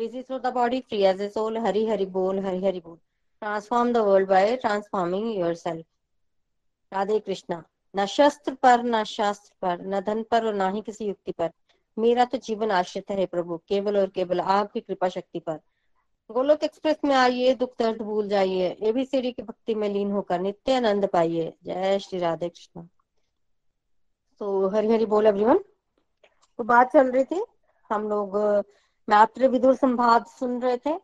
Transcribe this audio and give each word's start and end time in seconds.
Busy 0.00 0.22
through 0.22 0.38
the 0.38 0.50
body, 0.50 0.80
free 0.88 1.04
as 1.04 1.20
a 1.20 1.30
soul. 1.30 1.60
Hari 1.60 1.86
Hari 1.86 2.06
Bol, 2.06 2.40
Hari 2.40 2.60
Hari 2.62 2.80
Bol. 2.80 2.98
Transform 3.42 3.92
the 3.92 4.02
world 4.02 4.28
by 4.28 4.44
transforming 4.56 5.26
yourself. 5.38 5.86
Radhe 6.92 7.18
Krishna 7.20 7.62
न 7.94 8.04
शस्त्र 8.06 8.54
पर 8.62 8.82
न 8.84 9.02
शास्त्र 9.06 9.52
पर 9.62 9.82
न 9.88 10.00
धन 10.06 10.22
पर 10.30 10.46
और 10.46 10.54
न 10.54 10.70
ही 10.74 10.80
किसी 10.82 11.04
युक्ति 11.06 11.32
पर 11.32 11.50
मेरा 11.96 12.24
तो 12.32 12.38
जीवन 12.46 12.70
आश्रित 12.70 13.10
है 13.10 13.26
प्रभु 13.26 13.56
केवल 13.68 13.98
और 13.98 14.08
केवल 14.14 14.40
आपकी 14.54 14.80
कृपा 14.80 15.08
शक्ति 15.08 15.38
पर 15.46 15.58
गोलोक 16.30 16.64
एक्सप्रेस 16.64 16.96
में 17.04 17.14
आइए 17.16 17.54
दुख 17.60 17.74
दर्द 17.78 18.02
भूल 18.02 18.28
जाइए 18.28 18.76
एबीसीडी 18.88 19.32
की 19.32 19.42
भक्ति 19.42 19.74
में 19.74 19.88
लीन 19.88 20.10
होकर 20.12 20.40
नित्य 20.40 20.74
आनंद 20.76 21.08
पाइए 21.12 21.52
जय 21.64 21.98
श्री 22.06 22.18
राधे 22.18 22.48
कृष्ण 22.48 22.86
तो 24.40 24.68
हरी 24.74 24.92
हरी 24.92 25.06
बोल 25.14 25.26
एवरीवन 25.26 25.58
तो 26.58 26.64
बात 26.64 26.92
चल 26.92 27.10
रही 27.12 27.24
थी 27.24 27.42
हम 27.90 28.08
लोग 28.08 28.36
मैत्र 29.10 29.48
विदुर 29.48 29.74
संवाद 29.74 30.26
सुन 30.26 30.60
रहे 30.62 30.76
थे 30.76 30.96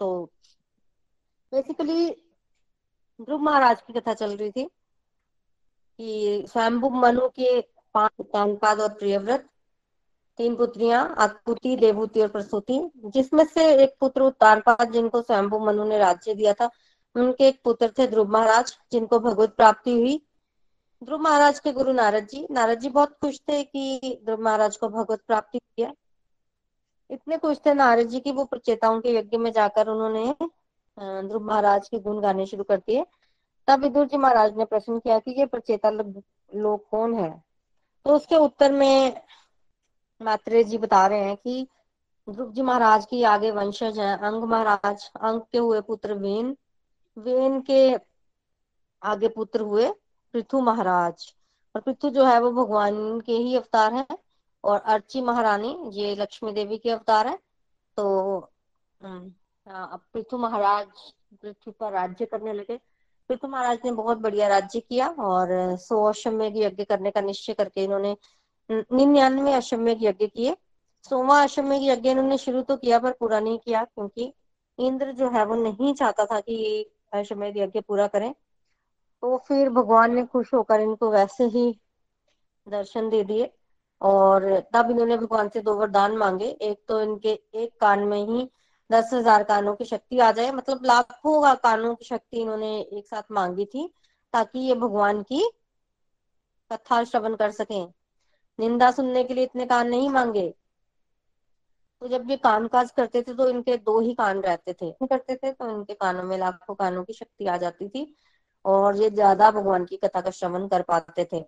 तो 0.00 0.08
बेसिकली 1.52 2.10
ध्रुव 3.20 3.40
महाराज 3.40 3.82
की 3.82 3.92
कथा 3.92 4.14
चल 4.14 4.36
रही 4.36 4.50
थी 4.50 4.64
कि 5.98 6.44
स्वयंभु 6.48 6.88
मनु 6.90 7.28
के 7.28 7.60
पाँच 7.94 8.10
उत्तानपाद 8.20 8.80
और 8.80 8.88
प्रियव्रत, 8.88 9.48
तीन 10.38 10.56
पुत्रियाँ 10.56 11.14
आकुति 11.18 11.76
देवूति 11.76 12.20
और 12.20 12.28
प्रसूति, 12.28 12.80
जिसमें 13.04 13.44
से 13.44 13.66
एक 13.82 13.94
पुत्र 14.00 14.22
उत्तानपाद 14.22 14.92
जिनको 14.92 15.22
स्वयंभु 15.22 15.58
मनु 15.58 15.84
ने 15.84 15.98
राज्य 15.98 16.34
दिया 16.34 16.52
था। 16.52 16.70
उनके 17.14 17.48
एक 17.48 17.60
पुत्र 17.64 17.92
थे 17.98 18.06
ध्रुव 18.06 18.30
महाराज, 18.30 18.78
जिनको 18.92 19.18
भगवत 19.18 19.54
प्राप्ति 19.56 19.92
हुई। 19.92 20.20
ध्रुव 21.04 21.20
महाराज 21.20 21.58
के 21.58 21.72
गुरु 21.72 21.92
नारद 21.92 22.26
जी। 22.26 22.46
नारद 22.50 22.80
जी 22.80 22.88
बहुत 22.88 23.16
खुश 23.20 23.40
थे 23.40 23.62
कि 23.64 24.20
ध्रुव 24.24 24.42
महाराज 24.42 24.76
को 24.76 24.88
भगवत 24.88 25.20
प्राप्ति 25.26 25.60
है। 25.80 25.94
इतने 27.10 27.36
खुश 27.38 27.58
थे 27.66 27.74
नारद 27.74 28.08
जी 28.08 28.20
की, 28.20 28.32
वो 28.32 28.44
प्रचेताओं 28.44 29.00
के 29.00 29.14
यज्ञ 29.16 29.36
में 29.36 29.50
जाकर 29.52 29.88
उन्होंने 29.88 30.34
ध्रुव 31.28 31.44
महाराज 31.44 31.88
के 31.88 31.98
गुण 32.00 32.20
गाने 32.20 32.46
शुरू 32.46 32.64
कर 32.64 32.78
दिए 32.78 33.04
तब 33.68 33.82
विदुर 33.82 34.06
जी 34.06 34.16
महाराज 34.16 34.56
ने 34.56 34.64
प्रश्न 34.64 34.98
किया 34.98 35.18
कि 35.18 35.30
ये 35.30 35.46
प्रचेता 35.46 35.90
लोग 35.90 36.88
कौन 36.90 37.14
है? 37.14 37.30
तो 38.06 38.14
उसके 38.16 38.36
उत्तर 38.36 38.72
में 38.72 39.20
मात्रे 40.20 40.64
जी 40.64 40.78
बता 40.78 41.06
रहे 41.06 41.24
हैं 41.24 41.36
कि 41.36 41.66
ध्रुव 42.28 42.50
जी 42.52 42.62
महाराज 42.62 43.06
की 43.06 43.22
आगे 43.24 43.50
वंशज 43.50 43.98
हैं। 43.98 44.16
अंग 44.18 44.44
महाराज, 44.44 45.10
अंग 45.20 45.40
के 45.52 45.58
हुए 45.58 45.80
पुत्र 45.80 46.14
वेन 46.14 46.56
वेन 47.16 47.60
के 47.60 47.94
आगे 49.02 49.28
पुत्र 49.28 49.60
हुए 49.60 49.90
पृथु 50.34 50.60
महाराज। 50.60 51.32
और 51.74 51.80
पृथु 51.80 52.10
जो 52.10 52.24
है 52.24 52.38
वो 52.40 52.50
भगवान 52.54 53.20
के 53.20 53.32
ही 53.32 53.56
अवतार 53.56 53.94
हैं। 53.94 54.06
और 54.64 54.80
अर्ची 54.80 55.20
महारानी, 55.22 55.76
ये 55.92 56.14
लक्ष्मी 56.16 56.52
देवी 56.52 56.78
के 56.78 56.90
अवतार 56.90 57.26
है। 57.26 57.38
तो 57.98 58.50
पृथु 59.00 60.38
महाराज 60.38 60.86
पृथ्वी 61.32 61.72
पर 61.72 61.92
राज्य 61.92 62.26
करने 62.26 62.52
लगे। 62.52 62.78
पृथु 63.30 63.48
महाराज 63.48 63.78
ने 63.84 63.92
बहुत 63.92 64.18
बढ़िया 64.18 64.48
राज्य 64.48 64.80
किया 64.80 65.08
और 65.20 65.76
सौ 65.78 66.02
अश्वमेघ 66.04 66.56
यज्ञ 66.56 66.84
करने 66.84 67.10
का 67.10 67.20
निश्चय 67.20 67.54
करके 67.54 67.84
इन्होंने 67.84 68.16
निन्यानवे 68.70 69.52
अश्वमेघ 69.52 69.98
यज्ञ 70.02 70.26
किए। 70.26 70.56
सोवा 71.04 71.42
अश्वमेघ 71.42 71.82
यज्ञ 71.82 72.10
इन्होंने 72.10 72.38
शुरू 72.38 72.62
तो 72.62 72.76
किया 72.76 72.98
पर 72.98 73.12
पूरा 73.12 73.40
नहीं 73.40 73.58
किया 73.58 73.84
क्योंकि 73.84 74.32
इंद्र 74.78 75.12
जो 75.12 75.30
है 75.30 75.44
वो 75.46 75.54
नहीं 75.54 75.92
चाहता 75.94 76.24
था 76.26 76.40
कि 76.40 76.56
अश्वमेघ 77.12 77.56
यज्ञ 77.56 77.80
पूरा 77.80 78.06
करें। 78.06 78.32
तो 78.32 79.36
फिर 79.48 79.68
भगवान 79.70 80.14
ने 80.14 80.24
खुश 80.26 80.52
होकर 80.54 80.80
इनको 80.80 81.10
वैसे 81.10 81.44
ही 81.46 81.70
दर्शन 82.66 83.08
दे 83.10 83.22
दिए। 83.24 83.52
और 84.00 84.44
तब 84.74 84.90
इन्होंने 84.90 85.16
भगवान 85.16 85.48
से 85.48 85.60
दो 85.60 85.74
वरदान 85.74 86.16
मांगे। 86.16 86.46
एक 86.46 86.80
तो 86.88 87.00
इनके, 87.02 87.38
एक 87.54 87.70
कान 87.80 88.04
में 88.04 88.18
ही 88.20 88.48
दस 88.90 89.10
हज़ार 89.14 89.42
कानों 89.44 89.74
की 89.74 89.84
शक्ति 89.84 90.18
आ 90.18 90.30
जाए। 90.32 90.50
मतलब 90.52 90.84
लाखों 90.86 91.54
कानों 91.56 91.94
की 91.94 92.04
शक्ति 92.04 92.40
इन्होंने 92.40 92.78
एक 92.80 93.06
साथ 93.06 93.22
मांगी 93.32 93.64
थी, 93.64 93.86
ताकि 94.34 94.58
ये 94.60 94.74
भगवान 94.76 95.22
की 95.22 95.42
कथा 96.70 97.02
श्रवण 97.04 97.34
कर 97.36 97.50
सकें। 97.52 97.86
निंदा 98.58 98.90
सुनने 98.92 99.24
के 99.24 99.34
लिए 99.34 99.44
इतने 99.44 99.66
कान 99.66 99.88
नहीं 99.88 100.08
मांगे। 100.10 100.52
तो 102.02 102.08
जब 102.08 102.30
ये 102.30 102.36
काम 102.38 102.66
काज 102.68 102.90
करते 102.90 103.22
थे 103.22 103.34
तो 103.34 103.48
इनके 103.48 103.76
दो 103.78 103.98
ही 104.00 104.14
कान 104.14 104.40
रहते 104.40 104.72
थे। 104.72 104.90
करते 105.02 105.34
थे 105.36 105.52
तो 105.52 105.70
इनके 105.70 105.94
कानों 105.94 106.22
में 106.22 106.36
लाखों 106.38 106.74
कानों 106.74 107.04
की 107.04 107.12
शक्ति 107.12 107.46
आ 107.46 107.56
जाती 107.56 107.88
थी, 107.88 108.14
और 108.64 108.96
ये 108.96 109.10
ज़्यादा 109.10 109.50
भगवान 109.50 109.84
की 109.84 109.96
कथा 109.96 110.20
का 110.20 110.30
श्रवण 110.32 110.66
कर 110.68 110.82
पाते 110.82 111.28
थे। 111.32 111.44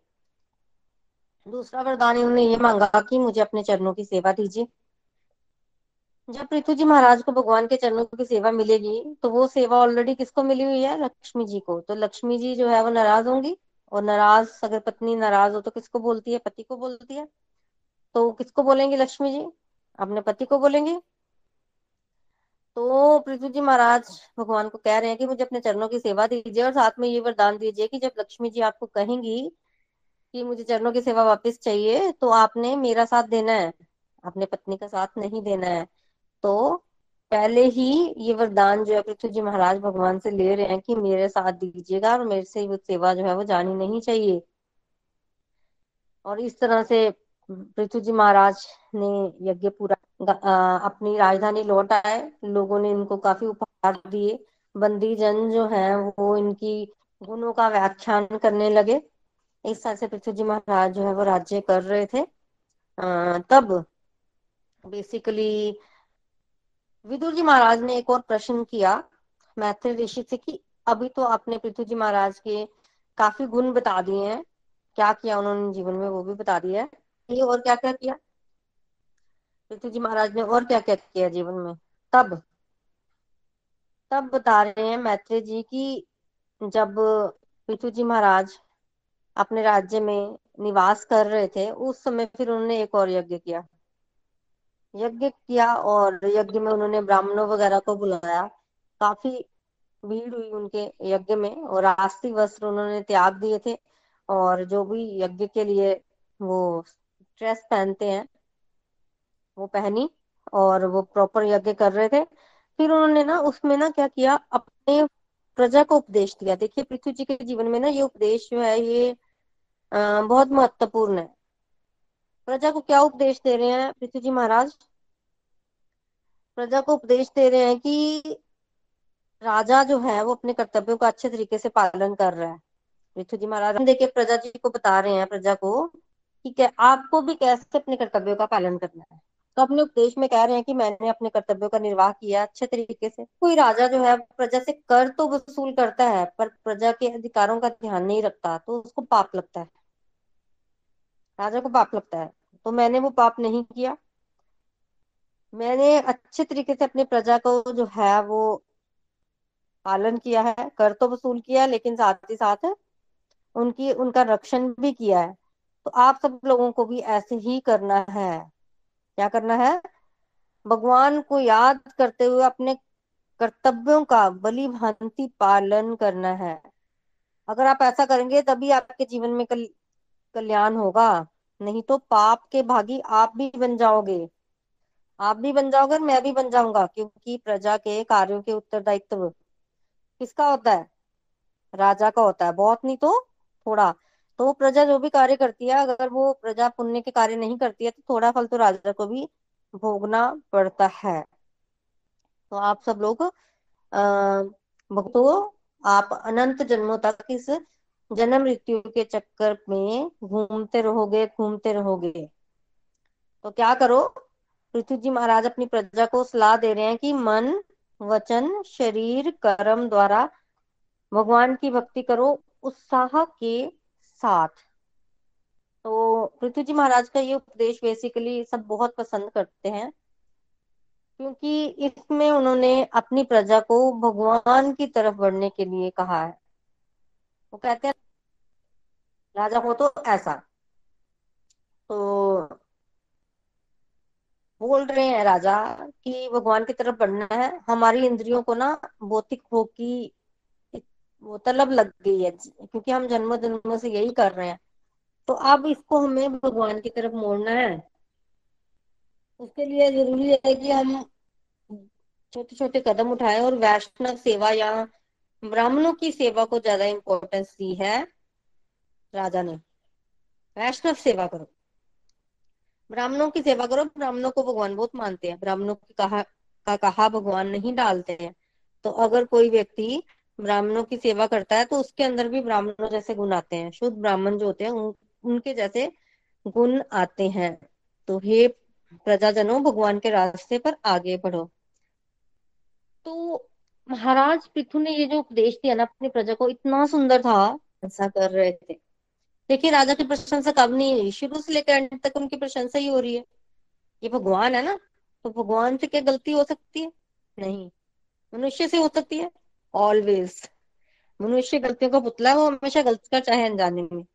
दूसरा 1.47 1.83
वरदान 1.83 2.17
इन्होंने 2.17 2.43
ये 2.43 2.57
मांगा 2.57 3.01
कि 3.01 3.19
मुझे 3.19 3.41
अपने 3.41 3.63
चरणों 3.63 3.93
की 3.95 4.05
सेवा 4.05 4.33
दीजिए। 4.33 4.67
जब 6.29 6.47
पृथ्वी 6.47 6.75
जी 6.75 6.85
महाराज 6.85 7.23
को 7.23 7.33
भगवान 7.33 7.67
के 7.67 7.77
चरणों 7.77 8.05
की 8.07 8.25
सेवा 8.25 8.51
मिलेगी 8.53 9.03
तो 9.23 9.31
वो 9.31 9.47
सेवा 9.47 9.79
ऑलरेडी 9.79 10.15
किसको 10.15 10.43
मिली 10.43 10.65
हुई 10.65 10.81
है? 10.83 10.99
लक्ष्मी 11.05 11.45
जी 11.45 11.61
को। 11.61 11.81
तो 11.81 11.95
लक्ष्मी 11.95 12.39
जी 12.39 12.55
जो 12.57 12.69
है 12.69 12.83
वो 12.85 12.91
नाराज़ 12.91 13.29
होंगी, 13.29 13.57
और 13.93 14.03
नाराज़, 14.03 14.49
अगर 14.65 14.79
पत्नी 14.81 15.15
नाराज़ 15.17 15.53
हो 15.55 15.61
तो 15.61 15.71
किसको 15.71 15.99
बोलती 16.01 16.33
है? 16.33 16.39
पति 16.39 16.63
को 16.63 16.77
बोलती 16.77 17.15
है। 17.15 17.27
तो 18.15 18.31
किसको 18.33 18.63
बोलेंगे 18.63 18.97
लक्ष्मी 18.97 19.31
जी? 19.33 19.45
अपने 19.99 20.21
पति 20.21 20.45
को 20.45 20.59
बोलेंगे। 20.59 21.01
तो 22.77 23.19
पृथ्वी 23.19 23.49
जी 23.49 23.61
महाराज 23.61 24.09
भगवान 24.39 24.69
को 24.69 24.79
कह 24.79 24.99
रहे 24.99 25.09
हैं 25.09 25.19
कि 25.19 25.27
मुझे 25.27 25.45
अपने 25.45 25.61
चरणों 25.61 25.89
की 25.89 25.99
सेवा 25.99 26.27
दीजिए, 26.27 26.63
और 26.65 26.73
साथ 26.73 26.99
में 26.99 27.09
ये 27.09 27.21
वरदान 27.21 27.59
दीजिए 27.59 27.87
कि 27.87 27.99
जब 27.99 28.11
लक्ष्मी 28.19 28.51
जी 28.51 28.61
आपको 28.63 28.87
कहेंगी 28.89 29.53
कि 30.37 30.43
मुझे 30.45 30.63
चरणों 30.65 30.93
की 30.93 31.01
सेवा 31.01 31.23
वापस 31.25 31.59
चाहिए 31.63 32.11
तो 32.13 32.29
आपने 32.31 32.75
मेरा 32.77 33.05
साथ 33.05 33.29
देना 33.29 33.53
है। 33.53 33.73
अपने 34.25 34.47
पत्नी 34.47 34.77
का 34.77 34.87
साथ 34.89 35.19
नहीं 35.19 35.43
देना 35.43 35.67
है। 35.67 35.87
तो 36.45 36.77
पहले 37.33 37.65
ही 37.67 37.87
ये 38.19 38.35
वरदान 38.35 38.85
जो 38.85 38.95
है 38.95 39.01
पृथ्वी 39.03 39.29
जी 39.31 39.41
महाराज 39.41 39.79
भगवान 39.81 40.19
से 40.19 40.31
ले 40.31 40.55
रहे 40.55 40.67
हैं 40.67 40.81
कि 40.81 40.95
मेरे 40.97 41.29
साथ 41.29 41.53
दीजिएगा 41.55 42.13
और 42.13 42.25
मेरे 42.27 42.45
से 42.45 42.67
वो 42.69 42.77
सेवा 42.77 43.15
जो 43.15 43.25
है 43.25 43.35
वो 43.37 43.45
जानी 43.45 43.75
नहीं 43.77 44.01
चाहिए। 44.01 44.41
और 46.25 46.41
इस 46.41 46.59
तरह 46.61 46.83
से 46.83 47.11
पृथ्वी 47.51 48.01
जी 48.01 48.13
महाराज 48.13 48.67
ने 48.95 49.09
यज्ञ 49.51 49.69
पूरा 49.71 49.97
अपनी 50.87 51.17
राजधानी 51.19 51.63
लौट 51.63 51.93
आए। 51.93 52.21
लोगों 52.45 52.81
ने 52.81 52.91
इनको 52.91 53.17
काफ़ी 53.17 53.47
उपहार 53.47 54.01
दिए। 54.11 54.39
बंदी 54.75 55.15
जन 55.17 55.51
जो 55.51 55.67
है 55.69 55.97
वो 55.99 56.37
इनकी 56.37 56.85
गुणों 57.23 57.53
का 57.53 57.69
व्याख्यान 57.69 58.27
करने 58.39 58.71
लगे। 58.71 59.01
इस 59.67 59.83
साल 59.83 59.97
से 59.97 60.07
पृथ्वी 60.07 60.33
जी 60.33 60.45
महाराज 60.45 60.93
जो 60.93 61.03
है 61.03 61.15
वो 61.15 61.23
राज्य 61.23 61.61
कर 61.61 61.83
रहे 61.83 62.07
थे। 62.07 62.21
आ, 62.99 63.39
तब 63.39 63.85
बेसिकली 64.85 65.79
विदुर 67.07 67.35
जी 67.35 67.43
महाराज 67.43 67.81
ने 67.83 67.97
एक 67.97 68.11
और 68.11 68.21
प्रश्न 68.21 68.65
किया 68.65 69.03
मैत्री 69.57 69.93
ऋषि 69.95 70.23
से 70.23 70.37
कि 70.37 70.61
अभी 70.87 71.09
तो 71.09 71.23
आपने 71.23 71.59
पृथ्वी 71.59 71.85
जी 71.85 71.95
महाराज 71.95 72.39
के 72.39 72.65
काफ़ी 73.19 73.47
गुण 73.47 73.73
बता 73.73 74.01
दिए 74.03 74.27
हैं। 74.27 74.45
क्या 74.99 75.13
किया 75.13 75.39
उन्होंने 75.39 75.73
जीवन 75.75 75.95
में 75.95 76.09
वो 76.09 76.23
भी 76.23 76.35
बता 76.35 76.59
दिया 76.59 76.83
है। 76.83 76.89
ये 77.31 77.43
और 77.43 77.61
क्या 77.61 77.75
क्या 77.77 77.93
किया? 77.93 78.15
पृथ्वी 79.71 79.91
जी 79.91 79.99
महाराज 79.99 80.35
ने 80.35 80.43
और 80.43 80.65
क्या 80.65 80.81
क्या 80.81 80.95
किया 80.95 81.29
जीवन 81.29 81.55
में? 81.55 81.75
तब 82.13 82.43
तब 84.11 84.31
बता 84.33 84.63
रहे 84.63 84.87
हैं 84.89 84.97
मैत्री 84.97 85.41
जी 85.41 85.63
की 85.63 86.07
जब 86.61 86.95
पृथ्वी 87.69 87.91
जी 87.91 88.05
महाराज 88.05 88.59
अपने 89.37 89.63
राज्य 89.63 90.01
में 90.01 90.37
निवास 90.61 91.05
कर 91.05 91.27
रहे 91.27 91.49
थे, 91.49 91.71
उस 91.71 92.03
समय 92.05 92.27
फिर 92.27 92.51
उन्होंने 92.51 92.83
एक 92.83 92.95
और 92.95 93.11
यज्ञ 93.11 93.39
किया। 93.39 93.67
यज्ञ 94.95 95.29
किया 95.29 95.75
और 95.75 96.21
यज्ञ 96.25 96.59
में 96.59 96.73
उन्होंने 96.73 97.03
ब्राह्मणों 97.03 97.49
वगैरह 97.49 97.79
को 97.79 97.97
बुलाया। 97.97 98.47
काफ़ी 99.01 99.45
भीड़ 100.03 100.35
हुई 100.35 100.51
उनके 100.51 100.93
यज्ञ 101.03 101.35
में 101.35 101.63
और 101.63 101.85
आस्ती 101.85 102.33
वस्त्र 102.33 102.67
उन्होंने 102.67 103.01
त्याग 103.01 103.35
दिए 103.35 103.59
थे 103.67 103.79
और 104.29 104.65
जो 104.65 104.85
भी 104.85 105.21
यज्ञ 105.21 105.47
के 105.47 105.65
लिए 105.65 105.93
वो 106.41 106.85
ड्रेस 107.41 107.67
पहनते 107.71 108.11
हैं, 108.11 108.29
वो 109.59 109.67
पहनी 109.67 110.11
और 110.53 110.87
वो 110.87 111.03
प्रॉपर 111.03 111.45
यज्ञ 111.45 111.73
कर 111.75 111.93
रहे 111.93 112.09
थे। 112.09 112.25
फिर 112.79 112.91
उन्होंने 112.91 113.25
ना 113.25 113.39
उसमें 113.41 113.77
ना 113.77 113.91
क्या 113.91 114.09
किया, 114.09 114.35
अपने 114.53 115.05
प्रजा 115.57 115.83
को 115.83 115.97
उपदेश 115.97 116.37
दिया। 116.41 116.55
देखिए, 116.57 116.85
पृथ्वी 116.85 117.13
जी 117.13 117.25
के 117.25 117.45
जीवन 117.45 117.67
में 117.67 117.81
ना 117.81 117.89
ये 117.89 118.03
उपदेश 118.03 118.49
जो 118.51 118.61
है, 118.61 118.81
ये 118.81 119.17
बहुत 119.93 120.49
महत्वपूर्ण 120.49 121.19
है। 121.19 121.35
प्रजा 122.49 122.71
को 122.71 122.81
क्या 122.81 123.01
उपदेश 123.01 123.41
दे 123.45 123.57
रहे 123.57 123.71
हैं, 123.71 123.93
पृथ्वी 123.93 124.21
जी 124.21 124.31
महाराज? 124.31 124.77
प्रजा 126.59 126.81
को 126.81 126.95
उपदेश 126.95 127.31
दे 127.37 127.49
रहे 127.49 127.65
हैं 127.65 127.79
कि 127.79 128.37
राजा 129.43 129.83
जो 129.85 129.99
है, 129.99 130.23
वो 130.25 130.35
अपने 130.35 130.53
कर्तव्यों 130.53 130.97
का 130.97 131.07
अच्छे 131.07 131.29
तरीके 131.31 131.59
से 131.59 131.69
पालन 131.69 132.15
कर 132.15 132.35
रहा 132.35 132.51
है। 132.51 132.59
पृथ्वी 133.17 133.39
जी 133.39 133.47
महाराज 133.47 133.83
देखिए 133.83 134.09
प्रजा 134.09 134.37
जी 134.37 134.51
को 134.51 134.71
बता 134.71 135.01
रहे 135.01 135.15
हैं, 135.15 135.27
प्रजा 135.27 135.55
को 135.55 135.87
कि 136.45 136.55
आपको 136.79 137.21
भी 137.23 137.35
कैसे 137.35 137.79
अपने 137.79 137.97
कर्तव्यों 137.97 138.37
का 138.37 138.47
पालन 138.47 138.79
करना 138.79 139.05
है? 139.13 139.21
तो 139.57 139.63
अपने 139.63 139.83
उपदेश 139.83 140.15
में 140.19 140.29
कह 140.29 140.45
रहे 140.45 140.55
हैं 140.55 140.65
कि 140.65 140.75
मैंने 140.75 141.09
अपने 141.09 141.29
कर्तव्यों 141.29 141.69
का 141.69 141.79
निर्वाह 141.79 142.13
किया 142.13 142.43
अच्छे 142.43 142.67
तरीके 142.67 143.09
से। 143.09 143.25
कोई 143.41 143.55
राजा 143.55 143.87
जो 143.89 144.03
है, 144.05 144.17
प्रजा 144.17 144.59
से 144.59 144.73
कर 144.73 145.09
तो 145.09 145.29
वसूल 145.29 145.73
करता 145.73 146.09
है, 146.09 146.25
पर 146.39 146.49
प्रजा 146.65 146.93
के 146.93 147.09
अधिकारों 147.09 147.61
का 147.61 147.69
ध्यान 147.69 148.05
नहीं 148.05 148.23
रखता 148.23 148.57
तो 148.59 148.81
उसको 148.81 149.03
पाप 149.03 149.37
लगता 149.37 149.61
है। 149.61 149.69
राजा 151.39 151.61
को 151.61 151.69
पाप 151.69 151.95
लगता 151.95 152.19
है। 152.19 152.31
तो 152.65 152.73
मैंने 152.73 152.99
वो 152.99 153.11
पाप 153.11 153.37
नहीं 153.41 153.65
किया। 153.65 153.97
मैंने 155.53 155.97
अच्छे 156.01 156.45
तरीके 156.45 156.75
से 156.75 156.85
अपनी 156.85 157.05
प्रजा 157.05 157.39
को 157.39 157.73
जो 157.73 157.85
है, 157.87 158.23
वो 158.23 158.63
पालन 159.85 160.17
किया 160.17 160.43
है, 160.43 160.71
कर 160.79 160.93
तो 160.93 161.09
वसूल 161.09 161.41
किया 161.41 161.63
है 161.63 161.69
लेकिन 161.69 161.97
साथ 161.97 162.31
ही 162.31 162.37
साथ 162.37 162.67
उनकी, 163.57 163.93
उनका 163.93 164.23
रक्षण 164.23 164.69
भी 164.81 164.93
किया 164.93 165.21
है। 165.21 165.37
तो 165.85 165.91
आप 165.91 166.19
सब 166.23 166.41
लोगों 166.45 166.73
को 166.73 166.85
भी 166.85 166.99
ऐसे 167.01 167.35
ही 167.37 167.61
करना 167.61 168.05
है। 168.11 168.56
क्या 169.19 169.29
करना 169.29 169.55
है? 169.55 169.83
भगवान 170.67 171.21
को 171.23 171.41
याद 171.41 171.81
करते 171.99 172.25
हुए 172.25 172.45
अपने 172.45 172.75
कर्तव्यों 173.41 174.05
का 174.05 174.31
बलि 174.31 174.69
भांति 174.69 175.27
पालन 175.41 175.95
करना 175.95 176.33
है। 176.35 176.61
अगर 177.49 177.67
आप 177.67 177.79
ऐसा 177.83 178.07
करेंगे 178.07 178.43
तभी 178.43 178.71
आपके 178.71 179.05
जीवन 179.05 179.31
में 179.31 179.47
कल, 179.47 179.69
कल्याण 180.35 180.77
होगा। 180.77 181.27
नहीं 181.61 181.83
तो 181.83 181.99
पाप 181.99 182.49
के 182.53 182.63
भागी 182.63 183.01
आप 183.01 183.33
भी 183.37 183.53
बन 183.57 183.77
जाओगे। 183.77 184.29
आप 185.21 185.37
भी 185.37 185.53
बन 185.53 185.71
जाओगे 185.71 185.99
मैं 185.99 186.23
भी 186.23 186.33
बन 186.33 186.51
जाऊँगा 186.51 186.87
क्योंकि 186.87 187.37
प्रजा 187.45 187.77
के 187.77 188.05
कार्यों 188.05 188.43
के 188.43 188.53
उत्तरदायित्व 188.53 189.29
किसका 190.21 190.49
होता 190.51 190.73
है? 190.73 190.87
राजा 191.75 192.11
का 192.11 192.23
होता 192.23 192.47
है। 192.47 192.53
बहुत 192.53 192.85
नहीं 192.85 192.97
तो 192.97 193.29
थोड़ा 193.67 193.95
तो 194.39 194.53
प्रजा 194.53 194.85
जो 194.85 194.99
भी 194.99 195.09
कार्य 195.11 195.37
करती 195.37 195.69
है, 195.69 195.77
अगर 195.79 196.09
वो 196.09 196.33
प्रजा 196.35 196.69
पुण्य 196.69 197.01
के 197.01 197.11
कार्य 197.11 197.37
नहीं 197.37 197.57
करती 197.59 197.85
है 197.85 197.91
तो 197.91 198.03
थोड़ा 198.11 198.31
फल 198.31 198.47
तो 198.47 198.57
राजा 198.57 198.93
को 198.93 199.07
भी 199.07 199.29
भोगना 199.75 200.23
पड़ता 200.53 200.91
है। 200.95 201.21
तो 202.53 202.57
आप 202.59 202.83
सब 202.83 202.99
लोग 203.01 203.23
भक्तों, 204.91 205.51
आप 205.85 206.09
अनंत 206.25 206.63
जन्मों 206.65 206.99
तक 206.99 207.25
इस 207.31 207.47
जन्म 208.11 208.43
मृत्यु 208.43 208.81
के 208.87 209.05
चक्कर 209.05 209.57
में 209.69 210.11
घूमते 210.25 210.83
रहोगे 210.83 211.27
घूमते 211.29 211.73
रहोगे। 211.73 212.29
तो 213.45 213.51
क्या 213.51 213.75
करो, 213.75 214.01
पृथ्वी 214.75 214.97
जी 214.97 215.11
महाराज 215.11 215.47
अपनी 215.47 215.67
प्रजा 215.67 216.07
को 216.07 216.23
सलाह 216.25 216.57
दे 216.57 216.73
रहे 216.75 216.85
हैं 216.85 216.97
कि 216.99 217.13
मन, 217.13 217.53
वचन, 218.01 218.63
शरीर, 218.67 219.31
कर्म 219.43 219.89
द्वारा 219.89 220.29
भगवान 221.13 221.55
की 221.57 221.71
भक्ति 221.71 222.03
करो, 222.03 222.39
उत्साह 222.63 223.25
के 223.25 223.67
साथ। 224.27 224.49
तो 225.85 226.27
पृथ्वी 226.41 226.63
जी 226.63 226.73
महाराज 226.73 227.09
का 227.09 227.21
ये 227.21 227.35
उपदेश 227.35 227.81
बेसिकली 227.83 228.45
सब 228.45 228.63
बहुत 228.67 228.95
पसंद 228.97 229.31
करते 229.31 229.69
हैं। 229.69 229.93
क्योंकि 231.21 231.67
इसमें 231.67 232.31
उन्होंने 232.31 232.85
अपनी 232.85 233.25
प्रजा 233.25 233.61
को 233.61 233.93
भगवान 234.01 234.73
की 234.75 234.87
तरफ़ 234.87 235.15
बढ़ने 235.15 235.51
के 235.51 235.65
लिए 235.65 235.91
कहा 235.91 236.25
है। 236.25 236.39
वो 237.53 237.59
कहते 237.59 237.89
हैं, 237.89 237.95
राजा 239.37 239.59
हो 239.59 239.75
तो 239.75 239.93
ऐसा। 240.07 240.43
तो 241.91 242.49
बोल 244.61 244.87
रहे 244.87 245.07
हैं 245.07 245.25
राजा 245.25 245.57
कि 246.05 246.29
भगवान 246.33 246.65
की 246.65 246.73
तरफ़ 246.73 246.97
बढ़ना 246.97 247.29
है। 247.33 247.61
हमारी 247.69 248.07
इंद्रियों 248.07 248.43
को 248.43 248.55
ना 248.55 248.81
भौतिक 249.03 249.43
भोग 249.53 249.69
की 249.69 250.13
वो 251.27 251.39
तलब 251.39 251.71
लग 251.73 251.93
गई 252.03 252.23
है 252.23 252.31
क्योंकि 252.31 252.91
हम 252.91 253.07
जन्म 253.07 253.37
जन्म 253.37 253.77
से 253.77 253.91
यही 253.91 254.11
कर 254.11 254.33
रहे 254.33 254.49
हैं। 254.49 254.59
तो 255.29 255.35
अब 255.35 255.67
इसको 255.67 255.99
हमें 255.99 256.37
भगवान 256.39 256.81
की 256.81 256.89
तरफ़ 256.91 257.15
मोड़ना 257.15 257.51
है। 257.51 257.77
उसके 259.41 259.65
लिए 259.65 259.91
ज़रूरी 259.93 260.31
है 260.31 260.55
कि 260.55 260.71
हम 260.71 261.03
छोटे 262.33 262.57
छोटे 262.57 262.83
कदम 262.87 263.11
उठाए 263.13 263.41
और 263.41 263.55
वैष्णव 263.55 264.17
सेवा 264.17 264.51
या 264.51 264.71
ब्राह्मणों 265.43 265.93
की 265.93 266.11
सेवा 266.13 266.45
को 266.45 266.59
ज़्यादा 266.59 266.85
इंपॉर्टेंस 266.85 267.55
दी 267.59 267.75
है 267.75 267.97
राजा 269.15 269.43
ने। 269.43 269.55
वैष्णव 270.57 270.95
सेवा 270.95 271.27
करो। 271.27 271.47
ब्राह्मणों 272.91 273.31
की 273.31 273.43
सेवा 273.43 273.67
करो। 273.67 273.85
ब्राह्मणों 273.85 274.31
को 274.31 274.43
भगवान 274.43 274.77
बहुत 274.77 274.95
मानते 274.97 275.29
हैं। 275.29 275.39
ब्राह्मणों 275.41 275.75
की 275.75 275.95
कहा, 275.99 276.23
का 276.67 276.77
कहा 276.77 277.09
भगवान 277.09 277.49
नहीं 277.49 277.75
डालते 277.75 278.17
हैं। 278.21 278.35
तो 278.85 278.91
अगर 278.91 279.25
कोई 279.25 279.51
व्यक्ति 279.51 280.03
ब्राह्मणों 280.39 280.83
की 280.85 280.97
सेवा 280.97 281.27
करता 281.27 281.57
है 281.57 281.65
तो 281.65 281.81
उसके 281.81 282.05
अंदर 282.05 282.29
भी 282.29 282.41
ब्राह्मणों 282.41 282.89
जैसे 282.89 283.15
गुण 283.15 283.33
आते 283.33 283.57
हैं। 283.57 283.71
शुद्ध 283.71 283.97
ब्राह्मण 283.97 284.39
जो 284.39 284.47
होते 284.47 284.65
हैं 284.65 284.71
उन, 284.71 284.95
उनके 285.25 285.55
जैसे 285.55 285.93
गुण 286.47 286.83
आते 286.93 287.29
हैं। 287.29 287.59
तो 288.09 288.19
हे 288.19 288.47
प्रजाजनों 289.05 289.63
भगवान 289.63 289.99
के 289.99 290.11
रास्ते 290.11 290.59
पर 290.59 290.77
आगे 290.85 291.17
बढ़ो। 291.17 291.51
तो 293.05 293.47
महाराज 293.89 294.47
पृथु 294.47 294.79
ने 294.79 294.91
ये 294.91 295.07
जो 295.07 295.19
उपदेश 295.19 295.55
दिया 295.55 295.75
ना 295.75 295.83
अपनी 295.83 296.09
प्रजा 296.09 296.35
को 296.35 296.49
इतना 296.49 296.87
सुंदर 296.87 297.23
था 297.23 297.59
ऐसा 297.85 298.09
कर 298.09 298.31
रहे 298.31 298.53
थे। 298.53 298.75
देखिए 299.51 299.71
राजा 299.71 299.95
की 299.95 300.05
प्रशंसा 300.05 300.53
कब 300.53 300.75
नहीं 300.75 301.01
हुई? 301.01 301.11
शुरू 301.11 301.41
से 301.41 301.53
लेकर 301.53 301.73
अंत 301.73 302.07
तक 302.07 302.17
उनकी 302.17 302.37
प्रशंसा 302.37 302.79
ही 302.79 302.87
हो 302.87 303.01
रही 303.01 303.15
है। 303.17 303.25
ये 304.03 304.09
भगवान 304.09 304.55
है 304.55 304.65
ना 304.65 304.79
तो 305.25 305.31
भगवान 305.31 305.77
से 305.77 305.87
क्या 305.87 306.01
गलती 306.01 306.33
हो 306.33 306.45
सकती 306.45 306.81
है? 306.81 306.93
नहीं। 307.39 307.71
मनुष्य 308.33 308.69
से 308.69 308.77
हो 308.77 308.89
सकती 308.89 309.19
है। 309.19 309.31
ऑलवेज 309.77 310.51
मनुष्य 311.21 311.59
गलतियों 311.59 311.91
का 311.91 312.01
पुतला 312.01 312.31
है, 312.31 312.37
वो 312.37 312.47
हमेशा 312.47 312.83
गलती 312.83 313.09
कर 313.13 313.21
चाहे 313.21 313.47
अनजाने 313.47 313.89
में। 313.93 314.07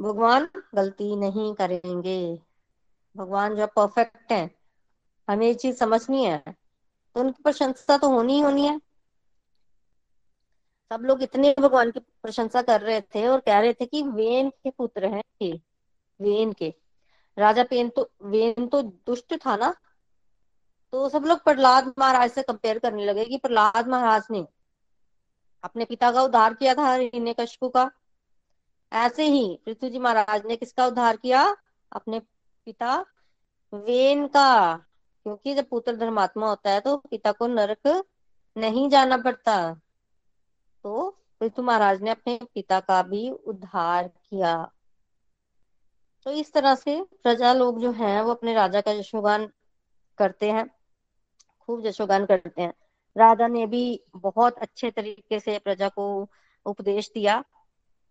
भगवान 0.00 0.48
गलती 0.74 1.16
नहीं 1.16 1.54
करेंगे। 1.54 2.42
भगवान 3.16 3.56
जो 3.56 3.66
परफेक्ट 3.66 4.32
है। 4.32 4.50
हमें 5.30 5.46
ये 5.46 5.54
चीज़ 5.54 5.76
समझनी 5.76 6.24
है। 6.24 6.42
तो 7.14 7.20
उनकी 7.20 7.42
प्रशंसा 7.42 7.98
तो 7.98 8.08
होनी 8.08 8.32
ही 8.32 8.40
होनी 8.40 8.66
है। 8.66 8.78
सब 10.92 11.00
लोग 11.00 11.22
इतने 11.22 11.54
भगवान 11.58 11.90
की 11.90 12.00
प्रशंसा 12.00 12.62
कर 12.62 12.80
रहे 12.80 13.00
थे 13.00 13.28
और 13.28 13.40
कह 13.40 13.58
रहे 13.58 13.72
थे 13.72 13.86
कि 13.86 14.02
वेन 14.02 14.50
के 14.50 14.70
पुत्र 14.70 15.06
हैं 15.06 15.22
ये। 15.42 15.60
वेन 16.20 16.52
के। 16.52 16.74
राजा 17.38 17.64
पेन 17.64 17.88
तो 17.88 18.10
वेन 18.22 18.66
तो 18.66 18.82
दुष्ट 18.82 19.34
था 19.34 19.56
ना? 19.56 19.76
तो 20.92 21.08
सब 21.08 21.24
लोग 21.24 21.44
प्रहलाद 21.44 21.94
महाराज 21.98 22.30
से 22.30 22.42
कंपेयर 22.42 22.78
करने 22.78 23.04
लगे 23.04 23.24
कि 23.24 23.36
प्रहलाद 23.36 23.88
महाराज 23.88 24.22
ने 24.30 24.46
अपने 25.64 25.84
पिता 25.84 26.12
का 26.12 26.22
उद्धार 26.22 26.54
किया 26.54 26.74
था 26.74 26.92
हिरण्य 26.92 27.34
कशपु 27.40 27.68
का। 27.68 27.90
ऐसे 28.92 29.24
ही 29.24 29.58
पृथ्वी 29.66 29.90
जी 29.90 29.98
महाराज 29.98 30.46
ने 30.46 30.56
किसका 30.56 30.86
उद्धार 30.86 31.16
किया? 31.16 31.56
अपने 31.92 32.20
पिता 32.66 33.06
वेन 33.74 34.26
का। 34.26 34.76
क्योंकि 35.24 35.54
जब 35.54 35.68
पुत्र 35.68 35.96
धर्मात्मा 35.96 36.48
होता 36.48 36.70
है 36.70 36.80
तो 36.80 36.96
पिता 36.96 37.32
को 37.32 37.46
नरक 37.46 38.04
नहीं 38.56 38.88
जाना 38.90 39.16
पड़ता। 39.16 39.74
तो 40.82 41.10
पृथ्वी 41.40 41.64
महाराज 41.64 42.02
ने 42.02 42.10
अपने 42.10 42.38
पिता 42.54 42.80
का 42.80 43.02
भी 43.02 43.30
उद्धार 43.30 44.08
किया। 44.08 44.70
तो 46.24 46.30
इस 46.30 46.52
तरह 46.52 46.74
से 46.74 47.02
प्रजा 47.22 47.52
लोग 47.52 47.80
जो 47.80 47.92
हैं, 47.92 48.22
वो 48.22 48.30
अपने 48.30 48.54
राजा 48.54 48.80
का 48.80 48.90
यशोगान 48.90 49.48
करते 50.18 50.50
हैं, 50.50 50.70
खूब 51.66 51.86
यशोगान 51.86 52.26
करते 52.26 52.62
हैं। 52.62 52.74
राजा 53.18 53.48
ने 53.48 53.66
भी 53.66 54.04
बहुत 54.16 54.58
अच्छे 54.58 54.90
तरीके 54.90 55.40
से 55.40 55.58
प्रजा 55.58 55.88
को 55.88 56.28
उपदेश 56.66 57.10
दिया। 57.14 57.44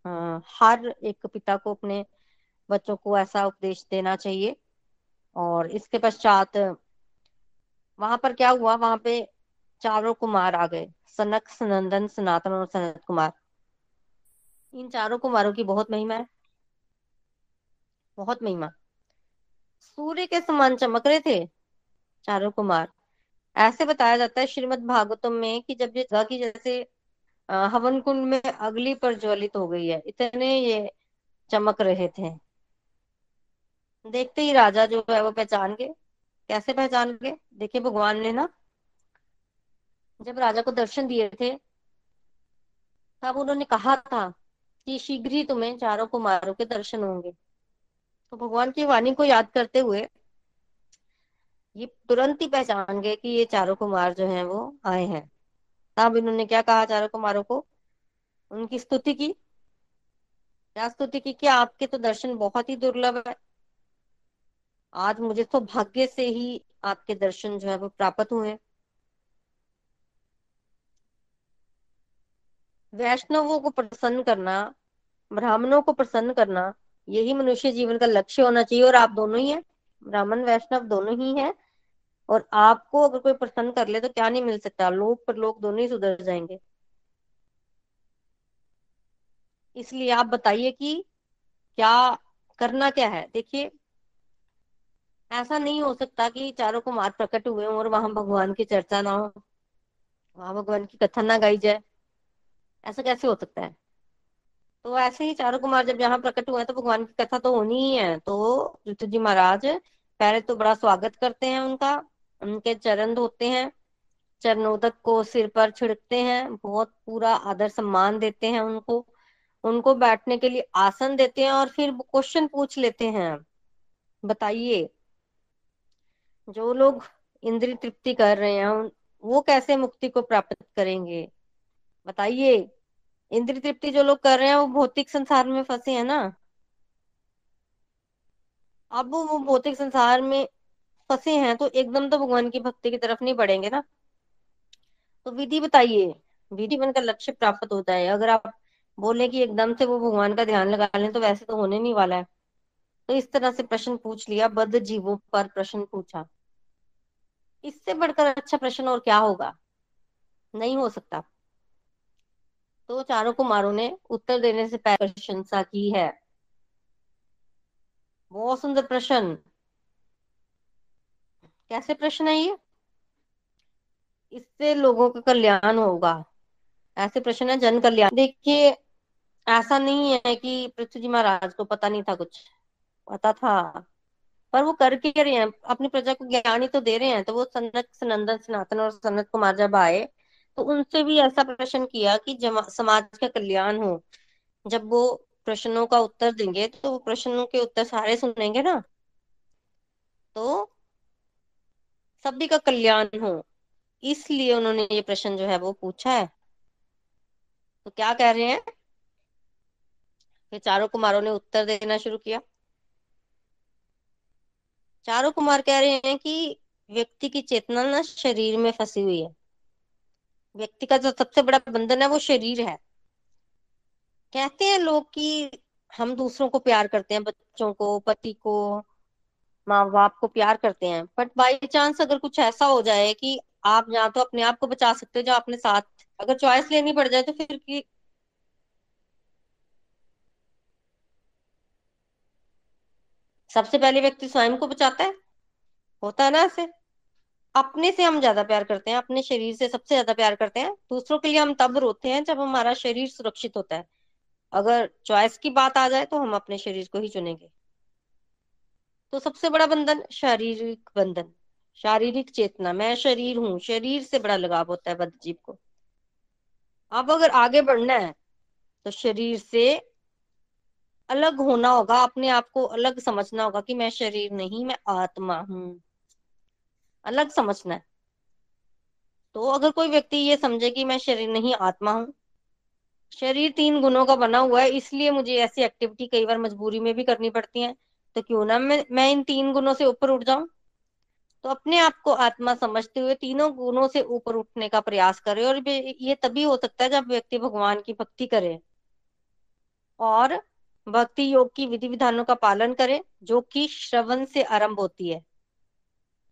आ, 0.08 0.40
हर 0.60 0.96
एक 1.04 1.26
पिता 1.26 1.58
को 1.58 1.74
अपने 1.74 2.06
बच्चों 2.70 2.96
को 2.96 3.18
ऐसा 3.18 3.46
उपदेश 3.46 3.86
देना 3.92 4.16
चाहिए। 4.16 4.56
और 5.36 5.72
इसके 5.72 5.98
पश्चात 5.98 6.58
वहाँ 8.00 8.18
पर 8.18 8.34
क्या 8.34 8.50
हुआ? 8.50 8.76
वहाँ 8.76 8.98
पे 8.98 9.32
चारों 9.82 10.14
कुमार 10.14 10.56
आ 10.56 10.68
गए। 10.68 10.94
सनक 11.08 11.48
सनंदन 11.48 12.08
सनातन 12.08 12.52
और 12.52 12.66
सनत 12.66 13.02
कुमार। 13.08 13.34
इन 14.74 14.90
चारों 14.90 15.18
कुमारों 15.18 15.54
की 15.54 15.64
बहुत 15.64 15.92
महिमा 15.92 16.16
है। 16.16 16.28
बहुत 18.18 18.44
महिमा। 18.44 18.70
सूर्य 19.82 20.26
के 20.28 20.42
समान 20.42 20.76
चमक 20.76 21.08
रहे 21.08 21.20
थे 21.20 21.46
चारों 22.24 22.52
कुमार। 22.52 22.92
ऐसे 23.58 23.86
बताया 23.86 24.18
जाता 24.18 24.42
है 24.42 24.48
श्रीमद 24.48 24.84
भागवतम 24.86 25.34
में 25.34 25.62
कि 25.64 25.76
जब 25.76 25.98
ये 25.98 26.08
की 26.14 26.40
जैसे 26.40 26.80
हवन 27.50 28.00
कुंड 28.02 28.26
में 28.26 28.42
अगली 28.42 28.94
प्रज्वलित 28.96 29.56
हो 29.56 29.68
गई 29.68 29.88
है, 29.88 30.02
इतने 30.06 30.58
ये 30.60 30.92
चमक 31.52 31.82
रहे 31.82 32.08
थे। 32.20 32.30
देखते 34.06 34.42
ही 34.42 34.52
राजा 34.54 34.86
जो 34.86 35.04
है 35.10 35.22
वो 35.24 35.32
पहचान 35.32 35.74
गए 35.76 35.88
कैसे 36.50 36.74
पहचान 36.74 37.12
गए 37.22 37.36
देखिए 37.54 37.82
भगवान 37.82 38.20
ने 38.22 38.32
ना, 38.32 38.48
जब 40.20 40.40
राजा 40.40 40.62
को 40.62 40.72
दर्शन 40.72 41.08
दिए 41.08 41.30
थे, 41.42 41.50
तब 43.24 43.38
उन्होंने 43.38 43.66
कहा 43.66 43.96
था 43.98 44.28
कि 44.88 44.98
शीघ्र 45.00 45.32
ही 45.32 45.44
तुम्हें 45.44 45.78
चारों 45.78 46.08
कुमारों 46.08 46.54
के 46.54 46.66
दर्शन 46.66 47.04
होंगे। 47.04 47.32
तो 48.34 48.38
भगवान 48.38 48.72
की 48.72 48.86
वाणी 48.86 49.14
को 49.14 49.24
याद 49.24 49.50
करते 49.50 49.80
हुए 49.80 50.08
ये 51.77 51.86
तुरंत 51.86 52.41
ही 52.41 52.48
पहचान 52.48 53.01
गए 53.01 53.15
कि 53.15 53.29
ये 53.29 53.46
चारों 53.46 53.75
कुमार 53.75 54.13
जो 54.13 54.27
हैं 54.27 54.43
वो 54.43 54.77
आए 54.86 55.05
हैं। 55.05 55.31
तब 55.98 56.17
इन्होंने 56.17 56.46
क्या 56.46 56.62
कहा 56.62 56.86
चारों 56.86 57.07
कुमारों 57.07 57.43
को? 57.43 57.65
उनकी 58.51 58.79
स्तुति 58.79 59.13
की। 59.13 59.34
क्या 60.74 60.89
स्तुति 60.89 61.19
की 61.19 61.34
कि 61.34 61.48
आपके 61.48 61.88
तो 61.88 61.98
दर्शन 61.98 62.36
बहुत 62.36 62.69
ही 62.69 62.75
दुर्लभ 62.75 63.24
है। 63.27 63.36
आज 64.93 65.19
मुझे 65.19 65.43
तो 65.43 65.60
भाग्य 65.60 66.07
से 66.07 66.27
ही 66.27 66.62
आपके 66.84 67.15
दर्शन 67.15 67.60
जो 67.60 67.69
है 67.69 67.77
वो 67.77 67.88
प्राप्त 67.88 68.31
हुए 68.31 68.57
वैष्णवों 72.93 73.60
को 73.60 73.69
प्रसन्न 73.69 74.24
करना, 74.24 74.74
ब्राह्मणों 75.34 75.81
को 75.81 75.93
प्रसन्न 75.93 76.34
करना, 76.34 76.74
यही 77.10 77.34
मनुष्य 77.34 77.72
जीवन 77.72 77.98
का 77.98 78.05
लक्ष्य 78.05 78.41
होना 78.41 78.63
चाहिए 78.63 78.86
और 78.86 78.96
आप 78.96 79.10
दोनों 79.10 79.39
ही 79.39 79.50
हैं। 79.50 79.63
ब्राह्मण, 80.03 80.43
वैष्णव 80.43 80.79
दोनों 80.79 81.17
ही 81.19 81.39
हैं। 81.39 81.67
और 82.29 82.48
आपको 82.53 83.01
अगर 83.01 83.19
कोई 83.19 83.34
प्रसन्न 83.34 83.72
कर 83.72 83.88
ले 83.88 84.00
तो 84.00 84.10
क्या 84.10 84.29
नहीं 84.29 84.41
मिल 84.43 84.60
सकता? 84.60 84.89
लोग 84.89 85.25
पर 85.25 85.36
लोग 85.36 85.62
दोनों 85.62 85.79
ही 85.79 85.88
सुधर 85.88 86.22
जाएँगे। 86.24 86.60
इसलिए 89.75 90.10
आप 90.12 90.25
बताइए 90.25 90.72
कि 90.72 90.93
क्या 91.77 92.17
करना 92.60 92.89
क्या 92.89 93.10
है? 93.10 93.27
देखिए, 93.34 93.72
ऐसा 95.31 95.57
नहीं 95.57 95.81
हो 95.81 95.93
सकता 95.93 96.27
कि 96.29 96.51
चारों 96.51 96.81
कुमार 96.81 97.10
प्रकट 97.10 97.48
हुए 97.48 97.65
और 97.65 97.88
वहाँ 97.88 98.12
भगवान 98.13 98.53
की 98.53 98.63
चर्चा 98.65 99.01
ना 99.01 99.12
हो, 99.12 99.31
वहाँ 100.38 100.53
भगवान 100.55 100.86
की 100.86 100.98
कथा 100.98 101.22
ना 101.22 101.38
गाई 101.38 101.57
जाए। 101.57 101.81
ऐसा 102.84 103.01
कैसे 103.01 103.27
हो 103.27 103.36
सकता 103.36 103.62
है? 103.62 103.75
तो 104.86 104.98
ऐसे 105.00 105.24
ही 105.24 105.34
चारों 105.34 105.60
कुमार 105.60 105.86
जब 105.86 106.01
यहाँ 106.01 106.17
प्रकट 106.19 106.50
हुए 106.50 106.63
तो 106.65 106.74
भगवान 106.74 107.05
की 107.05 107.24
कथा 107.24 107.39
तो 107.39 107.53
होनी 107.55 107.79
ही 107.84 107.96
है। 107.98 108.17
तो 108.19 108.36
ऋतु 108.88 109.05
जी 109.05 109.17
महाराज, 109.17 109.65
पहले 110.19 110.41
तो 110.41 110.55
बड़ा 110.55 110.74
स्वागत 110.74 111.15
करते 111.15 111.48
हैं 111.48 111.60
उनका। 111.60 111.96
उनके 112.41 112.74
चरण 112.75 113.13
धोते 113.15 113.50
हैं, 113.50 113.72
चरणोदक 114.41 114.94
को 115.03 115.24
सिर 115.24 115.48
पर 115.48 115.72
छिड़कते 115.72 116.22
हैं, 116.22 116.56
बहुत 116.56 116.94
पूरा 117.06 117.34
आदर 117.36 117.70
सम्मान 117.70 118.20
देते 118.20 118.48
हैं 118.48 118.62
उनको। 118.62 119.06
उनको 119.63 119.96
बैठने 119.96 120.38
के 120.38 120.50
लिए 120.50 120.67
आसन 120.75 121.15
देते 121.15 121.44
हैं 121.44 121.51
और 121.51 121.70
फिर 121.70 121.91
क्वेश्चन 121.91 122.48
पूछ 122.48 122.77
लेते 122.77 123.10
हैं। 123.10 123.38
बताइए, 124.25 124.89
जो 126.50 126.74
लोग 126.74 127.03
इंद्रिय 127.44 127.75
तृप्ति 127.75 128.13
कर 128.13 128.38
रहे 128.38 128.53
हैं 128.53 128.91
वो 129.24 129.41
कैसे 129.41 129.75
मुक्ति 129.77 130.10
को 130.10 130.22
प्राप्त 130.22 130.56
करेंगे? 130.75 131.32
बताइए, 132.08 132.70
इंद्रिय 133.32 133.60
तृप्ति 133.62 133.91
जो 133.91 134.03
लोग 134.03 134.20
कर 134.20 134.39
रहे 134.39 134.48
हैं, 134.48 134.56
वो 134.56 134.67
भौतिक 134.67 135.10
संसार 135.10 135.48
में 135.48 135.63
फंसे 135.63 135.91
हैं 135.91 136.03
ना? 136.03 136.34
अब 138.91 139.12
वो 139.12 139.38
भौतिक 139.39 139.75
संसार 139.75 140.22
में 140.22 140.48
फंसे 141.10 141.36
हैं 141.38 141.56
तो 141.58 141.68
एकदम 141.70 142.10
तो 142.10 142.18
भगवान 142.18 142.50
की 142.50 142.60
भक्ति 142.60 142.92
की 142.92 142.98
तरफ़ 142.98 143.24
नहीं 143.24 143.34
बढ़ेंगे 143.36 143.70
ना। 143.70 143.84
तो 145.26 145.32
विधि 145.32 145.60
बताइए, 145.60 146.06
विधि 146.52 146.78
बनकर 146.78 147.04
लक्ष्य 147.04 147.32
प्राप्त 147.32 147.72
होता 147.74 147.94
है। 147.94 148.08
अगर 148.08 148.30
आप 148.30 148.44
बोले 148.98 149.28
कि 149.28 149.42
एकदम 149.44 149.74
से 149.76 149.86
वो 149.86 150.00
भगवान 150.00 150.36
का 150.36 150.46
ध्यान 150.46 150.70
लगा 150.70 150.90
लें 150.98 151.12
तो 151.12 151.20
वैसे 151.20 151.46
तो 151.46 151.56
होने 151.56 151.80
नहीं 151.80 151.94
वाला 151.94 152.16
है। 152.16 152.26
तो 153.10 153.16
इस 153.16 153.32
तरह 153.32 153.52
से 153.52 153.64
प्रश्न 153.64 153.98
पूछ 153.98 154.30
लिया, 154.30 154.48
बद्ध 154.48 154.80
जीवों 154.80 155.18
पर 155.34 155.48
प्रश्न 155.48 155.86
पूछा। 155.92 156.26
इससे 157.64 157.94
बढ़कर 157.94 158.26
अच्छा 158.28 158.58
प्रश्न 158.58 158.88
और 158.88 159.00
क्या 159.00 159.18
होगा? 159.18 159.54
नहीं 160.54 160.78
हो 160.78 160.90
सकता। 160.90 161.24
तो 162.90 163.02
चारों 163.04 163.34
कुमारों 163.34 163.72
ने 163.72 163.90
उत्तर 164.10 164.40
देने 164.40 164.68
से 164.68 164.78
पहले 164.78 165.08
प्रशंसा 165.08 165.62
की 165.64 165.90
है। 165.92 166.08
बहुत 168.32 168.60
सुंदर 168.62 168.86
प्रश्न। 168.86 169.38
कैसे 171.72 171.94
प्रश्न 171.94 172.28
है 172.28 172.36
ये? 172.36 172.58
इससे 174.32 174.74
लोगों 174.76 175.10
का 175.10 175.20
कल्याण 175.20 175.78
होगा। 175.78 176.24
ऐसे 176.98 177.20
प्रश्न 177.20 177.50
है 177.50 177.58
जन 177.58 177.80
कल्याण 177.80 178.16
देखिए, 178.16 178.70
ऐसा 179.48 179.80
नहीं 179.80 180.20
है 180.26 180.36
कि 180.36 180.68
पृथ्वी 180.78 181.02
जी 181.02 181.08
महाराज 181.08 181.54
को 181.54 181.64
पता 181.64 181.90
नहीं 181.90 182.04
था 182.04 182.16
कुछ। 182.16 182.40
पता 183.08 183.34
था। 183.34 183.86
पर 184.54 184.64
वो 184.64 184.74
कर 184.74 184.96
के 184.96 185.24
रहे 185.24 185.34
हैं। 185.34 185.52
अपनी 185.66 185.88
प्रजा 185.88 186.14
को 186.14 186.26
ज्ञान 186.26 186.62
ही 186.62 186.68
तो 186.68 186.82
दे 186.82 186.98
रहे 186.98 187.10
हैं। 187.10 187.24
तो 187.24 187.34
वो 187.34 187.46
सनत 187.46 187.88
सनंदन, 187.94 188.38
सनातन 188.38 188.80
और 188.80 188.92
सनत 188.92 189.30
कुमार 189.32 189.56
जब 189.56 189.76
आए 189.76 190.08
तो 190.58 190.64
उनसे 190.64 191.04
भी 191.04 191.18
ऐसा 191.20 191.44
प्रश्न 191.44 191.86
किया 191.86 192.16
कि 192.18 192.38
समाज 192.70 193.18
का 193.22 193.28
कल्याण 193.28 193.78
हो, 193.78 194.04
जब 194.66 194.90
वो 194.90 195.02
प्रश्नों 195.46 195.86
का 195.88 196.00
उत्तर 196.00 196.32
देंगे 196.32 196.68
तो 196.68 196.92
वो 196.92 196.98
प्रश्नों 196.98 197.46
के 197.46 197.60
उत्तर 197.60 197.84
सारे 197.84 198.16
सुनेंगे 198.18 198.62
ना? 198.62 198.82
तो 200.36 200.76
सभी 202.27 202.48
का 202.48 202.57
कल्याण 202.57 203.07
हो। 203.22 203.46
इसलिए 204.03 204.53
उन्होंने 204.53 204.88
ये 204.91 205.01
प्रश्न 205.01 205.38
जो 205.38 205.46
है 205.46 205.57
वो 205.57 205.72
पूछा 205.72 206.12
है। 206.12 206.29
तो 207.86 207.91
क्या 207.91 208.13
कह 208.13 208.31
रहे 208.31 208.43
हैं? 208.43 208.62
फिर 210.51 210.60
चारों 210.60 210.88
कुमारों 210.88 211.22
ने 211.22 211.29
उत्तर 211.29 211.65
देना 211.65 211.98
शुरू 211.98 212.17
किया। 212.17 212.41
चारों 215.05 215.31
कुमार 215.31 215.62
कह 215.62 215.79
रहे 215.79 215.89
हैं 215.89 216.17
कि 216.17 216.60
व्यक्ति 216.89 217.29
की 217.29 217.41
चेतना 217.41 217.84
ना 217.84 218.01
शरीर 218.01 218.57
में 218.57 218.72
फंसी 218.72 219.01
हुई 219.01 219.22
है। 219.22 219.36
व्यक्ति 220.55 220.86
का 220.86 220.98
जो 220.98 221.12
सबसे 221.12 221.41
बड़ा 221.41 221.60
बंधन 221.69 222.01
है 222.01 222.07
वो 222.07 222.19
शरीर 222.19 222.62
है। 222.62 222.77
कहते 224.34 224.65
हैं 224.65 224.79
लोग 224.79 225.13
कि 225.13 225.51
हम 225.98 226.15
दूसरों 226.15 226.50
को 226.50 226.60
प्यार 226.60 226.88
करते 226.88 227.13
हैं, 227.13 227.24
बच्चों 227.24 227.74
को, 227.74 228.00
पति 228.00 228.34
को 228.34 228.87
माँ 229.68 229.90
बाप 229.92 230.16
को 230.22 230.28
प्यार 230.30 230.58
करते 230.58 230.88
हैं। 230.88 231.04
बट 231.18 231.32
बाई 231.38 231.58
चांस 231.66 232.02
अगर 232.02 232.18
कुछ 232.20 232.40
ऐसा 232.42 232.66
हो 232.68 232.82
जाए 232.84 233.14
कि 233.16 233.40
आप 233.68 233.86
या 233.92 234.08
तो 234.10 234.22
अपने 234.22 234.42
आप 234.44 234.58
को 234.60 234.68
बचा 234.68 234.94
सकते 234.94 235.20
हो 235.20 235.24
जो 235.24 235.34
अपने 235.34 235.58
साथ, 235.58 235.82
अगर 236.20 236.38
चॉइस 236.38 236.72
लेनी 236.72 236.92
पड़ 236.94 237.08
जाए 237.08 237.22
तो 237.24 237.32
फिर 237.34 237.58
की 237.58 237.84
सबसे 243.52 243.78
पहले 243.78 244.02
व्यक्ति 244.02 244.28
स्वयं 244.28 244.56
को 244.58 244.68
बचाता 244.68 245.04
है। 245.04 245.14
होता 246.04 246.24
है 246.24 246.32
ना 246.32 246.40
ऐसे। 246.42 246.68
अपने 247.56 247.92
से 247.92 248.04
हम 248.04 248.20
ज़्यादा 248.20 248.44
प्यार 248.44 248.64
करते 248.66 248.92
हैं, 248.92 248.98
अपने 248.98 249.22
शरीर 249.24 249.56
से 249.56 249.68
सबसे 249.70 249.96
ज़्यादा 249.96 250.14
प्यार 250.14 250.36
करते 250.36 250.60
हैं। 250.60 250.74
दूसरों 250.92 251.20
के 251.20 251.28
लिए 251.28 251.40
हम 251.40 251.54
तब 251.60 251.78
रोते 251.80 252.10
हैं 252.10 252.24
जब 252.26 252.42
हमारा 252.42 252.74
शरीर 252.76 253.10
सुरक्षित 253.10 253.58
होता 253.58 253.76
है। 253.76 253.86
अगर 254.54 254.90
चॉइस 255.06 255.38
की 255.38 255.52
बात 255.54 255.78
आ 255.78 255.88
जाए 255.90 256.06
तो 256.08 256.20
हम 256.20 256.36
अपने 256.36 256.58
शरीर 256.60 256.90
को 256.92 257.00
ही 257.00 257.10
चुनेंगे। 257.10 257.50
तो 259.14 259.20
सबसे 259.20 259.50
बड़ा 259.50 259.66
बंधन 259.66 260.04
शारीरिक 260.12 260.90
बंधन, 260.96 261.32
शारीरिक 261.80 262.30
चेतना। 262.30 262.74
मैं 262.74 262.94
शरीर 262.96 263.38
हूँ, 263.38 263.60
शरीर 263.60 264.04
से 264.04 264.20
बड़ा 264.20 264.36
लगाव 264.38 264.66
होता 264.68 264.90
है 264.92 264.98
बद्धजीव 264.98 265.36
को। 265.44 265.58
अब 266.92 267.12
अगर 267.12 267.30
आगे 267.36 267.62
बढ़ना 267.62 267.94
है 267.94 268.14
तो 268.86 268.92
शरीर 268.92 269.38
से 269.40 269.76
अलग 271.10 271.40
होना 271.40 271.70
होगा, 271.70 272.02
अपने 272.04 272.30
आप 272.30 272.50
को 272.50 272.64
अलग 272.64 273.00
समझना 273.00 273.44
होगा 273.44 273.62
कि 273.62 273.74
मैं 273.74 273.90
शरीर 273.90 274.32
नहीं, 274.32 274.66
मैं 274.66 274.78
आत्मा 274.90 275.38
हूँ। 275.42 275.80
अलग 277.06 277.30
समझना 277.30 277.74
है। 277.74 277.84
तो 279.36 279.50
अगर 279.50 279.72
कोई 279.72 279.88
व्यक्ति 279.88 280.18
ये 280.18 280.38
समझे 280.38 280.70
कि 280.70 280.84
मैं 280.86 280.98
शरीर 280.98 281.30
नहीं, 281.30 281.54
आत्मा 281.56 281.92
हूँ, 281.92 282.14
शरीर 283.12 283.52
तीन 283.52 283.82
गुणों 283.82 284.06
का 284.06 284.16
बना 284.16 284.40
हुआ 284.40 284.62
है, 284.62 284.70
इसलिए 284.70 285.12
मुझे 285.12 285.36
ऐसी 285.36 285.64
एक्टिविटी 285.64 286.08
कई 286.08 286.26
बार 286.26 286.38
मजबूरी 286.38 286.80
में 286.80 286.94
भी 286.94 287.04
करनी 287.04 287.30
पड़ती 287.30 287.62
है। 287.62 287.76
तो 288.16 288.22
क्यों 288.22 288.46
ना 288.46 288.60
मैं 288.60 288.86
मैं 288.92 289.12
इन 289.12 289.24
तीन 289.24 289.54
गुणों 289.54 289.74
से 289.74 289.86
ऊपर 289.86 290.10
उठ 290.10 290.24
जाऊँ? 290.24 290.50
तो 291.44 291.50
अपने 291.50 291.80
आप 291.80 291.94
को 292.04 292.12
आत्मा 292.12 292.56
समझते 292.56 293.00
हुए 293.00 293.16
तीनों 293.16 293.54
गुणों 293.54 293.88
से 293.88 294.02
ऊपर 294.02 294.36
उठने 294.36 294.70
का 294.70 294.80
प्रयास 294.80 295.20
करे 295.20 295.46
और 295.46 295.70
ये 295.70 296.16
तभी 296.16 296.44
हो 296.44 296.58
सकता 296.58 296.84
है 296.84 296.90
जब 296.90 297.08
व्यक्ति 297.08 297.38
भगवान 297.38 297.82
की 297.82 297.94
भक्ति 297.94 298.28
करे। 298.28 298.60
और 300.00 300.42
भक्ति 300.88 301.34
योग 301.34 301.54
की 301.56 301.66
विधि 301.66 301.88
विधानों 301.88 302.24
का 302.24 302.34
पालन 302.34 302.74
करे, 302.74 303.04
जो 303.24 303.42
कि 303.42 303.68
श्रवण 303.68 304.26
से 304.26 304.44
आरंभ 304.44 304.80
होती 304.80 305.10
है। 305.10 305.26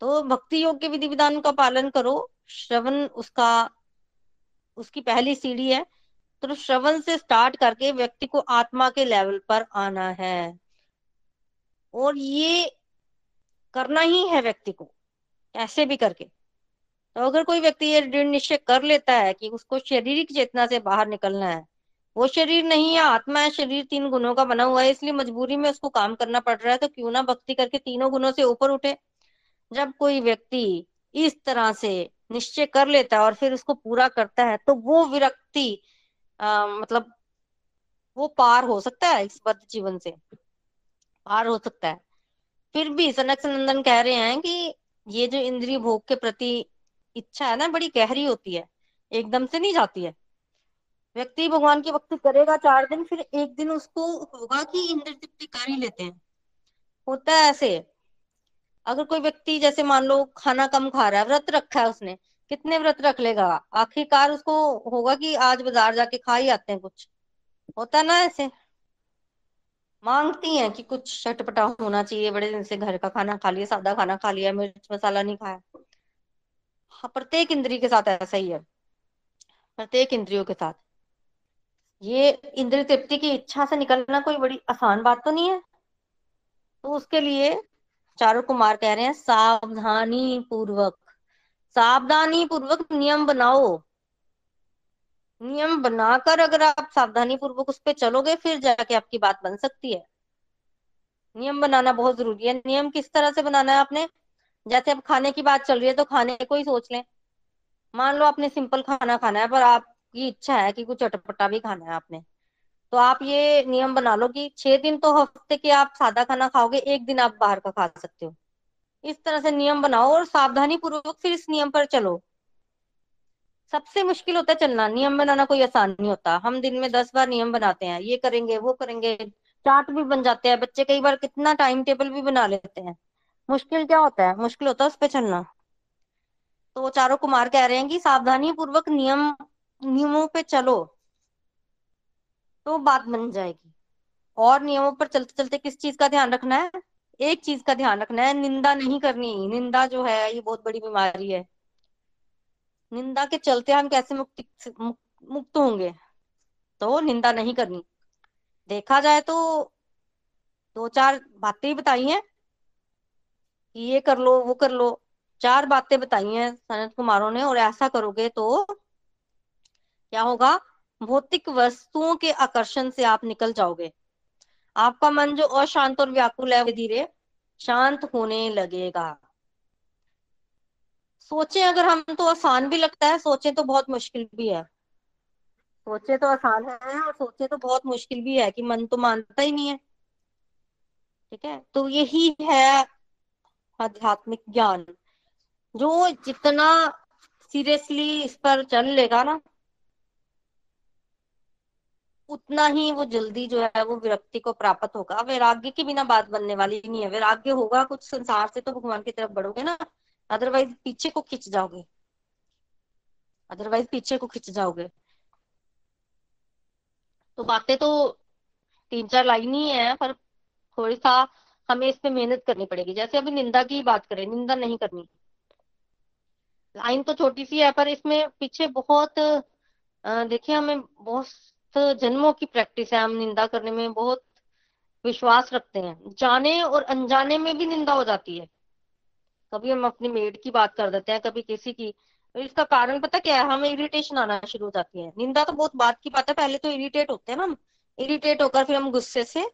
तो 0.02 0.24
भक्ति 0.24 0.64
योग 0.64 0.80
के 0.80 0.88
विधि 0.88 1.08
विधान 1.08 1.42
का 1.42 1.52
पालन 1.52 1.90
करो, 1.90 2.32
श्रवण 2.48 2.94
उसका, 2.94 3.70
उसकी 4.78 5.02
पहली 5.02 5.36
सीढ़ी 5.36 5.72
है। 5.72 5.86
तो 6.42 6.56
श्रवण 6.56 7.02
से 7.02 7.18
स्टार्ट 7.18 7.56
करके 7.56 7.92
व्यक्ति 7.92 8.26
को 8.26 8.40
आत्मा 8.40 8.90
के 8.90 9.06
लेवल 9.06 9.42
पर 9.50 9.66
आना 9.76 10.10
है। 10.10 10.65
और 11.96 12.18
ये 12.18 12.70
करना 13.74 14.02
ही 14.02 14.28
है 14.28 14.42
व्यक्ति 14.42 14.72
को 14.72 14.86
कैसे 15.56 15.86
भी 15.86 15.98
करके। 15.98 16.24
तो 16.24 17.22
अगर 17.22 17.44
कोई 17.44 17.60
व्यक्ति 17.60 17.86
ये 17.86 18.02
दृढ़ 18.02 18.28
निश्चय 18.28 18.58
कर 18.58 18.84
लेता 18.84 19.14
है 19.14 19.34
कि 19.34 19.50
उसको 19.50 19.80
शारीरिक 19.80 20.34
चेतना 20.34 20.66
से 20.68 20.80
बाहर 20.82 21.08
निकलना 21.08 21.50
है 21.50 21.64
वो 22.16 22.28
शरीर 22.28 22.64
नहीं 22.66 22.94
है 22.94 23.02
आत्मा 23.02 23.40
है 23.40 23.50
शरीर 23.52 23.86
तीन 23.86 24.10
गुणों 24.10 24.34
का 24.36 24.46
बना 24.46 24.64
हुआ 24.64 24.82
है 24.82 24.90
इसलिए 24.92 25.12
मजबूरी 25.14 25.56
में 25.58 25.70
उसको 25.70 25.90
काम 25.90 26.16
करना 26.16 26.40
पड़ 26.40 26.58
रहा 26.58 26.72
है 26.72 26.78
तो 26.78 26.88
क्यों 26.88 27.12
ना 27.12 27.22
भक्ति 27.24 27.54
करके 27.54 27.78
तीनों 27.78 28.10
गुणों 28.12 28.32
से 28.32 28.44
ऊपर 28.44 28.72
उठे। 28.72 28.96
जब 29.72 29.94
कोई 30.00 30.20
व्यक्ति 30.22 30.86
इस 31.16 31.36
तरह 31.46 31.72
से 31.74 31.92
निश्चय 32.32 32.66
कर 32.66 32.88
लेता 32.88 33.18
है 33.18 33.24
और 33.24 33.34
फिर 33.34 33.54
उसको 33.54 33.74
पूरा 33.74 34.08
करता 34.10 34.46
है 34.46 34.58
तो 34.58 34.76
वो 34.76 35.06
विरक्ति 35.06 35.82
आ, 36.40 36.68
मतलब 36.68 37.12
वो 38.18 38.28
पार 38.28 38.64
हो 38.64 38.80
सकता 38.82 39.08
है 39.08 39.26
इस 39.26 39.42
बद्ध 39.48 39.60
जीवन 39.72 39.98
से। 39.98 40.14
पार 41.26 41.48
हो 41.48 41.58
सकता 41.58 41.88
है। 41.88 42.02
फिर 42.76 42.90
भी 42.90 43.12
सनक 43.12 43.40
सनंदन 43.40 43.82
कह 43.82 44.02
रहे 44.02 44.14
हैं 44.14 44.42
कि 44.42 44.74
ये 45.08 45.28
जो 45.28 45.38
इंद्रिय 45.38 45.78
भोग 45.78 46.08
के 46.08 46.16
प्रति 46.16 46.66
इच्छा 47.16 47.48
है 47.48 47.56
ना, 47.56 47.68
बड़ी 47.68 47.88
गहरी 47.88 48.26
होती 48.26 48.54
है, 48.54 48.66
एकदम 49.12 49.46
से 49.46 49.60
नहीं 49.60 49.74
जाती 49.74 50.04
है। 50.04 50.14
व्यक्ति 51.16 51.48
भगवान 51.48 51.82
की 51.82 51.92
भक्ति 51.92 52.16
करेगा 52.16 52.58
चार 52.58 52.86
दिन, 52.86 53.04
फिर 53.04 53.20
एक 53.20 53.56
दिन 53.56 53.72
उसको 53.72 54.08
होगा 54.18 54.64
कि 54.64 54.92
इंद्र 54.92 55.12
तृप्ति 55.12 55.46
कर 55.46 55.70
ही 55.70 55.76
लेते 55.76 56.04
हैं। 56.04 56.22
होता 57.08 57.34
है 57.34 57.50
ऐसे। 57.50 57.86
अगर 58.86 59.04
कोई 59.04 59.20
व्यक्ति, 59.20 59.60
जैसे 59.60 59.84
मान 59.84 60.06
लो, 60.06 60.24
खाना 60.38 60.68
कम 60.68 60.90
खा 60.90 61.10
रहा 61.10 61.22
है, 61.22 61.28
व्रत 61.28 61.50
रखा 61.50 61.82
है 61.82 61.90
उसने, 61.90 62.18
कितने 62.50 62.78
व्रत 62.78 63.02
रख 63.02 63.20
लेगा? 63.20 63.48
आखिरकार 63.74 64.32
उसको 64.32 64.56
होगा 64.90 65.16
कि 65.16 65.36
आज 65.36 65.62
बाज़ार 65.62 65.96
जाके 65.96 66.18
खा 66.18 66.36
ही 66.36 66.50
आते 66.50 66.72
हैं 66.72 66.82
कुछ। 66.82 67.08
होता 67.78 68.02
ना 68.02 68.20
ऐसे? 68.20 68.50
मांगती 70.06 70.56
हैं 70.56 70.72
कि 70.72 70.84
कुछ 70.84 71.24
चटपटा 71.24 71.64
होना 71.64 72.04
चाहिए, 72.04 72.32
बड़े 72.32 72.50
दिन 72.50 72.64
से 72.64 72.78
घर 72.78 72.98
का 72.98 73.10
खाना 73.10 73.38
खा 73.38 73.50
लिया, 73.50 73.66
सादा 73.66 73.94
खाना 73.94 74.16
खा 74.16 74.32
लिया, 74.32 74.54
मिर्च 74.54 74.88
मसाला 74.92 75.24
नहीं 75.24 75.38
खाया। 75.38 75.62
हाँ 76.90 77.12
प्रत्येक 77.14 77.52
इंद्री 77.52 77.78
के 77.78 77.90
साथ 77.90 78.08
ऐसा 78.08 78.38
ही 78.38 78.50
है। 78.50 78.60
प्रत्येक 79.78 80.14
इंद्रियों 80.14 80.44
के 80.46 80.54
साथ। 80.54 80.74
ये 82.02 82.32
इंद्रिय 82.32 82.84
तृप्ति 82.84 83.18
की 83.18 83.32
इच्छा 83.32 83.66
से 83.66 83.76
निकलना 83.76 84.20
कोई 84.20 84.38
बड़ी 84.38 84.62
आसान 84.70 85.04
बात 85.04 85.22
तो 85.26 85.32
नहीं 85.32 85.50
है। 85.50 85.62
तो 86.84 86.90
उसके 86.90 87.20
लिए 87.20 87.64
चारों 88.18 88.42
कुमार 88.42 88.76
कह 88.76 88.94
रहे 88.94 89.06
हैं 89.06 89.14
सावधानी 89.14 90.46
पूर्वक 90.50 90.98
सावधानी 91.76 92.46
पूर्वक 92.46 92.92
नियम 92.92 93.26
बनाओ। 93.26 93.82
नियम 95.42 95.82
बनाकर 95.82 96.40
अगर 96.40 96.62
आप 96.64 96.90
सावधानी 96.96 97.36
पूर्वक 97.38 97.70
उस 97.70 97.80
पर 97.80 97.92
चलोगे, 97.94 98.36
फिर 98.36 98.60
जाके 98.60 98.96
आपकी 98.96 99.18
बात 99.18 99.40
बन 99.44 99.56
सकती 99.56 99.94
है। 99.94 100.06
नियम 101.36 101.62
बनाना 101.62 101.94
बहुत 101.94 102.18
ज़रूरी 102.18 102.48
है। 102.48 102.54
नियम 102.58 102.90
किस 102.90 103.12
तरह 103.14 103.32
से 103.32 103.42
बनाना 103.44 103.72
है 103.72 103.78
आपने? 103.78 104.08
जैसे 104.66 104.92
अब 104.92 105.02
खाने 105.02 105.32
की 105.32 105.42
बात 105.42 105.64
चल 105.64 105.80
रही 105.80 105.88
है 105.88 105.94
तो 105.94 106.04
खाने 106.04 106.36
को 106.50 106.56
ही 106.56 106.64
सोच 106.64 106.88
लें। 106.92 107.04
मान 107.94 108.16
लो 108.16 108.26
आपने 108.26 108.50
सिंपल 108.50 108.82
खाना 108.82 109.18
खाना 109.18 109.40
है, 109.40 109.48
पर 109.48 109.62
आपकी 109.62 110.28
इच्छा 110.28 110.58
है 110.58 110.72
कि 110.72 110.84
कुछ 110.84 111.00
चटपटा 111.00 111.48
भी 111.48 111.60
खाना 111.60 111.86
है 111.86 111.94
आपने। 111.94 112.22
तो 112.94 112.98
आप 112.98 113.20
ये 113.22 113.64
नियम 113.66 113.96
बना 113.96 114.16
लो 114.16 114.28
कि 114.28 114.50
छह 114.58 114.78
दिन 114.78 114.98
तो 114.98 115.14
हफ़्ते 115.14 115.58
के 115.58 115.72
आप 115.72 115.94
सादा 116.00 116.24
खाना 116.24 116.48
खाओगे, 116.48 116.78
एक 116.78 117.06
दिन 117.06 117.20
आप 117.20 117.36
बाहर 117.40 117.60
का 117.60 117.72
खा 117.72 117.88
सकते 117.98 118.26
हो। 118.26 118.36
इस 119.04 119.24
तरह 119.24 119.40
से 119.40 119.52
नियम 119.52 119.82
बनाओ 119.82 120.14
और 120.14 120.26
सावधानी 120.26 120.78
पूर्वक 120.78 121.16
फिर 121.22 121.34
इस 121.34 121.46
नियम 121.50 121.70
पर 121.70 121.86
चलो। 121.86 122.22
सबसे 123.72 124.04
मुश्किल 124.04 124.36
होता 124.36 124.54
है 124.54 124.58
चलना, 124.60 124.88
नियम 124.88 125.18
बनाना 125.18 125.46
कोई 125.46 125.62
आसान 125.62 125.92
नहीं 125.92 126.10
होता। 126.10 126.42
हम 126.44 126.62
दिन 126.62 126.80
में 126.80 126.92
दस 126.92 127.12
बार 127.16 127.28
नियम 127.28 127.52
बनाते 127.52 127.86
हैं, 127.86 128.00
ये 128.02 128.18
करेंगे, 128.18 128.58
वो 128.58 128.74
करेंगे, 128.74 129.16
चार्ट 129.66 129.92
भी 129.92 130.04
बन 130.04 130.24
जाते 130.24 130.50
हैं, 130.50 130.60
बच्चे 130.60 130.84
कई 130.84 131.02
बार 131.02 131.16
कितना 131.16 131.54
टाइम 131.54 131.84
टेबल 131.84 132.10
भी 132.10 132.22
बना 132.22 132.48
लेते 132.48 132.82
हैं। 132.82 132.98
मुश्किल 133.50 133.86
क्या 133.86 134.00
होता 134.00 134.28
है? 134.28 134.36
मुश्किल 134.38 134.68
होता 134.68 134.84
है 134.86 134.90
उस 134.90 134.96
पर 134.96 135.08
चलना। 135.08 135.46
तो 136.76 136.90
चारों 136.90 137.18
कुमार 137.18 137.50
कह 137.50 137.66
रहे 137.66 137.78
हैं 137.78 137.88
कि 137.90 138.00
सावधानी 138.00 138.52
पूर्वक 138.52 138.90
नियम, 138.90 139.36
नियमों 139.86 140.28
पे 140.28 140.42
चलो 140.42 140.98
तो 142.66 142.78
बात 142.78 143.06
बन 143.06 143.32
जाएगी। 143.32 143.74
और 144.38 144.62
नियमों 144.62 144.92
पर 144.92 145.08
चलते 145.08 145.34
चलते 145.38 145.58
किस 145.58 145.80
चीज़ 145.80 145.98
का 145.98 146.08
ध्यान 146.08 146.34
रखना 146.34 146.56
है? 146.56 146.72
एक 147.20 147.44
चीज़ 147.44 147.64
का 147.64 147.74
ध्यान 147.74 148.02
रखना 148.02 148.22
है, 148.24 148.34
निंदा 148.34 148.76
नहीं 148.76 149.00
करनी। 149.00 149.48
निंदा 149.48 149.86
जो 149.86 150.04
है, 150.04 150.34
ये 150.34 150.42
बहुत 150.42 150.66
बड़ी 150.66 150.80
बीमारी 150.80 151.32
है। 151.32 151.55
निंदा 152.96 153.26
के 153.26 153.38
चलते 153.38 153.72
हम 153.72 153.88
कैसे 153.88 154.16
मुक्त 154.16 154.44
मुक्त 155.24 155.58
होंगे? 155.58 155.94
तो 156.82 157.00
निंदा 157.00 157.32
नहीं 157.32 157.54
करनी। 157.54 157.84
देखा 158.70 159.00
जाए 159.00 159.22
तो 159.22 159.36
दो 160.76 160.88
चार 160.88 161.20
बातें 161.40 161.76
बताई 161.76 162.06
हैं 162.08 162.22
कि 163.76 163.82
ये 163.82 164.00
कर 164.00 164.18
लो, 164.18 164.40
वो 164.42 164.54
कर 164.54 164.72
लो। 164.72 165.02
चार 165.42 165.66
बातें 165.66 166.00
बताई 166.00 166.34
हैं 166.34 166.56
सनत 166.56 166.94
कुमारों 166.98 167.32
ने 167.32 167.44
और 167.44 167.58
ऐसा 167.58 167.88
करोगे 167.88 168.30
तो 168.30 168.66
क्या 170.14 170.22
होगा? 170.22 170.60
भौतिक 171.02 171.50
वस्तुओं 171.50 172.16
के 172.16 172.32
आकर्षण 172.32 172.90
से 172.90 173.04
आप 173.04 173.24
निकल 173.24 173.54
जाओगे। 173.54 173.92
आपका 174.76 175.10
मन 175.10 175.36
जो 175.36 175.44
अशांत 175.44 176.00
और 176.00 176.12
व्याकुल 176.12 176.54
है 176.54 176.72
धीरे 176.72 177.08
शांत 177.60 178.04
होने 178.14 178.50
लगेगा। 178.50 179.18
सोचे, 181.26 181.62
अगर 181.62 181.86
हम 181.86 182.02
तो 182.02 182.26
आसान 182.28 182.70
भी 182.70 182.78
लगता 182.78 183.08
है, 183.08 183.18
सोचे 183.20 183.52
तो 183.52 183.64
बहुत 183.64 183.90
मुश्किल 183.90 184.30
भी 184.36 184.48
है। 184.48 184.64
सोचे 185.88 186.18
तो 186.18 186.28
आसान 186.28 186.66
है 186.66 187.02
और 187.02 187.14
सोचे 187.14 187.48
तो 187.48 187.58
बहुत 187.58 187.86
मुश्किल 187.86 188.22
भी 188.22 188.38
है 188.38 188.52
कि 188.52 188.62
मन 188.62 188.86
तो 188.86 188.98
मानता 188.98 189.42
ही 189.42 189.52
नहीं 189.52 189.68
है। 189.68 189.78
ठीक 191.32 191.46
है? 191.46 191.66
तो 191.74 191.90
यही 191.90 192.36
है 192.42 192.88
आध्यात्मिक 193.80 194.42
ज्ञान। 194.50 194.86
जो 195.76 196.10
जितना 196.10 196.94
सीरियसली 197.52 198.22
इस 198.24 198.36
पर 198.36 198.64
चल 198.64 198.86
लेगा 198.86 199.24
ना, 199.24 199.42
उतना 202.30 202.66
ही 202.66 202.92
वो 202.92 203.06
जल्दी 203.06 203.48
जो 203.48 203.62
है 203.62 203.84
वो 203.84 203.96
विरक्ति 203.96 204.40
को 204.40 204.54
प्राप्त 204.54 204.96
होगा। 204.96 205.22
वैराग्य 205.22 205.72
के 205.72 205.84
बिना 205.84 206.04
बात 206.04 206.30
बनने 206.30 206.56
वाली 206.56 206.82
नहीं 206.86 207.02
है। 207.02 207.10
वैराग्य 207.10 207.52
होगा 207.52 207.84
कुछ 207.84 208.04
संसार 208.04 208.48
से 208.48 208.62
तो 208.62 208.72
भगवान 208.72 209.02
की 209.02 209.12
तरफ़ 209.12 209.32
बढ़ोगे 209.32 209.64
ना 209.64 209.78
अदरवाइज़ 210.30 210.74
पीछे 210.84 211.10
को 211.10 211.22
खिंच 211.22 211.48
जाओगे। 211.50 211.86
अदरवाइज़ 213.50 213.88
पीछे 213.88 214.18
को 214.18 214.28
खिंच 214.28 214.50
जाओगे। 214.50 214.88
तो 217.38 217.44
बातें 217.44 217.76
तो 217.78 217.90
तीन 218.92 219.08
चार 219.08 219.26
लाइन 219.26 219.54
ही 219.54 219.70
है, 219.70 219.96
पर 219.96 220.14
थोड़ी 220.14 220.96
सा 220.96 221.28
हमें 221.70 221.88
इस 221.88 221.98
पे 221.98 222.10
मेहनत 222.10 222.44
करनी 222.48 222.66
पड़ेगी। 222.66 222.94
जैसे 222.94 223.18
अभी 223.18 223.32
निंदा 223.32 223.64
की 223.64 223.82
बात 223.84 224.06
करें, 224.06 224.26
निंदा 224.28 224.56
नहीं 224.56 224.78
करनी। 224.78 225.08
लाइन 226.76 227.04
तो 227.04 227.14
छोटी 227.14 227.46
सी 227.46 227.60
है, 227.60 227.72
पर 227.72 227.88
इसमें 227.88 228.28
पीछे 228.40 228.68
बहुत 228.70 229.20
देखिए, 230.06 230.56
हमें 230.56 230.82
बहुत 230.82 231.28
जन्मों 232.02 232.32
की 232.34 232.46
प्रैक्टिस 232.46 232.94
है। 232.94 233.00
हम 233.00 233.12
निंदा 233.12 233.46
करने 233.48 233.72
में 233.72 233.94
बहुत 233.94 234.24
विश्वास 235.06 235.54
रखते 235.54 235.80
हैं। 235.80 236.12
जाने 236.20 236.62
और 236.62 236.84
अनजाने 236.84 237.38
में 237.38 237.58
भी 237.58 237.66
निंदा 237.66 237.94
हो 237.94 238.04
जाती 238.04 238.38
है। 238.38 238.48
कभी 239.54 239.72
हम 239.72 239.86
अपनी 239.86 240.08
मेड 240.08 240.42
की 240.42 240.52
बात 240.52 240.74
कर 240.76 240.90
देते 240.90 241.12
हैं, 241.12 241.22
कभी 241.22 241.42
किसी 241.42 241.74
की। 241.74 241.94
इसका 242.36 242.64
कारण 242.64 243.00
पता 243.00 243.20
क्या 243.20 243.36
है? 243.38 243.50
हमें 243.50 243.70
इरिटेशन 243.70 244.18
आना 244.18 244.40
शुरू 244.48 244.66
हो 244.66 244.72
जाती 244.76 245.04
है। 245.04 245.12
निंदा 245.18 245.44
तो 245.44 245.54
बहुत 245.54 245.76
बात 245.76 246.00
की 246.04 246.10
बात 246.10 246.30
है, 246.30 246.36
पहले 246.36 246.58
तो 246.58 246.70
इरिटेट 246.70 247.12
होते 247.12 247.32
हैं 247.32 247.38
ना 247.38 247.44
हम। 247.44 247.58
इरिटेट 248.00 248.42
होकर 248.42 248.64
फिर 248.64 248.76
हम 248.76 248.92
गुस्से 248.92 249.24
से 249.24 249.46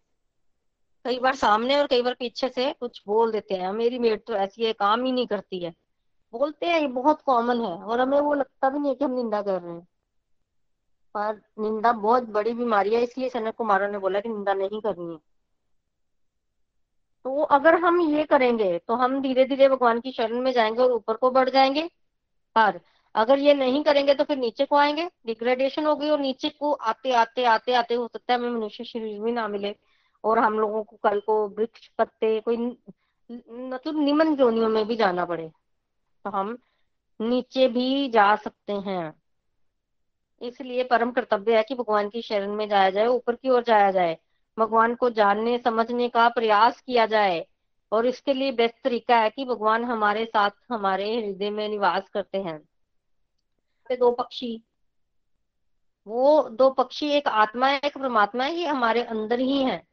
कई 1.05 1.19
बार 1.19 1.35
सामने 1.35 1.77
और 1.77 1.87
कई 1.87 2.01
बार 2.01 2.13
पीछे 2.13 2.49
से 2.49 2.73
कुछ 2.73 3.01
बोल 3.07 3.31
देते 3.31 3.55
हैं। 3.55 3.71
मेरी 3.71 3.99
मेड 3.99 4.23
तो 4.27 4.33
ऐसी 4.33 4.65
है, 4.65 4.73
काम 4.73 5.03
ही 5.05 5.11
नहीं 5.11 5.27
करती 5.27 5.59
है। 5.59 5.73
बोलते 6.33 6.65
हैं, 6.65 6.79
ये 6.79 6.87
बहुत 6.87 7.21
कॉमन 7.21 7.61
है 7.61 7.73
और 7.83 8.01
हमें 8.01 8.19
वो 8.19 8.33
लगता 8.33 8.69
भी 8.69 8.79
नहीं 8.79 8.89
है 8.89 8.95
कि 8.95 9.05
हम 9.05 9.11
निंदा 9.11 9.41
कर 9.41 9.61
रहे 9.61 9.73
हैं। 9.73 9.87
पर 11.17 11.41
निंदा 11.59 11.91
बहुत 11.91 12.23
बड़ी 12.23 12.53
बीमारी 12.53 12.95
है, 12.95 13.03
इसलिए 13.03 13.29
सनत 13.29 13.55
कुमारों 13.55 13.91
ने 13.91 13.97
बोला 13.97 14.19
कि 14.19 14.29
निंदा 14.29 14.53
नहीं 14.53 14.81
करनी 14.81 15.13
है। 15.13 15.30
तो 17.25 17.41
अगर 17.51 17.75
हम 17.75 17.99
ये 18.01 18.23
करेंगे 18.23 18.77
तो 18.77 18.95
हम 18.95 19.21
धीरे 19.21 19.45
धीरे 19.45 19.67
भगवान 19.69 19.99
की 19.99 20.11
शरण 20.11 20.39
में 20.41 20.51
जाएँगे 20.51 20.81
और 20.83 20.91
ऊपर 20.91 21.15
को 21.15 21.31
बढ़ 21.31 21.49
जाएँगे। 21.49 21.83
पर 22.55 22.79
अगर 23.15 23.39
ये 23.39 23.53
नहीं 23.53 23.83
करेंगे 23.83 24.13
तो 24.13 24.23
फिर 24.23 24.37
नीचे 24.37 24.65
को 24.65 24.75
आएँगे। 24.75 25.09
डिग्रेडेशन 25.25 25.85
होगी 25.85 26.09
और 26.09 26.19
नीचे 26.19 26.49
को 26.49 26.71
आते 26.73 27.11
आते 27.13 27.43
आते 27.45 27.73
आते 27.73 27.93
हो 27.93 28.07
सकता 28.07 28.33
है 28.33 28.39
हमें 28.39 28.49
मनुष्य 28.49 28.83
शरीर 28.83 29.19
भी 29.21 29.31
ना 29.31 29.47
मिले। 29.47 29.75
और 30.23 30.39
हम 30.39 30.59
लोगों 30.59 30.83
को 30.83 30.97
कल 31.03 31.19
को 31.19 31.47
वृक्ष, 31.49 31.87
पत्ते, 31.97 32.39
कोई 32.39 32.57
मतलब 33.29 34.03
निमन 34.03 34.35
जोनियों 34.35 34.69
में 34.69 34.85
भी 34.87 34.95
जाना 34.95 35.25
पड़े। 35.25 35.47
तो 36.25 36.29
हम 36.29 36.57
नीचे 37.19 37.67
भी 37.67 38.09
जा 38.09 38.35
सकते 38.35 38.73
हैं। 38.73 39.13
इसलिए 40.41 40.83
परम 40.83 41.11
कर्तव्य 41.11 41.57
है 41.57 41.63
कि 41.63 41.75
भगवान 41.75 42.09
की 42.09 42.21
शरण 42.21 42.53
में 42.55 42.67
जाया 42.69 42.89
जाए, 42.89 43.07
ऊपर 43.07 43.35
की 43.35 43.49
ओर 43.49 43.63
जाया 43.63 43.91
जाए। 43.91 44.17
भगवान 44.59 44.95
को 44.95 45.09
जानने 45.09 45.57
समझने 45.57 46.09
का 46.09 46.29
प्रयास 46.29 46.81
किया 46.81 47.05
जाए 47.05 47.47
और 47.91 48.05
इसके 48.05 48.33
लिए 48.33 48.51
बेस्ट 48.51 48.75
तरीका 48.83 49.17
है 49.17 49.29
कि 49.29 49.45
भगवान 49.45 49.83
हमारे 49.83 50.25
साथ 50.25 50.49
हमारे 50.71 51.25
हृदय 51.25 51.49
में 51.49 51.69
निवास 51.69 52.09
करते 52.09 52.37
हैं। 52.37 52.61
दो 53.91 54.11
पक्षी। 54.11 54.63
वो 56.07 56.49
दो 56.49 56.69
पक्षी 56.69 57.09
एक 57.09 57.27
आत्मा 57.27 57.67
है 57.67 57.79
एक 57.83 57.97
परमात्मा 57.97 58.43
है 58.43 58.55
ये 58.55 58.67
हमारे 58.67 59.03
अंदर 59.03 59.39
ही 59.39 59.63
है। 59.63 59.87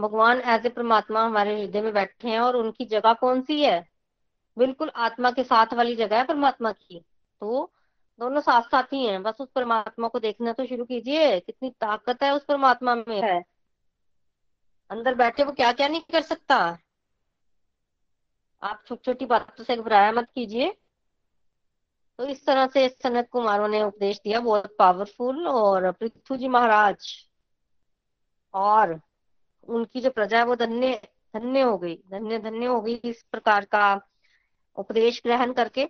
भगवान 0.00 0.40
एज 0.40 0.66
ए 0.66 0.68
परमात्मा 0.68 1.24
हमारे 1.24 1.60
हृदय 1.60 1.82
में 1.82 1.92
बैठे 1.92 2.28
हैं 2.28 2.40
और 2.40 2.56
उनकी 2.56 2.84
जगह 2.84 3.12
कौन 3.12 3.42
सी 3.42 3.62
है? 3.62 3.88
बिल्कुल 4.58 4.90
आत्मा 4.96 5.30
के 5.30 5.44
साथ 5.44 5.66
वाली 5.74 5.96
जगह 5.96 6.18
है 6.18 6.24
परमात्मा 6.24 6.72
की। 6.72 7.04
तो 7.40 7.72
दोनों 8.20 8.40
साथ 8.40 8.62
साथ 8.62 8.82
ही 8.82 9.06
हैं। 9.06 9.22
बस 9.22 9.36
उस 9.40 9.48
परमात्मा 9.54 10.08
को 10.08 10.18
देखना 10.18 10.52
तो 10.52 10.66
शुरू 10.66 10.84
कीजिए। 10.84 11.40
कितनी 11.40 11.70
ताकत 11.70 12.22
है 12.22 12.34
उस 12.34 12.44
परमात्मा 12.44 12.94
में। 12.94 13.22
है। 13.22 13.49
अंदर 14.90 15.14
बैठे 15.14 15.44
वो 15.44 15.52
क्या 15.52 15.72
क्या 15.72 15.88
नहीं 15.88 16.00
कर 16.00 16.22
सकता? 16.22 16.78
आप 18.62 18.82
छोटी 18.86 19.02
छोटी 19.04 19.26
बातों 19.26 19.64
से 19.64 19.76
घबराया 19.76 20.12
मत 20.12 20.28
कीजिए। 20.34 20.76
तो 22.18 22.26
इस 22.26 22.46
तरह 22.46 22.66
से 22.66 22.88
सनत 22.88 23.28
कुमारों 23.32 23.68
ने 23.68 23.82
उपदेश 23.82 24.20
दिया, 24.24 24.40
बहुत 24.40 24.76
पावरफुल 24.78 25.46
और 25.48 25.90
पृथ्वी 25.92 26.38
जी 26.38 26.48
महाराज। 26.48 27.28
और 28.54 29.00
उनकी 29.68 30.00
जो 30.00 30.10
प्रजा 30.10 30.38
है 30.38 30.44
वो 30.44 30.56
धन्य 30.56 31.00
धन्य 31.36 31.60
हो 31.60 31.78
गई, 31.78 31.94
धन्य 31.94 32.38
धन्य 32.38 32.66
हो 32.66 32.80
गई 32.80 32.94
इस 32.94 33.22
प्रकार 33.22 33.64
का 33.64 34.00
उपदेश 34.76 35.22
ग्रहण 35.26 35.52
करके। 35.52 35.84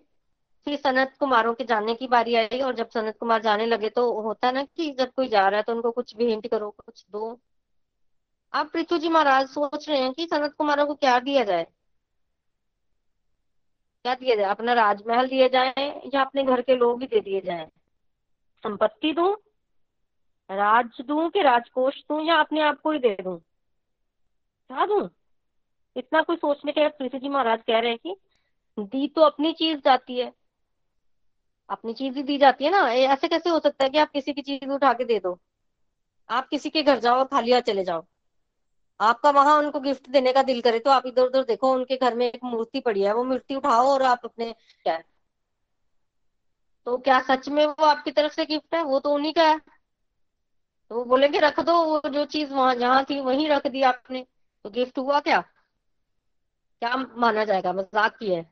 फिर 0.67 0.77
सनत 0.77 1.17
कुमारों 1.21 1.55
के 1.55 1.65
जाने 1.65 1.95
की 1.95 2.07
बारी 2.07 2.35
आई 2.35 2.61
और 2.61 2.75
जब 2.75 2.89
सनत 2.89 3.17
कुमार 3.19 3.43
जाने 3.43 3.67
लगे 3.67 3.89
तो 3.89 4.21
होता 4.23 4.51
ना 4.51 4.63
कि 4.63 4.91
जब 4.91 5.13
कोई 5.13 5.29
जा 5.29 5.49
रहा 5.49 5.57
है 5.57 5.63
तो 5.63 5.73
उनको 5.73 5.91
कुछ 5.91 6.17
भेंट 6.17 6.47
करो, 6.47 6.71
कुछ 6.71 7.07
दो। 7.11 7.41
अब 8.53 8.71
पृथ्वी 8.71 8.99
जी 8.99 9.09
महाराज 9.09 9.49
सोच 9.49 9.89
रहे 9.89 9.99
हैं 9.99 10.13
कि 10.13 10.27
सनत 10.27 10.55
कुमारों 10.59 10.87
को 10.87 10.95
क्या 10.95 11.19
दिया 11.19 11.45
जाए? 11.45 11.67
क्या 14.05 14.15
दिया 14.15 14.37
जाए? 14.37 14.45
अपना 14.45 14.73
राजमहल 14.73 15.29
दिए 15.29 15.49
जाए 15.49 16.03
या 16.15 16.21
अपने 16.21 16.45
घर 16.45 16.63
के 16.63 16.77
लोग 16.77 17.01
ही 17.01 17.07
दे 17.07 17.21
दिए 17.21 17.41
जाए? 17.41 17.67
संपत्ति 18.65 19.13
दू? 19.13 19.43
राज 20.51 20.87
दू 21.01 21.29
कि 21.29 21.43
राजकोष 21.43 21.99
दू 22.01 22.21
या 22.21 22.37
अपने 22.37 22.61
आप 22.61 22.81
को 22.81 22.91
ही 22.91 22.99
दे 22.99 23.17
दू? 23.21 23.37
क्या 24.69 24.87
दू? 24.87 25.11
इतना 25.97 26.23
कोई 26.23 26.37
सोचने 26.37 26.73
के 26.73 26.89
पृथ्वी 26.89 27.19
जी 27.19 27.29
महाराज 27.29 27.63
कह 27.67 27.79
रहे 27.79 27.91
हैं 27.91 27.99
कि 27.99 28.17
दी 28.79 29.09
तो 29.09 29.23
अपनी 29.23 29.53
चीज़ 29.53 29.79
जाती 29.79 30.19
है। 30.19 30.33
अपनी 31.69 31.95
चीज़ 31.95 32.17
ही 32.17 32.23
दी 32.23 32.39
जाती 32.39 32.65
है 32.65 32.71
ना? 32.71 32.93
ऐसे 32.93 33.29
कैसे 33.29 33.51
हो 33.51 33.59
सकता 33.59 33.85
है 33.85 33.91
कि 33.91 33.99
आप 33.99 34.11
किसी 34.11 34.33
की 34.33 34.43
चीज़ 34.43 34.71
उठा 34.71 34.93
के 34.93 35.05
दे 35.05 35.19
दो? 35.19 35.41
आप 36.31 36.49
किसी 36.49 36.71
के 36.71 36.83
घर 36.83 36.99
जाओ 36.99 37.19
और 37.19 37.25
खाली 37.25 37.53
हाथ 37.53 37.61
चले 37.61 37.85
जाओ। 37.85 38.07
आपका 39.01 39.31
वहाँ 39.31 39.57
उनको 39.59 39.81
गिफ्ट 39.81 40.09
देने 40.11 40.33
का 40.33 40.43
दिल 40.43 40.61
करे 40.61 40.79
तो 40.79 40.91
आप 40.91 41.07
इधर 41.07 41.23
उधर 41.23 41.45
देखो, 41.45 41.73
उनके 41.73 41.97
घर 41.97 42.15
में 42.15 42.27
एक 42.27 42.41
मूर्ति 42.45 42.81
पड़ी 42.81 43.03
है, 43.03 43.15
वो 43.15 43.25
मूर्ति 43.25 43.55
उठाओ 43.55 43.87
और 43.89 44.03
आप 44.03 44.21
अपने 44.25 44.53
क्या 44.85 44.95
है? 44.95 45.05
तो 46.87 46.97
क्या 46.99 47.21
सच 47.21 47.49
में 47.49 47.67
वो 47.67 47.85
आपकी 47.85 48.11
तरफ़ 48.11 48.33
से 48.33 48.45
गिफ्ट 48.47 48.75
है? 48.75 48.83
वो 48.83 49.01
तो 49.01 49.11
उन्हीं 49.15 49.33
का 49.33 49.49
है। 49.49 49.61
तो 50.91 50.97
वो 50.97 51.05
बोलेंगे, 51.05 51.39
रख 51.39 51.61
दो, 51.61 51.73
वो 51.85 52.09
जो 52.11 52.25
चीज़ 52.25 52.53
वहाँ 52.53 52.75
जहाँ 52.75 53.05
थी 53.05 53.21
वहीं 53.21 53.49
रख 53.49 53.67
दी 53.67 53.83
आपने। 53.83 54.27
तो 54.65 54.71
गिफ्ट 54.71 54.99
हुआ 54.99 55.21
क्या? 55.21 55.41
क्या 56.83 56.97
माना 56.97 57.45
जाएगा? 57.45 57.73
मज़ाक 57.73 58.17
की 58.19 58.35
है। 58.35 58.43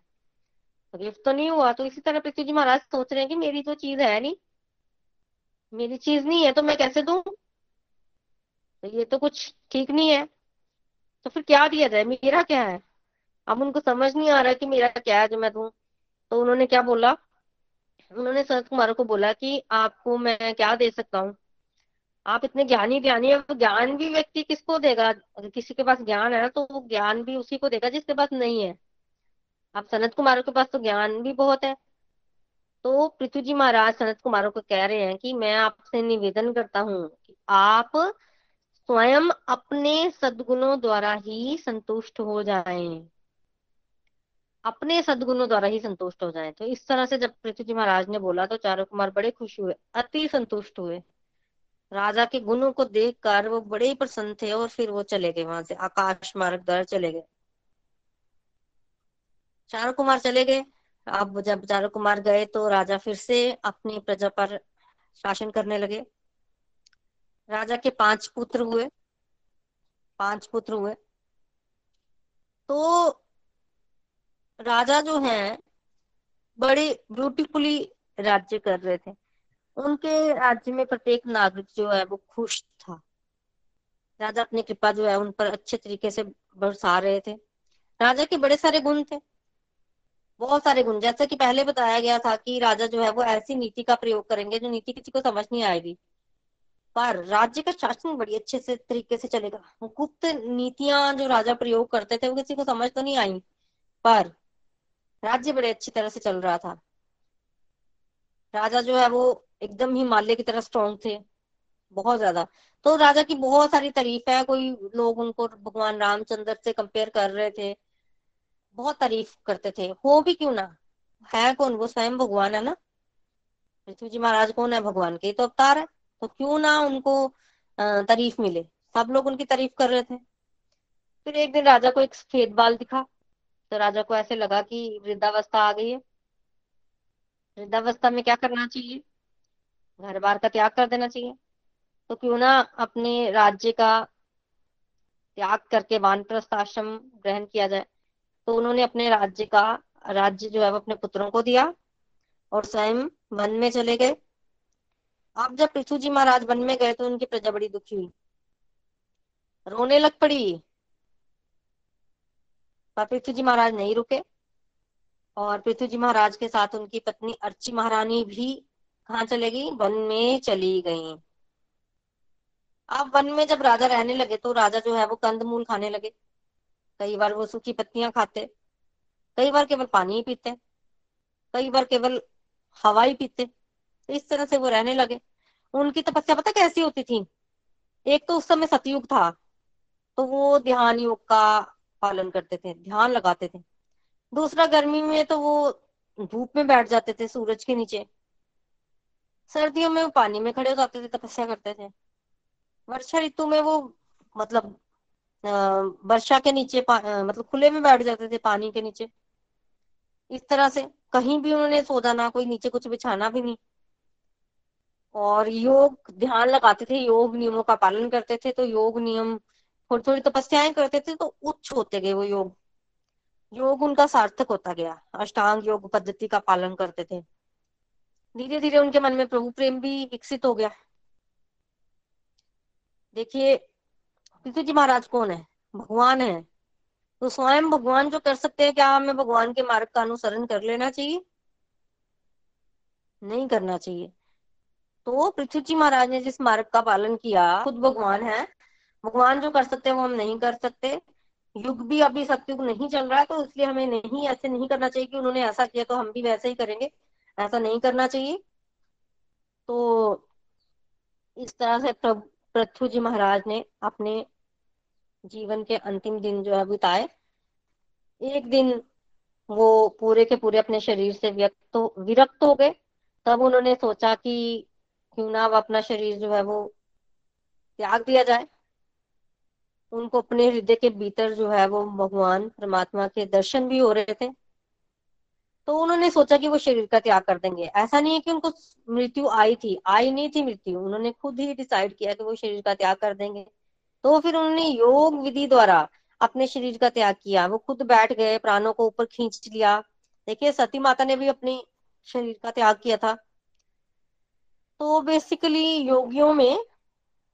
तो 0.94 0.98
गिफ्ट 0.98 1.24
तो 1.24 1.32
नहीं 1.32 1.50
हुआ 1.50 1.72
तो 1.72 1.84
इसी 1.87 2.00
तरह 2.00 2.20
पृथ्वी 2.20 2.44
जी 2.44 2.52
महाराज 2.52 2.80
सोच 2.80 3.12
रहे 3.12 3.20
हैं 3.20 3.28
कि 3.28 3.34
मेरी 3.37 3.62
तो 3.62 3.74
चीज़ 3.74 4.00
है 4.00 4.20
नहीं। 4.20 4.37
मेरी 5.72 5.96
चीज़ 5.96 6.26
नहीं 6.26 6.44
है 6.44 6.52
तो 6.52 6.62
मैं 6.62 6.76
कैसे 6.76 7.02
दू? 7.02 7.20
तो 8.82 8.88
ये 8.88 9.04
तो 9.04 9.18
कुछ 9.18 9.54
ठीक 9.70 9.90
नहीं 9.90 10.11
है। 10.11 10.28
तो 11.24 11.31
फिर 11.31 11.42
क्या 11.42 11.68
दिया 11.68 11.88
जाए? 11.88 12.04
मेरा 12.04 12.42
क्या 12.42 12.62
है? 12.62 12.81
अब 13.46 13.62
उनको 13.62 13.81
समझ 13.81 14.16
नहीं 14.16 14.31
आ 14.31 14.40
रहा 14.40 14.52
कि 14.52 14.66
मेरा 14.66 14.88
क्या 14.88 15.20
है, 15.20 15.28
जो 15.28 15.38
मैं 15.38 15.52
दू। 15.52 15.68
तो 16.31 16.40
उन्होंने 16.40 16.66
क्या 16.66 16.83
बोला? 16.83 17.16
उन्होंने 18.12 18.42
सनत 18.42 18.68
कुमार 18.68 18.92
को 18.92 19.04
बोला 19.04 19.33
कि 19.33 19.62
आपको 19.70 20.18
मैं 20.18 20.54
क्या 20.54 20.74
दे 20.76 20.90
सकता 20.90 21.18
हूँ? 21.18 21.37
आप 22.26 22.44
इतने 22.44 22.64
ज्ञानी 22.64 23.00
ज्ञानी 23.00 23.31
है, 23.31 23.42
ज्ञान 23.52 23.96
भी 23.96 24.09
व्यक्ति 24.09 24.42
किसको 24.42 24.78
देगा? 24.78 25.09
अगर 25.09 25.48
किसी 25.48 25.74
के 25.74 25.83
पास 25.83 26.02
ज्ञान 26.02 26.35
है 26.35 26.48
तो 26.48 26.66
वो 26.70 26.85
ज्ञान 26.88 27.22
भी 27.24 27.37
उसी 27.37 27.59
को 27.59 27.68
देगा 27.68 27.88
जिसके 27.88 28.14
पास 28.14 28.28
नहीं 28.33 28.62
है। 28.62 28.78
अब 29.74 29.87
सनत 29.87 30.14
कुमारों 30.14 30.42
के 30.42 30.52
पास 30.52 30.66
तो 30.72 30.78
ज्ञान 30.78 31.22
भी 31.22 31.33
बहुत 31.33 31.64
है। 31.64 31.76
तो 32.85 33.09
पृथ्वी 33.09 33.42
जी 33.42 33.54
महाराज 33.54 33.94
सनत 33.94 34.20
कुमारों 34.20 34.50
को 34.50 34.61
कह 34.61 34.87
रहे 34.87 35.02
हैं 35.02 35.16
कि 35.18 35.33
मैं 35.33 35.54
आपसे 35.54 36.02
निवेदन 36.02 36.52
करता 36.52 36.81
हूँ 36.81 37.11
आप 37.48 37.90
स्वयं 38.88 39.29
अपने 39.48 40.11
सदगुणों 40.11 40.81
द्वारा 40.81 41.12
ही 41.14 41.57
संतुष्ट 41.59 42.20
हो 42.20 42.42
जाएँ। 42.42 43.09
अपने 44.64 45.03
सदगुणों 45.03 45.48
द्वारा 45.48 45.68
ही 45.68 45.81
संतुष्ट 45.81 46.22
हो 46.22 46.31
जाएँ। 46.31 46.53
तो 46.53 46.64
इस 46.64 46.87
तरह 46.88 47.07
से 47.07 47.18
जब 47.18 47.35
पृथ्वी 47.42 47.64
जी 47.64 47.74
महाराज 47.74 48.09
ने 48.09 48.18
बोला 48.18 48.46
तो 48.46 48.57
चारों 48.57 48.85
कुमार 48.85 49.11
बड़े 49.11 49.31
खुश 49.31 49.61
हुए, 49.61 49.74
अति 49.94 50.27
संतुष्ट 50.29 50.79
हुए। 50.79 51.03
राजा 51.92 52.24
के 52.24 52.40
गुणों 52.40 52.72
को 52.72 52.85
देखकर 52.85 53.48
वो 53.48 53.61
बड़े 53.61 53.88
ही 53.88 53.94
प्रसन्न 53.94 54.35
थे 54.35 54.53
और 54.53 54.68
फिर 54.68 54.90
वो 54.90 55.03
चले 55.03 55.33
गए 55.33 55.44
वहाँ 55.44 55.62
से, 55.62 55.74
आकाश 55.74 56.33
मार्ग 56.37 56.64
द्वारा 56.64 56.83
चले 56.85 57.12
गए। 57.12 57.22
चारों 59.70 59.92
कुमार 59.92 60.18
चले 60.18 60.44
गए। 60.44 60.64
अब 61.07 61.40
जब 61.40 61.64
चारों 61.64 61.88
कुमार 61.88 62.20
गए 62.20 62.44
तो 62.44 62.68
राजा 62.68 62.98
फिर 62.98 63.14
से 63.14 63.53
अपनी 63.64 63.98
प्रजा 63.98 64.29
पर 64.29 64.59
शासन 65.16 65.51
करने 65.51 65.79
लगे। 65.79 66.05
राजा 67.50 67.76
के 67.76 67.90
पाँच 67.90 68.26
पुत्र 68.26 68.61
हुए। 68.61 68.90
पाँच 70.18 70.46
पुत्र 70.46 70.72
हुए। 70.72 70.94
तो 72.68 73.08
राजा 74.61 75.00
जो 75.00 75.18
हैं, 75.18 75.58
बड़े 76.58 77.04
ब्यूटीफुली 77.12 77.92
राज्य 78.20 78.58
कर 78.58 78.80
रहे 78.80 78.98
थे। 78.98 79.11
उनके 79.76 80.34
राज्य 80.34 80.72
में 80.72 80.87
प्रत्येक 80.87 81.26
नागरिक 81.26 81.66
जो 81.76 81.88
है, 81.88 82.04
वो 82.04 82.22
खुश 82.28 82.62
था। 82.62 83.02
राजा 84.20 84.42
अपनी 84.42 84.62
कृपा 84.62 84.92
जो 84.92 85.06
है, 85.06 85.18
उन 85.18 85.30
पर 85.30 85.46
अच्छे 85.46 85.76
तरीके 85.76 86.11
से 86.11 86.22
बरसा 86.56 86.98
रहे 86.98 87.20
थे। 87.20 87.32
राजा 88.00 88.24
के 88.24 88.37
बड़े 88.37 88.56
सारे 88.56 88.80
गुण 88.80 89.04
थे। 89.12 89.20
बहुत 90.38 90.64
सारे 90.64 90.82
गुण। 90.82 91.00
जैसे 91.00 91.26
कि 91.26 91.37
पहले 91.37 91.64
बताया 91.64 92.00
गया 92.00 92.18
था 92.18 92.37
कि 92.37 92.58
राजा 92.58 92.87
जो 92.87 93.02
है, 93.02 93.11
वो 93.11 93.22
ऐसी 93.22 93.54
नीति 93.54 93.82
का 93.82 93.94
प्रयोग 93.94 94.28
करेंगे, 94.28 94.58
जो 94.58 94.68
नीति 94.68 94.92
किसी 94.92 95.11
को 95.11 95.20
समझ 95.20 95.44
नहीं 95.52 95.62
आएगी। 95.62 95.98
पर 96.98 97.16
राज्य 97.24 97.62
का 97.62 97.72
शासन 97.72 98.16
बड़ी 98.16 98.34
अच्छे 98.34 98.58
से 98.58 98.76
तरीके 98.76 99.16
से 99.16 99.28
चलेगा। 99.28 99.58
गुप्त 99.82 100.24
नीतियाँ 100.37 101.12
जो 101.14 101.26
राजा 101.26 101.54
प्रयोग 101.54 101.90
करते 101.90 102.16
थे, 102.18 102.28
वो 102.28 102.34
किसी 102.34 102.54
को 102.54 102.64
समझ 102.64 102.90
तो 102.92 103.02
नहीं 103.02 103.16
आई, 103.18 103.38
पर 104.04 104.26
राज्य 105.22 105.52
बड़े 105.52 105.70
अच्छी 105.70 105.90
तरह 105.90 106.08
से 106.08 106.20
चल 106.20 106.40
रहा 106.40 106.56
था। 106.58 106.72
राजा 108.54 108.80
जो 108.80 108.96
है 108.96 109.08
वो 109.08 109.22
एकदम 109.62 109.94
ही 109.94 110.04
माल्य 110.04 110.34
की 110.34 110.42
तरह 110.42 110.61
स्ट्रॉन्ग 110.61 110.98
थे, 111.04 111.18
बहुत 111.92 112.18
ज़्यादा। 112.18 112.46
तो 112.87 112.96
राजा 112.96 113.22
की 113.22 113.34
बहुत 113.34 113.70
सारी 113.70 113.90
तारीफ़ 113.90 114.30
है, 114.30 114.42
कोई 114.44 114.70
लोग 114.94 115.18
उनको 115.18 115.48
भगवान 115.48 115.98
रामचंद्र 115.98 116.56
से 116.64 116.72
कंपेयर 116.72 117.08
कर 117.11 117.30
रहे 117.30 117.50
थे, 117.50 117.76
बहुत 118.78 118.98
तारीफ़ 118.98 119.37
करते 119.46 119.72
थे। 119.78 119.87
हो 120.04 120.20
भी 120.22 120.34
क्यों 120.34 120.52
ना? 120.52 120.76
है 121.34 121.54
कौन? 121.54 121.74
वो 121.74 121.87
स्वयं 121.87 122.18
भगवान 122.18 122.54
है 122.54 122.62
ना? 122.62 122.76
पृथ्वी 123.88 124.08
जी 124.08 124.18
महाराज 124.18 124.52
कौन 124.52 124.72
है? 124.72 124.80
भगवान 124.80 125.16
के 125.16 125.32
तो 125.32 125.42
अवतार 125.42 125.78
है। 125.78 125.87
तो 126.22 126.26
क्यों 126.28 126.59
ना 126.59 126.78
उनको 126.81 127.14
तारीफ़ 127.78 128.40
मिले। 128.42 128.62
सब 128.94 129.07
लोग 129.11 129.26
उनकी 129.26 129.44
तारीफ़ 129.44 129.72
कर 129.78 129.90
रहे 129.90 130.02
थे। 130.02 130.16
फिर 131.26 131.37
एक 131.37 131.52
दिन 131.52 131.64
राजा 131.64 131.90
को 131.90 132.00
एक 132.00 132.14
सफ़ेद 132.14 132.52
बाल 132.52 132.76
दिखा। 132.76 133.02
तो 133.72 133.78
राजा 133.78 134.02
को 134.02 134.14
ऐसे 134.16 134.37
लगा 134.37 134.61
कि 134.62 135.00
वृद्धावस्था 135.04 135.59
आ 135.59 135.72
गई 135.72 135.90
है। 135.90 135.96
वृद्धावस्था 137.59 138.11
में 138.11 138.22
क्या 138.24 138.35
करना 138.35 138.66
चाहिए? 138.66 139.02
घर 140.00 140.18
बार 140.18 140.38
का 140.38 140.48
त्याग 140.48 140.70
कर 140.70 140.87
देना 140.87 141.09
चाहिए। 141.09 141.35
तो 142.11 142.14
क्यों 142.14 142.38
ना 142.38 142.59
अपने 142.78 143.31
राज्य 143.31 143.72
का 143.72 143.90
त्याग 145.38 145.59
करके 145.70 145.98
वानप्रस्थ 145.98 146.54
आश्रम 146.54 146.96
ग्रहण 147.22 147.44
किया 147.46 147.66
जाए। 147.68 147.87
तो 148.46 148.54
उन्होंने 148.54 148.83
अपने 148.83 149.09
राज्य 149.09 149.44
का, 149.46 149.78
राज्य 150.07 150.48
जो 150.48 150.62
है 150.62 150.70
वो 150.70 150.78
अपने 150.78 150.94
पुत्रों 150.94 151.31
को 151.31 151.42
दिया 151.42 151.72
और 152.52 152.64
स्वयं 152.64 153.04
वन 153.33 153.50
में 153.50 153.70
चले 153.70 153.96
गए। 153.96 154.16
अब 155.38 155.55
जब 155.57 155.72
पृथ्वी 155.72 155.98
जी 155.98 156.11
महाराज 156.11 156.44
वन 156.44 156.59
में 156.59 156.77
गए 156.79 156.92
तो 156.92 157.07
उनकी 157.07 157.27
प्रजा 157.27 157.51
बड़ी 157.51 157.68
दुखी 157.68 157.96
हुई। 157.96 158.11
रोने 159.66 159.98
लग 159.98 160.18
पड़ी। 160.20 160.61
पर 162.96 163.05
पृथ्वी 163.05 163.35
जी 163.35 163.42
महाराज 163.42 163.74
नहीं 163.74 163.94
रुके 163.94 164.20
और 165.37 165.61
पृथ्वी 165.61 165.87
जी 165.88 165.96
महाराज 165.96 166.37
के 166.37 166.48
साथ 166.48 166.74
उनकी 166.74 166.98
पत्नी 167.01 167.33
अर्ची 167.42 167.72
महारानी 167.72 168.24
भी 168.24 168.55
कहा 169.09 169.24
चले 169.24 169.51
गई? 169.51 169.70
वन 169.70 169.92
में 170.09 170.40
चली 170.40 170.81
गई। 170.83 171.14
अब 172.88 173.14
वन 173.14 173.31
में 173.33 173.46
जब 173.46 173.62
राजा 173.62 173.87
रहने 173.87 174.14
लगे 174.14 174.37
तो 174.37 174.53
राजा 174.53 174.79
जो 174.81 174.94
है 174.94 175.07
वो 175.07 175.16
कंदमूल 175.16 175.64
खाने 175.64 175.90
लगे। 175.90 176.12
कई 177.01 177.16
बार 177.16 177.35
वो 177.35 177.46
सूखी 177.46 177.72
पत्तियाँ 177.72 178.11
खाते, 178.12 178.44
कई 179.38 179.51
बार 179.51 179.66
केवल 179.66 179.87
पानी 179.87 180.14
ही 180.14 180.22
पीते, 180.22 180.51
कई 181.55 181.70
बार 181.70 181.85
केवल 181.85 182.20
हवा 182.85 183.03
ही 183.03 183.14
पीते 183.14 183.44
तो 183.44 184.14
इस 184.14 184.29
तरह 184.29 184.44
से 184.44 184.57
वो 184.59 184.68
रहने 184.68 184.94
लगे। 184.94 185.20
उनकी 185.74 186.02
तपस्या 186.02 186.35
पता 186.37 186.50
कैसी 186.52 186.81
होती 186.81 187.02
थी? 187.02 187.24
एक 188.07 188.26
तो 188.28 188.37
उस 188.38 188.46
समय 188.48 188.66
सतयुग 188.66 189.04
था 189.07 189.31
तो 190.18 190.24
वो 190.24 190.59
ध्यान 190.59 190.98
योग 191.00 191.18
का 191.28 191.61
पालन 192.02 192.31
करते 192.31 192.57
थे, 192.57 192.74
ध्यान 192.74 193.11
लगाते 193.11 193.48
थे। 193.48 193.59
दूसरा, 194.33 194.66
गर्मी 194.66 195.02
में 195.02 195.24
तो 195.26 195.38
वो 195.40 195.70
धूप 196.22 196.57
में 196.57 196.66
बैठ 196.66 196.88
जाते 196.88 197.12
थे, 197.12 197.28
सूरज 197.28 197.64
के 197.64 197.74
नीचे। 197.74 198.07
सर्दियों 199.52 199.90
में 199.90 200.02
वो 200.02 200.09
पानी 200.11 200.40
में 200.40 200.52
खड़े 200.52 200.70
हो 200.70 200.76
जाते 200.76 201.02
थे, 201.02 201.09
तपस्या 201.09 201.46
करते 201.46 201.74
थे। 201.74 201.88
वर्षा 202.88 203.18
ऋतु 203.18 203.46
में 203.46 203.61
वो 203.61 203.81
मतलब 204.37 204.76
वर्षा 206.04 206.38
के 206.38 206.52
नीचे 206.52 206.81
मतलब 206.81 207.44
खुले 207.44 207.70
में 207.70 207.83
बैठ 207.83 208.02
जाते 208.02 208.28
थे, 208.28 208.38
पानी 208.38 208.70
के 208.72 208.83
नीचे। 208.83 209.09
इस 210.31 210.48
तरह 210.48 210.68
से 210.68 210.83
कहीं 211.12 211.38
भी 211.42 211.52
उन्होंने 211.54 211.83
सोचा 211.83 212.12
ना 212.12 212.28
कोई 212.28 212.44
नीचे 212.46 212.68
कुछ 212.68 212.87
बिछाना 212.88 213.28
भी 213.31 213.42
नहीं। 213.42 213.57
और 215.14 215.48
योग, 215.48 215.98
ध्यान 216.10 216.48
लगाते 216.48 216.84
थे, 216.84 216.98
योग 216.98 217.36
नियमों 217.36 217.62
का 217.62 217.74
पालन 217.74 218.10
करते 218.10 218.36
थे 218.36 218.52
तो 218.52 218.64
योग 218.64 219.00
नियम 219.00 219.38
थोड़ी 219.90 220.02
थोड़ी 220.08 220.20
तपस्याएँ 220.20 220.72
करते 220.72 221.00
थे 221.00 221.14
तो 221.14 221.36
उच्च 221.42 221.72
होते 221.72 222.00
गए 222.00 222.12
वो 222.12 222.24
योग। 222.24 222.56
योग 223.52 223.82
उनका 223.82 224.06
सार्थक 224.06 224.46
होता 224.50 224.72
गया। 224.72 225.02
अष्टांग 225.14 225.66
योग 225.66 225.90
पद्धति 225.90 226.28
का 226.28 226.38
पालन 226.38 226.74
करते 226.74 227.04
थे। 227.04 227.20
धीरे 228.36 228.60
धीरे 228.60 228.78
उनके 228.78 229.00
मन 229.00 229.12
में 229.12 229.26
प्रभु 229.26 229.50
प्रेम 229.50 229.80
भी 229.80 230.04
विकसित 230.04 230.46
हो 230.46 230.54
गया। 230.54 230.70
देखिए 233.14 233.56
पृथ्वी 234.44 234.62
जी 234.62 234.72
महाराज 234.72 235.06
कौन 235.06 235.30
है? 235.30 235.46
भगवान 235.76 236.20
है। 236.20 236.46
तो 237.20 237.28
स्वयं 237.28 237.70
भगवान 237.70 238.10
जो 238.10 238.18
कर 238.18 238.34
सकते 238.34 238.64
हैं, 238.64 238.74
क्या 238.74 238.88
हमें 238.88 239.16
भगवान 239.16 239.52
के 239.52 239.62
मार्ग 239.62 239.88
का 239.94 240.02
अनुसरण 240.02 240.46
कर 240.46 240.62
लेना 240.62 240.90
चाहिए? 240.90 241.24
नहीं 243.22 243.48
करना 243.48 243.78
चाहिए। 243.78 244.12
तो 245.08 245.30
पृथ्वी 245.30 245.60
जी 245.60 245.74
महाराज 245.74 246.10
ने 246.10 246.20
जिस 246.20 246.40
मार्ग 246.40 246.64
का 246.72 246.80
पालन 246.80 247.14
किया, 247.16 247.62
खुद 247.64 247.74
भगवान 247.74 248.22
है। 248.22 248.42
भगवान 249.04 249.40
जो 249.40 249.50
कर 249.50 249.64
सकते 249.64 249.88
हैं 249.88 249.96
वो 249.96 250.02
हम 250.02 250.12
नहीं 250.12 250.38
कर 250.38 250.54
सकते। 250.54 250.90
युग 251.56 251.86
भी 251.88 252.00
अभी 252.00 252.24
सत्युग 252.24 252.60
नहीं 252.62 252.88
चल 252.88 253.08
रहा 253.08 253.18
है 253.18 253.24
तो 253.24 253.42
इसलिए 253.42 253.66
हमें 253.66 253.86
नहीं, 253.86 254.26
ऐसे 254.28 254.48
नहीं 254.48 254.68
करना 254.68 254.88
चाहिए 254.88 255.06
कि 255.06 255.16
उन्होंने 255.16 255.44
ऐसा 255.44 255.66
किया 255.66 255.84
तो 255.84 255.96
हम 255.96 256.10
भी 256.12 256.22
वैसे 256.22 256.48
ही 256.48 256.54
करेंगे। 256.54 256.90
ऐसा 257.38 257.58
नहीं 257.58 257.80
करना 257.80 258.06
चाहिए। 258.06 258.42
तो 259.68 260.28
इस 261.36 261.56
तरह 261.58 261.78
से 261.78 261.92
पृथ्वी 262.04 262.88
जी 262.88 263.00
महाराज 263.00 263.42
ने 263.46 263.64
अपने 263.82 264.24
जीवन 265.24 265.64
के 265.64 265.76
अंतिम 265.76 266.20
दिन 266.20 266.42
जो 266.42 266.54
है 266.54 266.64
बिताए। 266.66 267.08
एक 268.20 268.50
दिन 268.50 268.82
वो 269.50 269.88
पूरे 270.00 270.24
के 270.24 270.36
पूरे 270.36 270.58
अपने 270.58 270.80
शरीर 270.80 271.12
से 271.12 271.30
व्यक्त 271.32 271.76
विरक्त 271.98 272.42
हो 272.44 272.54
गए। 272.54 272.74
तब 273.26 273.42
उन्होंने 273.42 273.74
सोचा 273.74 274.14
कि 274.14 274.66
क्यों 275.18 275.31
ना 275.31 275.44
अब 275.44 275.52
अपना 275.52 275.81
शरीर 275.81 276.16
जो 276.16 276.35
है 276.35 276.42
वो 276.42 276.74
त्याग 277.78 278.04
दिया 278.04 278.22
जाए। 278.22 278.46
उनको 279.92 280.20
अपने 280.20 280.50
हृदय 280.50 280.74
के 280.74 280.90
भीतर 280.90 281.35
जो 281.35 281.48
है 281.48 281.66
वो 281.66 281.85
भगवान, 281.85 282.48
परमात्मा 282.48 283.09
के 283.09 283.26
दर्शन 283.26 283.68
भी 283.68 283.78
हो 283.78 283.92
रहे 283.92 284.14
थे। 284.20 284.28
तो 285.66 285.78
उन्होंने 285.78 286.11
सोचा 286.11 286.37
कि 286.37 286.48
वो 286.48 286.59
शरीर 286.59 286.87
का 286.87 287.00
त्याग 287.00 287.22
कर 287.22 287.38
देंगे। 287.38 287.64
ऐसा 287.64 288.00
नहीं 288.00 288.14
है 288.14 288.20
कि 288.20 288.31
उनको 288.31 288.52
मृत्यु 288.90 289.28
आई 289.28 289.54
थी, 289.54 289.81
आई 289.87 290.11
नहीं 290.11 290.31
थी 290.31 290.42
मृत्यु। 290.42 290.81
उन्होंने 290.81 291.12
खुद 291.12 291.40
ही 291.40 291.54
डिसाइड 291.54 291.96
किया 291.96 292.14
कि 292.14 292.24
वो 292.24 292.35
शरीर 292.35 292.62
का 292.62 292.74
त्याग 292.74 292.96
कर 292.96 293.14
देंगे। 293.14 293.46
तो 294.04 294.20
फिर 294.20 294.37
उन्होंने 294.37 294.66
योग 294.66 295.22
विधि 295.22 295.46
द्वारा 295.46 295.88
अपने 296.20 296.46
शरीर 296.46 296.78
का 296.78 296.88
त्याग 296.88 297.16
किया। 297.22 297.46
वो 297.46 297.59
खुद 297.59 297.83
बैठ 297.83 298.12
गए, 298.12 298.38
प्राणों 298.38 298.72
को 298.72 298.87
ऊपर 298.87 299.04
खींच 299.04 299.48
लिया। 299.52 299.85
देखिए, 300.26 300.52
सती 300.52 300.78
माता 300.78 301.04
ने 301.04 301.16
भी 301.16 301.28
अपनी 301.28 301.66
शरीर 302.04 302.40
का 302.42 302.50
त्याग 302.50 302.76
किया 302.76 302.96
था। 302.96 303.16
तो 304.80 305.00
बेसिकली 305.00 305.76
योगियों 305.76 306.34
में 306.34 306.64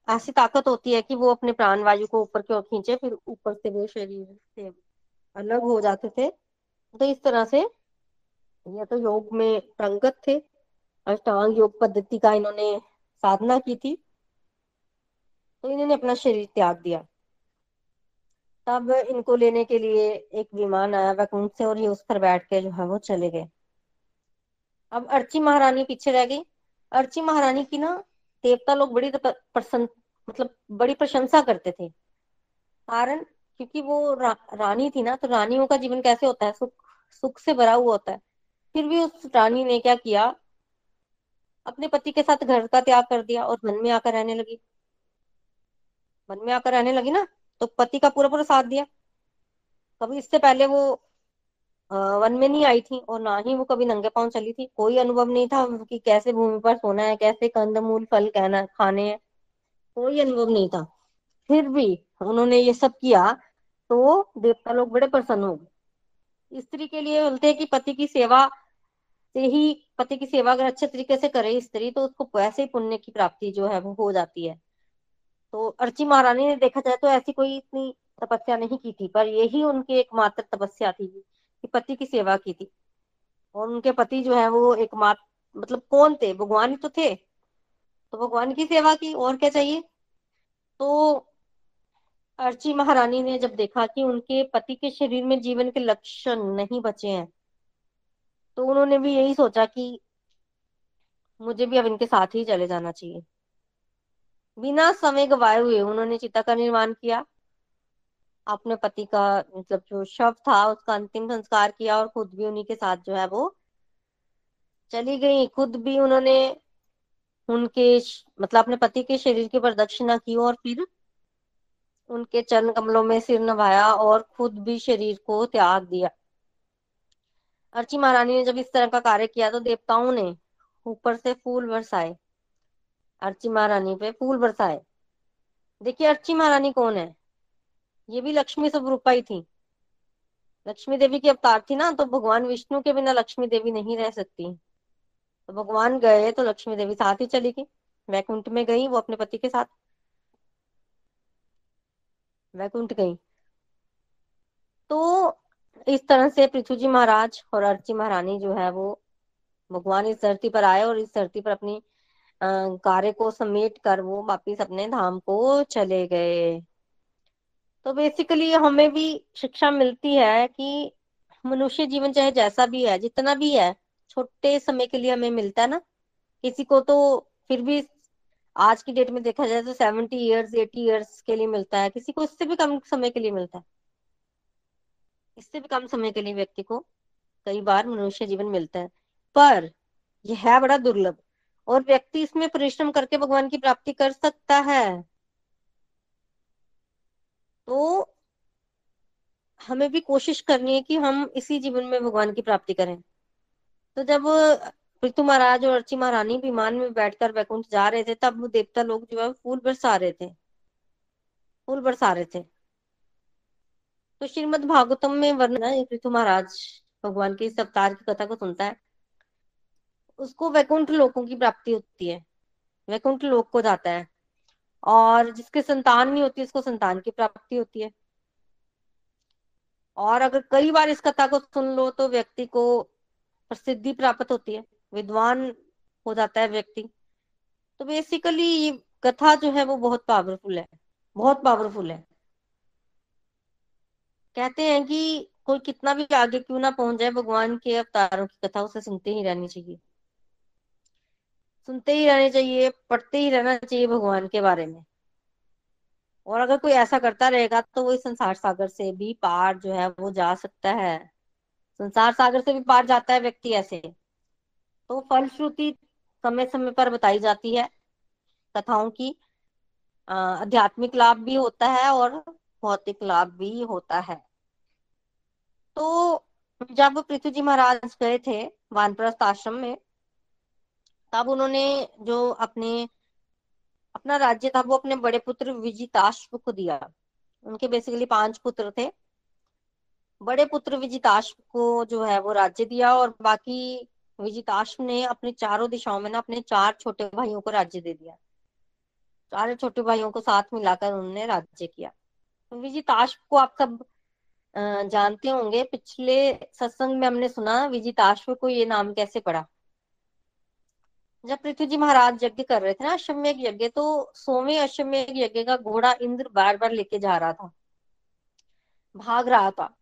ऐसी 0.09 0.33
ताकत 0.33 0.68
होती 0.68 0.92
है 0.92 1.02
कि 1.02 1.14
वो 1.14 1.30
अपने 1.30 1.52
प्राण 1.52 1.83
वायु 1.83 2.07
को 2.07 2.20
ऊपर 2.20 2.42
की 2.42 2.54
ओर 2.54 2.61
खींचे, 2.61 2.96
फिर 2.96 3.16
ऊपर 3.26 3.54
से 3.54 3.70
वो 3.70 3.87
शरीर 3.87 4.38
से 4.54 4.70
अलग 5.37 5.62
हो 5.62 5.80
जाते 5.80 6.09
थे। 6.09 6.30
तो 6.98 7.04
इस 7.04 7.22
तरह 7.22 7.44
से 7.44 7.61
ये 8.66 8.85
तो 8.85 8.98
योग 8.98 9.28
में 9.33 9.62
रंगत 9.80 10.20
थे। 10.28 10.38
अष्टांग 11.07 11.59
योग 11.59 11.80
पद्धति 11.80 12.18
का 12.18 12.33
इन्होंने 12.33 12.80
साधना 13.22 13.59
की 13.59 13.76
थी। 13.76 14.04
तो 15.62 15.70
इन्होंने 15.70 15.94
अपना 15.94 16.14
शरीर 16.14 16.48
त्याग 16.54 16.80
दिया। 16.80 17.07
तब 18.66 18.90
इनको 18.90 19.37
लेने 19.37 19.64
के 19.64 19.78
लिए 19.78 20.12
एक 20.12 20.48
विमान 20.54 20.94
आया, 20.94 21.12
वैकुंठ 21.12 21.52
से, 21.59 21.64
और 21.64 21.78
ये 21.78 21.88
उस 21.88 22.04
पर 22.09 22.18
बैठ 22.18 22.46
के 22.46 22.61
जो 22.61 22.70
है 22.70 22.87
वो 22.87 22.98
चले 22.98 23.30
गए। 23.30 23.48
अब 24.92 25.07
अर्ची 25.07 25.40
महारानी 25.40 25.85
पीछे 25.85 26.12
रह 26.12 26.26
गई। 26.26 26.46
अर्ची 26.94 27.20
महारानी 27.20 27.64
की 27.64 27.78
ना 27.78 27.96
देवता 28.44 28.74
लोग 28.74 28.92
बड़ी 28.92 29.11
प्रसन्न 29.16 29.88
मतलब 30.28 30.54
बड़ी 30.70 30.94
प्रशंसा 30.94 31.40
करते 31.42 31.72
थे। 31.72 31.88
कारण 31.88 33.22
क्योंकि 33.61 33.80
वो 33.80 34.14
रा, 34.14 34.30
रानी 34.54 34.90
थी 34.90 35.02
ना 35.02 35.16
तो 35.16 35.28
रानियों 35.28 35.66
का 35.66 35.76
जीवन 35.76 36.00
कैसे 36.02 36.26
होता 36.26 36.46
है? 36.46 36.52
सुख 36.52 36.72
सुख 37.22 37.38
से 37.38 37.54
भरा 37.54 37.72
हुआ 37.74 37.92
होता 37.92 38.12
है। 38.12 38.20
फिर 38.74 38.88
भी 38.88 39.00
उस 39.00 39.26
रानी 39.35 39.64
ने 39.64 39.78
क्या 39.80 39.94
किया? 39.94 40.35
अपने 41.66 41.88
पति 41.88 42.12
के 42.12 42.22
साथ 42.22 42.44
घर 42.44 42.66
का 42.66 42.80
त्याग 42.80 43.04
कर 43.04 43.22
दिया 43.22 43.44
और 43.44 43.59
मन 43.64 43.83
में 43.83 43.90
आकर 43.90 44.12
रहने 44.12 44.35
लगी। 44.35 44.61
मन 46.30 46.38
में 46.42 46.52
आकर 46.52 46.72
रहने 46.72 46.92
लगी 46.92 47.11
ना 47.11 47.26
तो 47.61 47.66
पति 47.78 47.98
का 47.98 48.09
पूरा 48.09 48.28
पूरा 48.28 48.42
साथ 48.42 48.64
दिया। 48.64 48.85
कभी 50.00 50.18
इससे 50.18 50.38
पहले 50.38 50.66
वो 50.66 50.80
वन 51.90 52.33
में 52.33 52.49
नहीं 52.49 52.64
आई 52.64 52.81
थी 52.81 52.99
और 52.99 53.20
ना 53.20 53.37
ही 53.38 53.55
वो 53.55 53.64
कभी 53.64 53.85
नंगे 53.85 54.09
पाँव 54.09 54.29
चली 54.31 54.53
थी। 54.53 54.68
कोई 54.77 54.99
अनुभव 54.99 55.31
नहीं 55.31 55.47
था 55.49 55.66
कि 55.81 55.99
कैसे 55.99 56.33
भूमि 56.33 56.59
पर 56.59 56.77
सोना 56.77 57.03
है, 57.03 57.16
कैसे 57.16 57.49
कंद 57.49 57.79
मूल 57.81 58.05
फल 58.05 58.29
कहना, 58.29 58.64
खाने 58.68 59.09
हैं। 59.09 59.18
कोई 59.97 60.20
अनुभव 60.20 60.51
नहीं 60.51 60.68
था। 60.68 60.83
फिर 61.51 61.68
भी 61.68 61.87
उन्होंने 62.23 62.59
ये 62.59 62.75
सब 62.75 62.92
किया 62.92 63.33
तो 63.90 64.31
देवता 64.38 64.73
लोग 64.73 64.90
बड़े 64.90 65.07
प्रसन्न 65.07 65.44
हो 65.44 65.55
गए। 65.55 66.61
स्त्री 66.61 66.87
के 66.87 67.01
लिए 67.01 67.23
बोलते 67.23 67.47
हैं 67.47 67.57
कि 67.57 67.64
पति 67.64 67.94
की 67.94 68.07
सेवा 68.07 68.47
से 69.35 69.40
ही, 69.40 69.87
पति 69.99 70.16
की 70.16 70.27
सेवा 70.27 70.53
अगर 70.53 70.64
अच्छे 70.64 70.87
तरीके 70.87 71.16
से 71.16 71.29
करे 71.29 71.61
स्त्री 71.61 71.90
तो 71.90 72.01
उसको 72.01 72.29
वैसे 72.37 72.62
ही 72.62 72.68
पुण्य 72.68 72.97
की 72.97 73.12
प्राप्ति 73.12 73.51
जो 73.53 73.66
है 73.66 73.81
वो 73.81 73.92
हो 73.94 74.11
जाती 74.12 74.47
है। 74.47 74.59
तो 75.55 75.66
अर्ची 75.81 76.05
महारानी 76.05 76.47
ने 76.47 76.57
देखा 76.57 76.81
जाए 76.81 76.97
तो 76.97 77.09
ऐसी 77.09 77.33
कोई 77.33 77.57
इतनी 77.57 77.94
तपस्या 78.23 78.57
नहीं 78.57 78.79
की 78.79 78.92
थी, 78.92 79.09
पर 79.09 79.27
यही 79.27 79.62
उनकी 79.64 79.94
एकमात्र 79.94 80.44
तपस्या 80.53 80.92
थी 80.92 81.07
कि 81.64 81.68
पति 81.68 81.94
की 81.96 82.07
सेवा 82.07 82.37
की 82.37 82.53
थी। 82.53 82.70
और 83.55 83.68
उनके 83.68 83.92
पति 83.92 84.22
जो 84.22 84.35
है 84.35 84.48
वो 84.48 84.74
एक 84.74 84.94
मात 84.94 85.16
मतलब 85.57 85.83
कौन 85.90 86.14
थे? 86.14 86.33
भगवान 86.35 86.77
तो 86.77 86.88
थे। 86.88 87.14
तो 87.14 88.18
भगवान 88.18 88.53
की 88.55 88.66
सेवा 88.66 88.94
की, 88.94 89.12
और 89.14 89.37
क्या 89.37 89.50
चाहिए? 89.50 89.83
तो 90.81 91.14
अर्ची 92.38 92.74
महारानी 92.74 93.22
ने 93.22 93.38
जब 93.38 93.55
देखा 93.55 93.87
कि 93.87 94.03
उनके 94.03 94.42
पति 94.44 94.74
के 94.74 94.90
शरीर 94.90 95.24
में 95.24 95.40
जीवन 95.40 95.70
के 95.70 95.81
लक्षण 95.81 96.42
नहीं 96.55 96.81
बचे 96.81 97.09
हैं 97.09 97.29
तो 98.57 98.64
उन्होंने 98.64 98.98
भी 98.98 99.14
यही 99.14 99.35
सोचा 99.35 99.64
कि 99.66 100.00
मुझे 101.40 101.66
भी 101.66 101.77
अब 101.77 101.87
इनके 101.87 102.07
साथ 102.07 102.35
ही 102.35 102.44
चले 102.44 102.66
जाना 102.66 102.92
चाहिए। 102.92 103.22
बिना 104.59 104.90
समय 104.92 105.27
गवाए 105.27 105.61
हुए 105.61 105.81
उन्होंने 105.81 106.18
चिता 106.18 106.42
का 106.42 106.55
निर्माण 106.55 106.92
किया। 106.92 107.24
अपने 108.46 108.76
पति 108.76 109.04
का 109.04 109.44
मतलब 109.57 109.83
जो 109.88 110.04
शव 110.04 110.35
था, 110.48 110.66
उसका 110.66 110.94
अंतिम 110.94 111.28
संस्कार 111.28 111.70
किया 111.70 111.98
और 111.98 112.09
खुद 112.09 112.30
भी 112.35 112.44
उन्हीं 112.44 112.64
के 112.64 112.74
साथ 112.74 112.96
जो 112.96 113.14
है 113.14 113.26
वो 113.26 113.57
चली 114.90 115.18
गई। 115.18 115.46
खुद 115.46 115.76
भी 115.76 115.98
उन्होंने 115.98 116.57
उनके 117.48 117.96
मतलब 118.40 118.62
अपने 118.62 118.76
पति 118.76 119.02
के 119.02 119.18
शरीर 119.18 119.48
की 119.48 119.61
प्रदक्षिणा 119.61 120.16
की 120.16 120.37
और 120.37 120.54
फिर 120.54 120.87
उनके 122.09 122.42
चरण 122.42 122.72
कमलों 122.72 123.04
में 123.04 123.20
सिर 123.20 123.40
नभाया 123.40 123.92
और 123.94 124.22
खुद 124.22 124.59
भी 124.59 124.78
शरीर 124.78 125.20
को 125.26 125.46
त्याग 125.46 125.83
दिया। 125.83 126.11
अर्ची 127.72 127.98
महारानी 127.98 128.35
ने 128.35 128.44
जब 128.44 128.59
इस 128.59 128.72
तरह 128.72 128.87
का 128.87 129.00
कार्य 129.00 129.26
किया 129.26 129.50
तो 129.50 129.61
देवताओं 129.61 130.12
ने 130.12 130.37
ऊपर 130.87 131.16
से 131.16 131.35
फूल 131.35 131.68
बरसाए। 131.68 132.16
अर्ची 133.22 133.48
महारानी 133.48 133.94
पे 133.94 134.11
फूल 134.11 134.38
बरसाए। 134.38 134.80
देखिए, 135.83 136.07
अर्ची 136.07 136.35
महारानी 136.35 136.72
कौन 136.72 136.96
है? 136.96 137.23
ये 138.09 138.21
भी 138.21 138.33
लक्ष्मी 138.33 138.71
स्वरूपा 138.71 139.11
ही 139.11 139.23
थी। 139.23 139.45
लक्ष्मी 140.67 140.97
देवी 140.97 141.19
की 141.21 141.29
अवतार 141.29 141.62
थी 141.71 141.77
ना 141.77 141.90
तो 141.93 142.05
भगवान 142.07 142.47
विष्णु 142.47 142.81
के 142.83 142.93
बिना 142.93 143.12
लक्ष्मी 143.12 143.47
देवी 143.47 143.71
नहीं 143.73 143.97
रह 143.97 144.11
सकती। 144.11 144.53
तो 145.49 145.53
भगवान 145.55 145.99
गए 145.99 146.31
तो 146.33 146.43
लक्ष्मी 146.43 146.77
देवी 146.77 146.95
साथ 146.95 147.21
ही 147.21 147.27
चली 147.27 147.53
गई। 147.53 147.67
वैकुंठ 148.09 148.49
में 148.49 148.64
गई 148.67 148.87
वो 148.88 148.97
अपने 148.97 149.17
पति 149.17 149.38
के 149.38 149.49
साथ। 149.49 149.64
वैकुंठ 152.55 152.93
गई। 152.93 153.14
तो 154.90 155.38
इस 155.88 156.07
तरह 156.09 156.29
से 156.29 156.47
पृथ्वी 156.47 156.77
जी 156.77 156.88
महाराज 156.88 157.43
और 157.55 157.62
अर्ची 157.62 157.93
महारानी 157.93 158.38
जो 158.40 158.53
है 158.55 158.71
वो 158.71 159.01
भगवान 159.71 160.07
इस 160.07 160.21
धरती 160.23 160.49
पर 160.49 160.64
आए 160.64 160.83
और 160.85 160.99
इस 160.99 161.14
धरती 161.14 161.40
पर 161.40 161.51
अपनी 161.51 161.81
कार्य 162.40 163.12
को 163.12 163.31
समेट 163.31 163.79
कर 163.79 164.01
वो 164.01 164.23
वापिस 164.23 164.61
अपने 164.61 164.87
धाम 164.88 165.19
को 165.19 165.62
चले 165.64 166.07
गए। 166.07 166.61
तो 167.87 167.92
बेसिकली 167.92 168.53
हमें 168.53 168.92
भी 168.92 169.25
शिक्षा 169.37 169.70
मिलती 169.70 170.14
है 170.14 170.47
कि 170.49 170.92
मनुष्य 171.44 171.87
जीवन 171.87 172.12
चाहे 172.12 172.33
जैसा 172.33 172.66
भी 172.66 172.85
है, 172.85 172.99
जितना 172.99 173.35
भी 173.35 173.53
है, 173.55 173.75
छोटे 174.11 174.59
समय 174.59 174.87
के 174.87 174.99
लिए 174.99 175.12
हमें 175.12 175.31
मिलता 175.31 175.62
है 175.62 175.68
ना। 175.68 175.81
किसी 176.44 176.64
को 176.64 176.81
तो 176.81 176.97
फिर 177.49 177.62
भी 177.62 177.83
आज 178.57 178.83
की 178.83 178.92
डेट 178.92 179.11
में 179.11 179.23
देखा 179.23 179.47
जाए 179.47 179.62
तो 179.62 179.73
सेवेंटी 179.73 180.16
ईयर्स 180.16 180.55
एटी 180.55 180.85
ईयर्स 180.85 181.20
के 181.20 181.37
लिए 181.37 181.47
मिलता 181.47 181.79
है। 181.79 181.90
किसी 181.90 182.12
को 182.12 182.23
इससे 182.23 182.44
भी 182.44 182.57
कम 182.57 182.79
समय 182.79 183.11
के 183.11 183.20
लिए 183.20 183.31
मिलता 183.31 183.59
है। 183.59 183.64
इससे 185.38 185.61
भी 185.61 185.68
कम 185.68 185.87
समय 185.87 186.11
के 186.12 186.23
लिए 186.23 186.35
व्यक्ति 186.35 186.62
को 186.62 186.79
कई 187.47 187.61
बार 187.61 187.87
मनुष्य 187.87 188.27
जीवन 188.27 188.47
मिलता 188.47 188.79
है। 188.81 188.88
पर 189.37 189.70
यह 190.25 190.38
है 190.38 190.61
बड़ा 190.61 190.77
दुर्लभ। 190.77 191.16
और 191.68 191.83
व्यक्ति 191.83 192.23
इसमें 192.23 192.49
परिश्रम 192.49 192.90
करके 192.90 193.18
भगवान 193.18 193.49
की 193.49 193.59
प्राप्ति 193.59 193.92
कर 193.92 194.12
सकता 194.12 194.59
है। 194.59 195.13
तो 197.66 198.14
हमें 199.68 199.92
भी 199.92 200.00
कोशिश 200.00 200.40
करनी 200.40 200.74
है 200.74 200.83
कि 200.83 200.96
हम 200.96 201.31
इसी 201.37 201.59
जीवन 201.59 201.85
में 201.85 202.05
भगवान 202.05 202.33
की 202.33 202.42
प्राप्ति 202.42 202.74
करें। 202.74 203.03
तो 203.96 204.03
जब 204.03 204.22
पृथु 205.03 205.22
महाराज 205.22 205.64
और 205.64 205.74
अर्ची 205.74 205.96
महारानी 205.96 206.38
विमान 206.38 206.74
में 206.74 206.92
बैठकर 206.92 207.33
वैकुंठ 207.33 207.64
जा 207.70 207.88
रहे 207.88 208.05
थे, 208.05 208.14
तब 208.14 208.46
देवता 208.46 208.83
लोग 208.83 209.07
जो 209.11 209.22
है 209.22 209.33
फूल 209.33 209.61
बरसा 209.64 209.96
रहे 209.96 210.12
थे। 210.12 210.29
फूल 211.66 211.81
बरसा 211.81 212.12
रहे 212.12 212.24
थे। 212.24 212.40
तो 214.20 214.27
श्रीमद 214.27 214.64
भागवतम 214.64 215.11
में 215.11 215.33
वर्णन 215.33 215.85
पृथु 215.85 216.11
महाराज 216.11 216.81
भगवान 217.05 217.35
के 217.35 217.46
इस 217.46 217.61
अवतार 217.61 217.94
की 217.94 218.12
कथा 218.12 218.27
को 218.27 218.37
सुनता 218.37 218.64
है। 218.64 218.77
उसको 220.18 220.50
वैकुंठ 220.50 220.90
लोकों 220.90 221.27
की 221.27 221.37
प्राप्ति 221.37 221.72
होती 221.72 222.09
है। 222.09 222.24
वैकुंठ 222.88 223.24
लोक 223.24 223.50
को 223.50 223.62
जाता 223.62 223.90
है। 223.90 224.13
और 224.85 225.31
जिसके 225.31 225.62
संतान 225.62 226.09
नहीं 226.09 226.23
होती, 226.23 226.42
उसको 226.42 226.61
संतान 226.62 227.01
की 227.01 227.11
प्राप्ति 227.11 227.57
होती 227.57 227.81
है। 227.81 227.90
और 229.97 230.23
अगर 230.23 230.44
कई 230.51 230.70
बार 230.70 230.88
इस 230.88 231.01
कथा 231.01 231.27
को 231.27 231.38
सुन 231.38 231.77
लो 231.77 231.90
तो 231.90 232.09
व्यक्ति 232.09 232.47
को 232.47 232.83
प्रसिद्धि 233.51 233.92
प्राप्त 233.92 234.31
होती 234.31 234.55
है, 234.55 234.64
विद्वान 234.94 235.55
हो 236.07 236.14
जाता 236.14 236.40
है 236.40 236.49
व्यक्ति। 236.49 236.88
तो 237.81 237.85
बेसिकली 237.85 238.42
ये 238.42 238.83
कथा 239.05 239.35
जो 239.35 239.51
है, 239.51 239.64
वो 239.64 239.77
बहुत 239.77 240.05
पावरफुल 240.09 240.59
है, 240.59 240.66
बहुत 241.16 241.42
पावरफुल 241.44 241.90
है। 241.90 242.05
कहते 244.37 244.62
हैं 244.62 244.85
कि 244.87 245.31
कोई 245.44 245.59
कितना 245.59 245.94
भी 245.94 246.07
आगे 246.14 246.38
क्यों 246.40 246.59
ना 246.59 246.70
पहुँच 246.70 246.99
जाए, 247.01 247.11
भगवान 247.11 247.57
के 247.59 247.77
अवतारों 247.77 248.27
की 248.27 248.49
कथा 248.49 248.62
उसे 248.62 248.81
सुनते 248.81 249.14
ही 249.14 249.23
रहनी 249.23 249.49
चाहिए। 249.49 249.79
सुनते 251.68 251.92
ही 251.92 252.07
रहने 252.07 252.31
चाहिए, 252.31 252.70
पढ़ते 252.90 253.18
ही 253.18 253.31
रहना 253.31 253.57
चाहिए 253.57 253.87
भगवान 253.87 254.29
के 254.29 254.40
बारे 254.40 254.66
में। 254.66 254.83
और 256.27 256.40
अगर 256.40 256.57
कोई 256.57 256.72
ऐसा 256.72 256.98
करता 256.98 257.29
रहेगा 257.29 257.61
तो 257.61 257.83
वो 257.85 257.92
इस 257.92 258.03
संसार 258.03 258.35
सागर 258.35 258.68
से 258.68 258.90
भी 258.92 259.12
पार 259.22 259.59
जो 259.59 259.72
है, 259.72 259.88
वो 259.90 260.11
जा 260.11 260.35
सकता 260.35 260.72
है। 260.72 260.98
संसार 261.81 262.12
सागर 262.12 262.40
से 262.40 262.53
भी 262.53 262.61
पार 262.61 262.87
जाता 262.87 263.14
है 263.14 263.20
व्यक्ति 263.20 263.53
ऐसे। 263.53 263.81
तो 264.90 265.00
फलश्रुति 265.11 265.74
समय 266.24 266.46
समय 266.46 266.70
पर 266.70 266.90
बताई 266.90 267.18
जाती 267.18 267.55
है 267.57 267.68
कथाओं 268.55 268.90
की। 268.90 269.14
आध्यात्मिक 270.09 270.94
लाभ 270.94 271.18
भी 271.18 271.35
होता 271.35 271.66
है 271.66 271.90
और 271.90 272.18
भौतिक 272.62 273.03
लाभ 273.03 273.29
भी 273.29 273.61
होता 273.62 274.00
है। 274.00 274.16
तो 275.77 276.24
जब 276.70 276.98
पृथ्वी 276.98 277.31
जी 277.31 277.42
महाराज 277.42 277.96
गए 278.00 278.18
थे 278.18 278.42
वानप्रस्थ 278.72 279.22
आश्रम 279.22 279.55
में 279.55 279.77
तब 281.14 281.29
उन्होंने 281.29 281.88
जो 282.00 282.31
अपने, 282.31 282.88
अपना 283.94 284.16
राज्य 284.16 284.50
था, 284.57 284.61
वो 284.61 284.77
अपने 284.77 284.96
बड़े 284.96 285.18
पुत्र 285.18 285.53
विजिताश्व 285.53 286.38
को 286.38 286.53
दिया। 286.53 286.90
उनके 287.44 287.68
बेसिकली 287.68 288.07
पाँच 288.07 288.38
पुत्र 288.38 288.72
थे। 288.79 288.92
बड़े 290.22 290.44
पुत्र 290.44 290.77
विजिताश्व 290.77 291.42
को 291.53 291.85
जो 291.85 292.03
है, 292.05 292.20
वो 292.20 292.33
राज्य 292.33 292.64
दिया 292.64 292.94
और 292.94 293.14
बाकी 293.22 293.88
विजिताश्व 294.20 294.83
ने 294.83 295.03
अपनी 295.05 295.33
चारों 295.33 295.70
दिशाओं 295.70 296.00
में 296.00 296.11
ना 296.11 296.18
अपने 296.18 296.40
चार 296.40 296.77
छोटे 296.81 297.05
भाइयों 297.05 297.40
को 297.40 297.50
राज्य 297.50 297.81
दे 297.81 297.94
दिया। 297.94 298.14
चार 299.31 299.55
छोटे 299.55 299.83
भाइयों 299.83 300.11
को 300.11 300.20
साथ 300.20 300.42
मिलाकर 300.55 300.92
उन्होंने 300.92 301.27
राज्य 301.27 301.66
किया। 301.66 301.90
तो 302.50 302.57
विजिताश्व 302.57 303.20
को 303.31 303.37
आप 303.37 303.55
सब 303.59 303.85
जानते 304.88 305.29
होंगे, 305.29 305.62
पिछले 305.62 306.35
सत्संग 306.35 306.98
में 306.98 307.07
हमने 307.07 307.29
सुना, 307.29 307.66
विजिताश्व 307.66 308.35
को 308.35 308.48
ये 308.48 308.64
नाम 308.66 308.92
कैसे 308.92 309.20
पड़ा? 309.20 309.46
जब 311.24 311.38
पृथ्वी 311.38 311.66
जी 311.66 311.76
महाराज 311.76 312.24
यज्ञ 312.24 312.42
कर 312.42 312.62
रहे 312.62 312.74
थे 312.74 312.84
ना, 312.84 312.92
अश्वमेघ 312.92 313.37
यज्ञ 313.40 313.68
तो 313.68 314.12
सोमे 314.14 314.58
अश्वमेघ 314.58 315.10
यज्ञ 315.10 315.44
का 315.44 315.56
घोड़ा 315.56 315.94
इंद्र 316.02 316.28
बार 316.32 316.56
बार 316.56 316.72
लेके 316.72 316.98
जा 316.98 317.16
रहा 317.16 317.32
था। 317.32 317.52
भाग 318.96 319.28
रहा 319.28 319.50
था। 319.50 319.76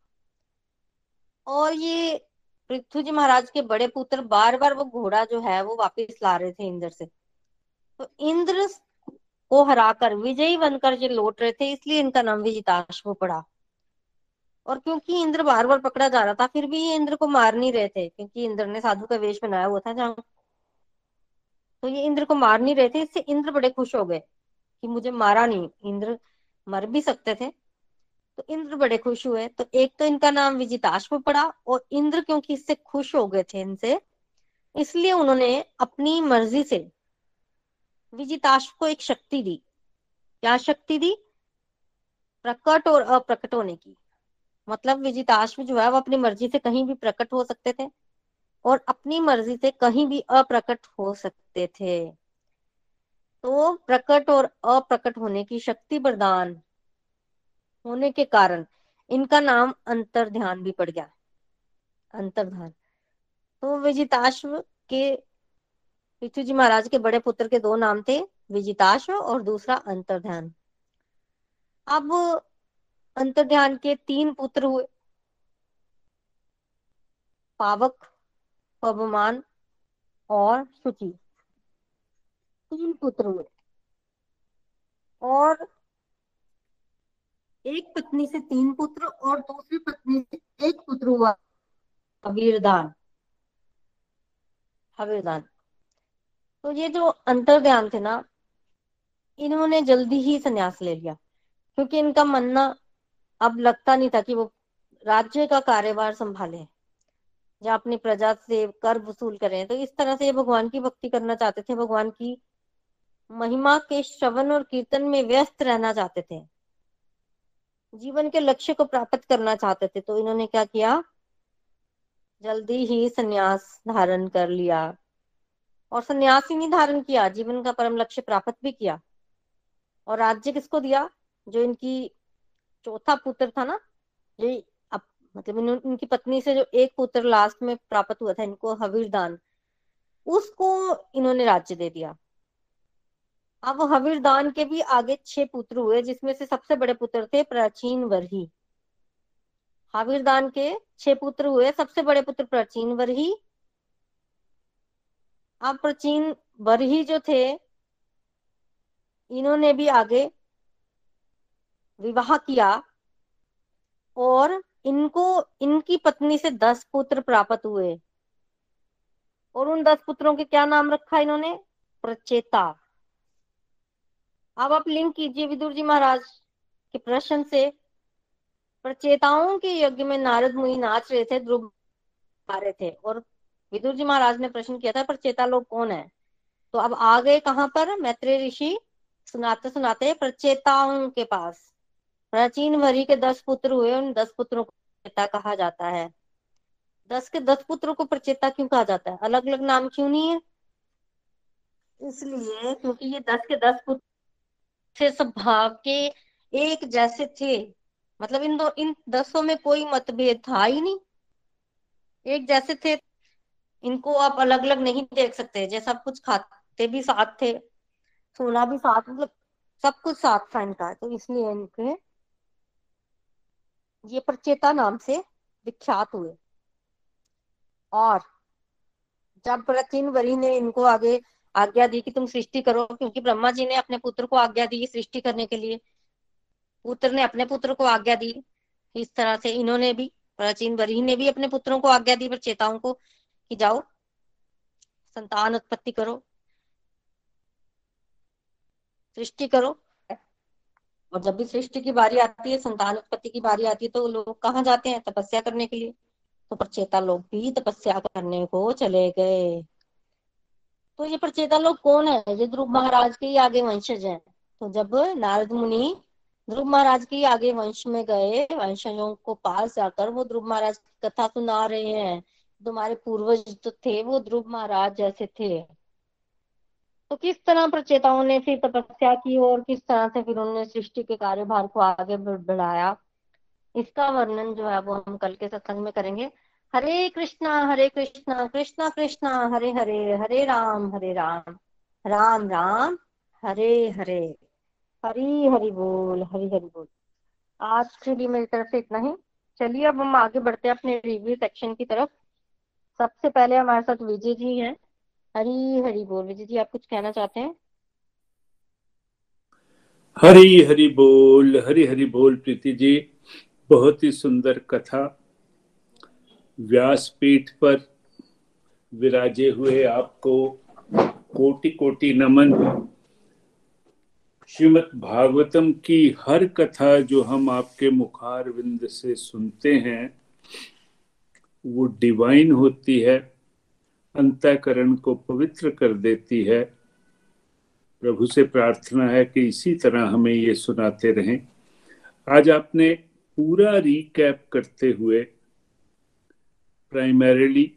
और 1.47 1.73
ये 1.73 2.27
पृथ्वी 2.69 3.03
जी 3.03 3.11
महाराज 3.11 3.51
के 3.51 3.63
बड़े 3.63 3.89
पुत्र 3.89 4.21
बार 4.21 4.59
बार 4.59 4.75
वो 4.75 4.85
घोड़ा 4.85 5.25
जो 5.25 5.41
है, 5.41 5.63
वो 5.63 5.77
वापस 5.77 6.19
ला 6.23 6.37
रहे 6.37 6.53
थे 6.53 6.67
इंद्र 6.67 6.91
से। 6.91 7.07
तो 7.99 8.09
इंद्र 8.21 8.69
को 9.51 9.65
हराकर, 9.65 10.15
विजयी 10.15 10.57
बनकर 10.57 10.97
जो 10.97 11.09
लौट 11.09 11.41
रहे 11.41 11.53
थे, 11.53 11.73
इसलिए 11.73 12.01
इनका 12.01 12.23
नाम 12.23 12.39
विजिताश्व 12.39 13.15
पड़ा। 13.15 13.45
और 14.67 14.79
क्योंकि 14.79 15.23
इंद्र 15.23 15.43
बार 15.43 15.67
बार 15.67 15.79
पकड़ा 15.79 16.09
जा 16.09 16.25
रहा 16.25 16.35
था, 16.35 16.47
फिर 16.47 16.67
भी 16.67 16.89
ये 16.89 16.95
इंद्र 16.95 17.17
को 17.17 17.27
मार 17.27 17.55
नहीं 17.55 17.73
रहे 17.73 17.89
थे, 17.89 18.09
क्योंकि 18.09 18.45
इंद्र 18.45 18.67
ने 18.67 18.81
साधु 18.81 19.07
का 19.07 19.17
वेश 19.17 19.41
बनाया 19.43 19.65
हुआ 19.65 19.81
था 19.81 19.93
जहाँ 19.93 20.17
तो 21.83 21.89
ये 21.89 22.03
इंद्र 22.03 22.25
को 22.25 22.35
मार 22.35 22.61
नहीं 22.61 22.75
रहे 22.75 22.89
थे, 22.89 23.03
इससे 23.03 23.21
इंद्र 23.21 23.51
बड़े 23.51 23.71
खुश 23.71 23.95
हो 23.95 24.05
गए 24.05 24.19
कि 24.19 24.89
मुझे 24.89 25.11
मारा 25.11 25.47
नहीं। 25.47 25.69
इंद्र 25.85 26.19
मर 26.67 26.87
भी 26.87 27.01
सकते 27.03 27.35
थे। 27.35 27.51
तो 28.39 28.45
इंद्र 28.49 28.77
बड़े 28.77 28.99
खुश 28.99 29.27
हुए। 29.27 29.47
तो 29.49 29.65
एक 29.75 29.93
तो 29.99 30.05
इनका 30.05 30.31
नाम 30.31 30.57
विजिताश्व 30.57 31.19
पड़ा 31.19 31.43
और 31.67 31.85
इंद्र 31.93 32.21
क्योंकि 32.21 32.55
इससे 32.55 32.75
खुश 32.75 33.15
हो 33.15 33.27
गए 33.27 33.43
थे 33.43 33.61
इनसे, 33.61 34.01
इसलिए 34.75 35.13
उन्होंने 35.13 35.65
अपनी 35.81 36.21
मर्ज़ी 36.21 36.63
से 36.65 36.91
विजिताश्व 38.13 38.75
को 38.79 38.87
एक 38.87 39.03
शक्ति 39.03 39.43
दी। 39.43 39.57
क्या 40.43 40.57
शक्ति 40.57 40.99
दी? 40.99 41.15
प्रकट 42.45 42.89
और 42.89 43.03
अप्रकट 43.03 43.55
होने 43.55 43.77
की। 43.77 43.97
मतलब 44.69 45.01
विजिताश्व 45.01 45.63
जो 45.63 45.79
है, 45.79 45.91
वो 45.91 45.97
अपनी 45.97 46.17
मर्ज़ी 46.17 46.49
से 46.49 46.59
कहीं 46.59 46.85
भी 46.85 46.95
प्रकट 46.95 47.33
हो 47.33 47.45
सकते 47.45 47.73
थे। 47.73 47.87
और 48.65 48.85
अपनी 48.89 49.21
मर्ज़ी 49.21 49.57
से 49.57 49.71
कहीं 49.71 50.07
भी 50.07 50.21
अप्रकट 50.31 50.87
हो 50.99 51.15
सकते 51.15 51.67
थे। 51.81 52.11
तो 53.45 53.73
प्रकट 53.87 54.31
और 54.31 54.45
अप्रकट 54.67 55.19
होने 55.19 55.45
की 55.45 55.59
शक्ति 55.61 55.99
प्रदान 55.99 56.61
होने 57.85 58.11
के 58.11 58.25
कारण 58.27 58.65
इनका 59.11 59.41
नाम 59.41 59.75
अंतर 59.87 60.29
ध्यान 60.31 60.63
भी 60.63 60.71
पड़ 60.73 60.89
गया। 60.91 61.09
अंतर 62.15 62.45
ध्यान 62.45 62.71
तो 62.71 63.79
विजिताश्व 63.79 64.59
के 64.91 65.15
पृथ्वी 66.23 66.45
जी 66.45 66.53
महाराज 66.53 66.89
के 66.89 66.99
बड़े 66.99 67.19
पुत्र 67.19 67.49
के 67.49 67.59
दो 67.59 67.75
नाम 67.77 68.03
थे, 68.03 68.21
विजिताश्व 68.51 69.13
और 69.13 69.43
दूसरा 69.43 69.75
अंतर 69.77 70.19
ध्यान 70.21 70.53
अब 71.87 72.13
अंतर 73.17 73.45
ध्यान 73.45 73.77
के 73.77 73.95
तीन 73.97 74.33
पुत्र 74.35 74.65
हुए। 74.65 74.87
पावक 77.61 78.12
पवमान 78.83 79.43
और 80.31 80.65
सुचि। 80.65 81.19
तीन 82.71 82.93
पुत्र 82.93 83.27
हुए। 83.27 83.45
और 85.23 85.69
एक 87.67 87.93
पत्नी 87.95 88.27
से 88.27 88.41
तीन 88.41 88.73
पुत्र 88.73 89.07
और 89.07 89.41
दूसरी 89.41 89.79
पत्नी 89.79 90.21
से 90.21 90.67
एक 90.67 90.81
पुत्र 90.81 91.07
हुआ। 91.07 91.35
हवीरदान। 92.27 92.93
हवीरदान। 94.99 95.41
तो 96.63 96.73
ये 96.73 96.89
जो 96.89 97.07
अंतर 97.07 97.61
ध्यान 97.61 97.89
थे 97.89 98.01
ना, 98.01 98.25
इन्होंने 99.39 99.83
जल्दी 99.83 100.17
ही 100.17 100.39
संन्यास 100.39 100.83
ले 100.83 100.95
लिया, 100.95 101.15
क्योंकि 101.75 101.99
इनका 101.99 102.25
मनना 102.25 102.77
अब 103.41 103.59
लगता 103.59 103.97
नहीं 103.97 104.11
था 104.15 104.21
कि 104.21 104.35
वो 104.35 104.53
राज्य 105.07 105.47
का 105.47 105.61
कार्यभार 105.61 106.15
संभाले। 106.15 106.72
या 107.63 107.75
अपनी 107.75 107.97
प्रजा 107.97 108.35
से 108.35 108.67
कर 108.67 108.99
वसूल 108.99 109.39
करें। 109.39 109.67
तो 109.67 109.75
इस 109.75 109.97
तरह 109.97 110.17
से 110.17 110.27
ये 110.27 110.33
भगवान 110.33 110.69
की 110.69 110.81
भक्ति 110.81 111.09
करना 111.09 111.35
चाहते 111.35 111.63
थे। 111.63 111.75
भगवान 111.75 112.11
की 112.11 112.43
महिमा 113.31 113.79
के 113.79 114.03
श्रवण 114.03 114.53
और 114.53 114.63
कीर्तन 114.63 115.03
में 115.03 115.23
व्यस्त 115.23 115.63
रहना 115.63 115.93
चाहते 115.93 116.23
थे। 116.23 116.47
जीवन 117.95 118.31
के 118.31 118.41
लक्ष्य 118.41 118.75
को 118.75 118.85
प्राप्त 118.85 119.25
करना 119.25 119.55
चाहते 119.55 119.89
थे। 119.89 120.01
तो 120.01 120.19
इन्होंने 120.19 120.47
क्या 120.47 120.65
किया? 120.65 121.05
जल्दी 122.43 122.87
ही 122.87 123.09
संन्यास 123.09 123.83
धारण 123.89 124.29
कर 124.29 124.49
लिया। 124.49 124.97
और 125.93 126.03
संन्यास 126.03 126.49
ही 126.51 126.57
नहीं 126.57 126.71
धारण 126.71 127.01
किया। 127.01 127.29
जीवन 127.29 127.63
का 127.63 127.73
परम 127.73 127.97
लक्ष्य 127.97 128.23
प्राप्त 128.23 128.55
भी 128.65 128.73
किया। 128.73 129.01
और 130.07 130.19
राज्य 130.19 130.53
किसको 130.53 130.81
दिया? 130.81 131.11
जो 131.49 131.63
इनकी 131.63 132.11
चौथा 132.85 133.15
पुत्र 133.15 133.51
था 133.51 133.65
ना, 133.65 133.81
ये 134.41 134.65
मतलब 135.35 135.59
इन, 135.59 135.69
इनकी 135.87 136.07
पत्नी 136.07 136.41
से 136.41 136.55
जो 136.55 136.65
एक 136.75 136.93
पुत्र 136.97 137.23
लास्ट 137.23 137.63
में 137.63 137.77
प्राप्त 137.77 138.21
हुआ 138.23 138.33
था 138.33 138.43
इनको 138.43 138.75
हवीरदान 138.75 139.39
उसको 140.27 140.69
इन्होंने 141.15 141.45
राज्य 141.45 141.75
दे 141.75 141.91
दिया। 141.91 142.17
अब 143.63 143.81
हवीरदान 143.93 144.51
के 144.51 144.65
भी 144.65 144.81
आगे 144.81 145.19
छह 145.27 145.45
पुत्र 145.45 145.79
हुए 145.79 146.03
जिसमें 146.03 146.33
से 146.35 146.47
सबसे 146.47 146.77
बड़े 146.77 146.95
पुत्र 146.95 147.27
थे 147.27 147.43
प्राचीन 147.43 148.05
वरही। 148.05 148.49
हवीरदान 149.95 150.49
के 150.51 150.73
छह 150.99 151.15
पुत्र 151.15 151.47
हुए 151.47 151.73
सबसे 151.73 152.03
बड़े 152.03 152.23
पुत्र 152.23 152.45
प्राचीन 152.45 152.93
वरही। 152.93 153.35
अब 155.61 155.79
प्राचीन 155.79 156.35
वरही 156.61 157.03
जो 157.05 157.19
थे 157.29 157.43
इन्होंने 159.31 159.73
भी 159.73 159.87
आगे 159.89 160.31
विवाह 162.01 162.37
किया 162.37 162.71
और 164.17 164.63
इनको, 164.85 165.45
इनकी 165.61 165.97
पत्नी 165.97 166.39
से 166.39 166.51
दस 166.51 166.85
पुत्र 166.85 167.21
प्राप्त 167.21 167.67
हुए। 167.67 168.01
और 169.55 169.69
उन 169.69 169.83
दस 169.83 169.99
पुत्रों 170.07 170.37
के 170.37 170.45
क्या 170.45 170.65
नाम 170.65 170.91
रखा 170.91 171.19
इन्होंने? 171.19 171.61
प्रचेता। 172.03 172.79
अब 174.57 174.73
आप 174.73 174.89
लिंक 174.89 175.17
कीजिए 175.17 175.47
विदुर 175.47 175.73
जी 175.73 175.83
महाराज 175.83 176.21
कि 176.93 176.99
प्रश्न 176.99 177.43
से। 177.43 177.73
प्रचेताओं 178.83 179.59
के 179.59 179.81
यज्ञ 179.81 180.05
में 180.05 180.19
नारद 180.19 180.55
मुनि 180.55 180.77
नाच 180.77 181.13
रहे 181.13 181.25
थे 181.25 181.41
ध्रुव 181.41 181.73
आ 182.51 182.59
रहे 182.59 182.73
थे। 182.73 182.91
और 182.91 183.19
विदुर 183.73 183.95
जी 183.95 184.05
महाराज 184.05 184.41
ने 184.41 184.49
प्रश्न 184.49 184.79
किया 184.79 184.93
था, 184.93 185.03
प्रचेता 185.03 185.47
लोग 185.47 185.67
कौन 185.67 185.91
है? 185.91 186.11
तो 186.73 186.79
अब 186.79 186.95
आ 186.95 187.21
गए 187.21 187.41
कहाँ 187.41 187.69
पर? 187.69 187.97
मैत्रेय 187.97 188.47
ऋषि 188.47 188.79
सुनाते 189.27 189.71
सुनाते 189.71 190.15
प्रचेताओं 190.15 191.11
के 191.11 191.25
पास। 191.25 191.72
प्राचीन 192.33 192.77
वरी 192.77 193.05
के 193.05 193.17
दस 193.17 193.41
पुत्र 193.41 193.73
हुए, 193.73 193.95
उन 193.95 194.13
दस 194.13 194.35
पुत्रों 194.37 194.65
को 194.65 194.71
प्रचेता 194.71 195.27
कहा 195.27 195.55
जाता 195.55 195.89
है। 195.89 196.11
दस 197.11 197.29
के 197.29 197.41
दस 197.41 197.65
पुत्रों 197.69 197.95
को 197.95 198.05
प्रचेता 198.05 198.51
क्यों 198.51 198.69
कहा 198.69 198.85
जाता 198.85 199.11
है? 199.11 199.19
अलग 199.23 199.47
अलग 199.47 199.61
नाम 199.61 199.89
क्यों 199.89 200.09
नहीं 200.09 200.29
है? 200.29 200.41
इसलिए 202.01 202.75
क्योंकि 202.75 203.07
ये 203.07 203.21
दस 203.21 203.41
के 203.49 203.57
दस 203.57 203.81
पुत्र 203.87 204.03
थे, 205.01 205.11
सब 205.11 205.33
भाव 205.39 205.69
के 205.85 206.07
एक 206.53 206.85
जैसे 206.85 207.27
थे। 207.41 207.75
मतलब 208.21 208.43
इन 208.43 208.57
दो, 208.57 208.71
इन 208.79 208.97
दसों 209.09 209.43
में 209.43 209.59
कोई 209.59 209.85
मतभेद 209.85 210.43
था 210.49 210.65
ही 210.65 210.81
नहीं। 210.81 210.99
एक 212.27 212.47
जैसे 212.49 212.75
थे, 212.75 213.01
इनको 213.85 214.15
आप 214.15 214.41
अलग 214.41 214.63
अलग 214.63 214.81
नहीं 214.81 215.07
देख 215.15 215.35
सकते। 215.35 215.67
जैसा 215.67 215.93
कुछ 215.93 216.21
खाते 216.21 216.87
भी 216.87 217.03
साथ 217.03 217.27
थे, 217.43 217.59
सोना 218.39 218.67
भी 218.67 218.79
साथ 218.79 219.03
मतलब 219.09 219.31
सब 219.83 219.95
कुछ 219.95 220.17
साथ 220.19 220.39
था 220.55 220.63
इनका 220.63 220.95
तो 220.95 221.11
इसलिए 221.11 221.51
इनके 221.51 222.12
ये 224.05 224.21
प्रचेता 224.21 224.73
नाम 224.73 224.99
से 224.99 225.19
विख्यात 225.67 226.15
हुए। 226.15 226.35
और 227.93 228.21
जब 229.45 229.65
प्राचीन 229.65 230.09
वरी 230.09 230.37
ने 230.37 230.57
इनको 230.57 230.83
आगे 230.83 231.21
आज्ञा 231.57 231.87
दी 231.87 232.01
कि 232.01 232.11
तुम 232.11 232.27
सृष्टि 232.27 232.63
करो, 232.63 232.87
क्योंकि 232.87 233.21
ब्रह्मा 233.21 233.51
जी 233.51 233.67
ने 233.67 233.75
अपने 233.75 233.99
पुत्र 233.99 234.27
को 234.27 234.37
आज्ञा 234.37 234.67
दी 234.67 234.87
सृष्टि 234.87 235.21
करने 235.21 235.47
के 235.47 235.57
लिए। 235.57 235.81
पुत्र 236.85 237.11
ने 237.13 237.23
अपने 237.23 237.45
पुत्र 237.45 237.75
को 237.75 237.85
आज्ञा 237.85 238.15
दी, 238.15 238.45
इस 238.95 239.15
तरह 239.15 239.37
से 239.37 239.51
इन्होंने 239.51 239.93
भी, 239.93 240.13
प्राचीन 240.37 240.77
वरी 240.77 241.03
ने 241.03 241.17
भी 241.17 241.29
अपने 241.29 241.49
पुत्रों 241.49 241.81
को 241.81 241.89
आज्ञा 241.89 242.15
दी, 242.15 242.29
प्रचेताओं 242.29 242.79
को 242.79 242.93
कि 243.51 243.57
जाओ, 243.57 243.83
संतान 245.17 245.55
उत्पत्ति 245.55 245.93
करो, 245.93 246.25
सृष्टि 249.17 249.49
करो। 249.49 249.79
और 251.13 251.21
जब 251.21 251.37
भी 251.37 251.45
सृष्टि 251.45 251.81
की 251.81 251.93
बारी 251.93 252.19
आती 252.19 252.51
है, 252.51 252.59
संतान 252.59 252.97
उत्पत्ति 252.97 253.29
की 253.29 253.41
बारी 253.41 253.65
आती 253.65 253.85
है 253.85 253.91
तो 253.91 254.09
लोग 254.09 254.41
कहाँ 254.41 254.63
जाते 254.63 254.91
हैं? 254.91 255.01
तपस्या 255.01 255.41
करने 255.41 255.67
के 255.67 255.77
लिए। 255.77 255.95
तो 256.51 256.57
प्रचेता 256.57 257.01
लोग 257.01 257.21
भी 257.21 257.51
तपस्या 257.53 257.99
करने 257.99 258.47
को 258.47 258.73
चले 258.73 259.11
गए। 259.11 259.63
तो 260.99 261.05
ये 261.05 261.17
प्रचेता 261.17 261.59
लोग 261.59 261.81
कौन 261.81 262.09
है? 262.09 262.25
ये 262.29 262.47
ध्रुव 262.47 262.69
महाराज 262.69 263.17
के 263.17 263.27
ही 263.27 263.37
आगे 263.37 263.63
वंशज 263.63 264.05
हैं। 264.05 264.19
तो 264.61 264.69
जब 264.69 264.95
नारद 265.17 265.53
मुनि 265.53 265.97
ध्रुव 266.51 266.65
महाराज 266.65 267.05
के 267.05 267.25
आगे 267.25 267.53
वंश 267.53 267.87
में 267.87 268.05
गए, 268.05 268.45
वंशजों 268.45 269.15
को 269.15 269.35
पास 269.35 269.77
जाकर 269.77 270.09
वो 270.09 270.25
ध्रुव 270.25 270.49
महाराज 270.49 270.79
की 270.79 271.09
कथा 271.09 271.27
सुना 271.27 271.67
रहे 271.67 271.93
हैं। 271.93 272.23
तुम्हारे 272.65 272.95
पूर्वज 272.95 273.57
तो 273.63 273.71
थे, 273.71 274.03
वो 274.03 274.21
ध्रुव 274.21 274.45
महाराज 274.47 274.97
जैसे 274.97 275.27
थे। 275.41 275.82
तो 277.13 277.17
किस 277.17 277.45
तरह 277.45 277.67
प्रचेताओं 277.67 278.25
ने 278.25 278.41
फिर 278.41 278.61
तपस्या 278.65 279.15
की 279.15 279.39
और 279.39 279.61
किस 279.61 279.87
तरह 279.87 280.09
से 280.09 280.23
फिर 280.23 280.39
उन्होंने 280.39 280.65
सृष्टि 280.65 281.03
के 281.03 281.17
कार्यभार 281.17 281.67
को 281.67 281.81
आगे 281.81 282.17
बढ़ाया? 282.17 282.97
इसका 283.77 284.11
वर्णन 284.11 284.55
जो 284.55 284.69
है 284.69 284.81
वो 284.81 284.95
हम 284.95 285.17
कल 285.17 285.35
के 285.35 285.49
सत्संग 285.49 285.79
में 285.79 285.93
करेंगे। 285.93 286.31
हरे 286.75 287.09
कृष्णा 287.09 287.67
हरे 287.67 287.89
कृष्णा 287.89 288.47
कृष्णा 288.47 288.89
कृष्णा, 288.89 289.51
हरे 289.55 289.73
हरे 289.73 290.17
हरे 290.17 290.45
राम 290.45 290.95
हरे 290.95 291.13
राम 291.13 291.57
राम 292.07 292.49
राम, 292.49 292.99
हरे 293.45 293.91
हरे, 293.91 294.35
हरी 295.07 295.47
हरि 295.47 295.71
बोल, 295.71 296.23
हरी 296.23 296.47
हरि 296.47 296.71
बोल। 296.75 296.87
आज 297.61 297.97
के 297.97 298.15
लिए 298.15 298.29
मेरी 298.29 298.47
तरफ़ 298.47 298.67
से 298.67 298.79
इतना 298.79 298.99
ही। 298.99 299.13
चलिए 299.59 299.85
अब 299.85 300.01
हम 300.01 300.17
आगे 300.17 300.41
बढ़ते 300.41 300.69
हैं 300.69 300.77
अपने 300.77 301.03
रिव्यू 301.05 301.37
सेक्शन 301.37 301.75
की 301.75 301.85
तरफ़। 301.85 302.09
सबसे 302.99 303.31
पहले 303.31 303.57
हमारे 303.57 303.83
साथ 303.83 304.03
विजय 304.03 304.35
जी 304.35 304.59
हैं। 304.59 304.77
हरी 305.37 305.81
हरि 305.81 306.05
बोल, 306.05 306.25
विजय 306.25 306.45
जी, 306.45 306.57
आप 306.57 306.71
कुछ 306.71 306.87
कहना 306.87 307.11
चाहते 307.11 307.41
हैं? 307.41 307.55
हरी 310.21 310.63
हरि 310.63 310.89
बोल, 310.89 311.59
हरी 311.59 311.87
हरि 311.87 312.05
बोल, 312.05 312.37
प्रीति 312.37 312.73
जी। 312.73 313.11
बहुत 313.71 314.05
ही 314.05 314.13
सुंदर 314.13 314.59
कथा। 314.59 315.19
व्यासपीठ 316.61 317.51
पर 317.51 317.97
विराजे 318.95 319.51
हुए 319.51 319.83
आपको 319.83 320.51
कोटि 321.37 321.71
कोटि 321.71 322.15
नमन। 322.15 322.53
श्रीमद 324.49 324.91
भागवतम 324.95 325.73
की 325.73 326.15
हर 326.21 326.47
कथा 326.47 327.01
जो 327.01 327.23
हम 327.23 327.51
आपके 327.51 327.91
मुखार 327.91 328.51
विंद 328.51 328.87
से 328.87 329.15
सुनते 329.15 329.75
हैं, 329.75 330.21
वो 331.67 331.87
डिवाइन 331.87 332.53
होती 332.53 333.01
है। 333.01 333.32
अंतकरण 334.15 334.95
को 334.95 335.15
पवित्र 335.15 335.71
कर 335.71 335.93
देती 335.93 336.43
है। 336.45 336.65
प्रभु 338.01 338.27
से 338.27 338.43
प्रार्थना 338.43 339.09
है 339.09 339.25
कि 339.25 339.47
इसी 339.49 339.75
तरह 339.75 340.03
हमें 340.03 340.33
ये 340.33 340.55
सुनाते 340.55 341.13
रहें। 341.13 341.49
आज 342.29 342.51
आपने 342.51 342.93
पूरा 343.39 343.79
रिकैप 343.79 344.45
करते 344.53 344.91
हुए 344.91 345.23
प्राइमरीली 346.93 347.73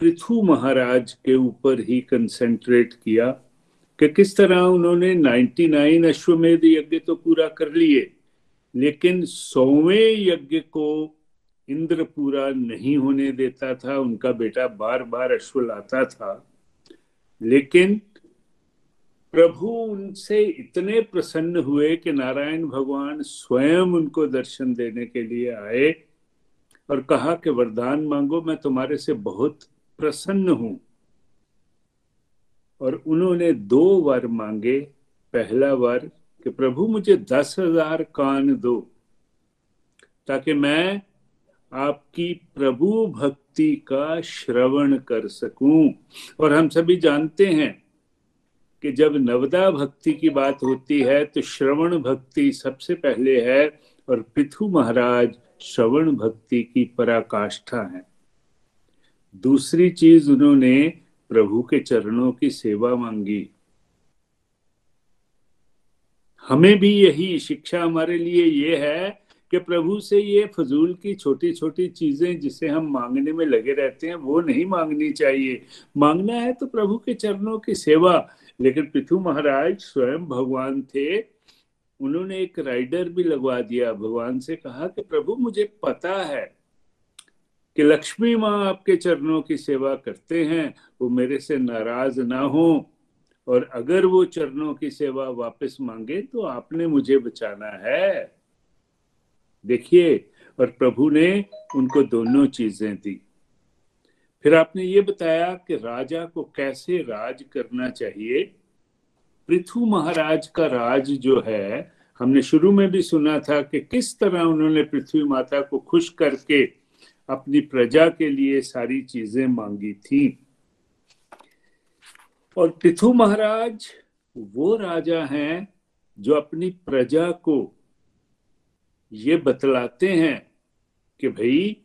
पृथु 0.00 0.42
महाराज 0.42 1.12
के 1.12 1.34
ऊपर 1.34 1.80
ही 1.80 2.00
कंसेंट्रेट 2.00 2.94
किया 2.94 3.30
कि 3.98 4.08
किस 4.08 4.36
तरह 4.36 4.60
उन्होंने 4.60 5.14
99 5.14 6.04
अश्वमेध 6.04 6.64
यज्ञ 6.64 6.98
तो 6.98 7.14
पूरा 7.14 7.48
कर 7.48 7.72
लिए, 7.72 8.12
लेकिन 8.74 9.24
सौवें 9.24 10.16
यज्ञ 10.18 10.60
को 10.60 11.15
इंद्र 11.68 12.04
पूरा 12.04 12.50
नहीं 12.50 12.96
होने 12.96 13.32
देता 13.32 13.74
था, 13.74 13.98
उनका 13.98 14.32
बेटा 14.32 14.68
बार 14.68 15.02
बार 15.02 15.32
अश्व 15.32 15.60
लाता 15.60 16.04
था। 16.04 16.46
लेकिन 17.42 18.00
प्रभु 19.32 19.68
उनसे 19.68 20.44
इतने 20.44 21.00
प्रसन्न 21.00 21.56
हुए 21.56 21.96
कि 21.96 22.12
नारायण 22.12 22.66
भगवान 22.66 23.22
स्वयं 23.22 23.80
उनको 23.80 24.26
दर्शन 24.26 24.74
देने 24.74 25.06
के 25.06 25.22
लिए 25.22 25.50
आए 25.50 26.02
और 26.90 27.02
कहा 27.02 27.34
कि, 27.34 27.50
वरदान 27.50 28.06
मांगो, 28.06 28.42
मैं 28.42 28.56
तुम्हारे 28.56 28.96
से 28.96 29.12
बहुत 29.12 29.58
प्रसन्न 29.98 30.48
हूँ। 30.48 30.80
और 32.80 33.02
उन्होंने 33.06 33.52
दो 33.52 34.00
वर 34.00 34.26
मांगे। 34.26 34.80
पहला 35.32 35.74
वर 35.74 35.98
कि, 36.44 36.50
प्रभु 36.50 36.86
मुझे 36.86 37.16
दस 37.16 37.56
हज़ार 37.58 38.02
कान 38.02 38.56
दो, 38.56 38.90
ताकि 40.26 40.52
मैं 40.52 41.02
आपकी 41.72 42.32
प्रभु 42.54 43.06
भक्ति 43.06 43.74
का 43.88 44.20
श्रवण 44.20 44.96
कर 44.98 45.28
सकूँ। 45.28 45.92
और 46.40 46.52
हम 46.52 46.68
सभी 46.68 46.96
जानते 46.96 47.46
हैं 47.46 47.72
कि 48.82 48.92
जब 48.92 49.16
नवदा 49.16 49.70
भक्ति 49.70 50.12
की 50.12 50.30
बात 50.30 50.62
होती 50.62 51.00
है 51.00 51.24
तो 51.24 51.40
श्रवण 51.40 51.96
भक्ति 51.98 52.52
सबसे 52.52 52.94
पहले 52.94 53.40
है 53.40 53.66
और 54.08 54.22
पिथु 54.34 54.68
महाराज 54.68 55.34
श्रवण 55.60 56.10
भक्ति 56.12 56.62
की 56.64 56.84
पराकाष्ठा 56.98 57.82
है। 57.96 58.06
दूसरी 59.34 59.90
चीज़ 59.90 60.30
उन्होंने 60.30 60.88
प्रभु 61.30 61.62
के 61.62 61.78
चरणों 61.80 62.32
की 62.32 62.50
सेवा 62.50 62.94
मांगी। 62.96 63.48
हमें 66.44 66.78
भी 66.78 66.90
यही 66.90 67.38
शिक्षा 67.38 67.82
हमारे 67.82 68.18
लिए 68.18 68.44
ये 68.44 68.76
है 68.76 69.25
कि 69.50 69.58
प्रभु 69.58 70.00
से 70.00 70.20
ये 70.20 70.50
फजूल 70.56 70.94
की 70.94 71.14
छोटी 71.14 71.52
छोटी 71.52 71.88
चीज़ें 71.88 72.40
जिसे 72.40 72.68
हम 72.68 72.92
मांगने 72.92 73.32
में 73.32 73.46
लगे 73.46 73.72
रहते 73.72 74.06
हैं, 74.06 74.14
वो 74.14 74.40
नहीं 74.40 74.66
मांगनी 74.66 75.10
चाहिए। 75.10 75.62
मांगना 75.96 76.32
है 76.32 76.52
तो 76.52 76.66
प्रभु 76.66 76.98
के 76.98 77.14
चरणों 77.14 77.58
की 77.58 77.74
सेवा। 77.74 78.28
लेकिन 78.60 78.86
पिथु 78.86 79.20
महाराज 79.20 79.80
स्वयं 79.80 80.26
भगवान 80.26 80.82
थे, 80.82 81.18
उन्होंने 82.00 82.40
एक 82.40 82.58
राइडर 82.58 83.08
भी 83.08 83.24
लगवा 83.24 83.60
दिया। 83.60 83.92
भगवान 83.92 84.38
से 84.38 84.56
कहा 84.56 84.86
कि 84.86 85.02
प्रभु, 85.02 85.36
मुझे 85.36 85.64
पता 85.64 86.24
है 86.24 86.56
कि 87.76 87.82
लक्ष्मी 87.82 88.36
माँ 88.36 88.66
आपके 88.66 88.96
चरणों 88.96 89.42
की 89.42 89.56
सेवा 89.56 89.94
करते 89.94 90.44
हैं, 90.44 90.74
वो 91.00 91.08
मेरे 91.08 91.38
से 91.38 91.56
नाराज़ 91.56 92.20
ना 92.20 92.40
हो। 92.40 92.90
और 93.48 93.70
अगर 93.72 94.06
वो 94.06 94.24
चरणों 94.24 94.74
की 94.74 94.90
सेवा 94.90 95.28
वापस 95.28 95.76
मांगे 95.80 96.22
तो 96.22 96.40
आपने 96.40 96.86
मुझे 96.86 97.18
बचाना 97.18 97.66
है। 97.66 98.35
देखिए, 99.64 100.30
और 100.58 100.66
प्रभु 100.66 101.08
ने 101.10 101.44
उनको 101.76 102.02
दोनों 102.02 102.46
चीज़ें 102.46 102.94
दी। 102.96 103.20
फिर 104.44 104.54
आपने 104.54 104.82
ये 104.82 105.00
बताया 105.00 105.52
कि 105.54 105.76
राजा 105.76 106.24
को 106.24 106.42
कैसे 106.56 106.98
राज 106.98 107.42
करना 107.52 107.88
चाहिए। 107.90 108.42
पृथु 109.48 109.86
महाराज 109.86 110.46
का 110.46 110.66
राज 110.66 111.10
जो 111.10 111.42
है, 111.46 111.92
हमने 112.20 112.42
शुरू 112.42 112.72
में 112.72 112.90
भी 112.90 113.02
सुना 113.02 113.38
था 113.38 113.60
कि 113.62 113.80
किस 113.80 114.18
तरह 114.18 114.42
उन्होंने 114.42 114.82
पृथ्वी 114.82 115.22
माता 115.22 115.60
को 115.60 115.78
खुश 115.78 116.08
करके 116.08 116.62
अपनी 117.28 117.60
प्रजा 117.60 118.08
के 118.08 118.28
लिए 118.30 118.60
सारी 118.60 119.00
चीज़ें 119.02 119.46
मांगी 119.46 119.92
थी। 119.92 120.38
और 122.56 122.68
पृथु 122.82 123.12
महाराज 123.12 123.86
वो 124.36 124.76
राजा 124.76 125.24
हैं 125.24 125.68
जो 126.18 126.34
अपनी 126.34 126.70
प्रजा 126.70 127.30
को 127.30 127.75
ये 129.16 129.36
बतलाते 129.36 130.08
हैं 130.08 130.50
कि 131.20 131.28
भाई, 131.28 131.76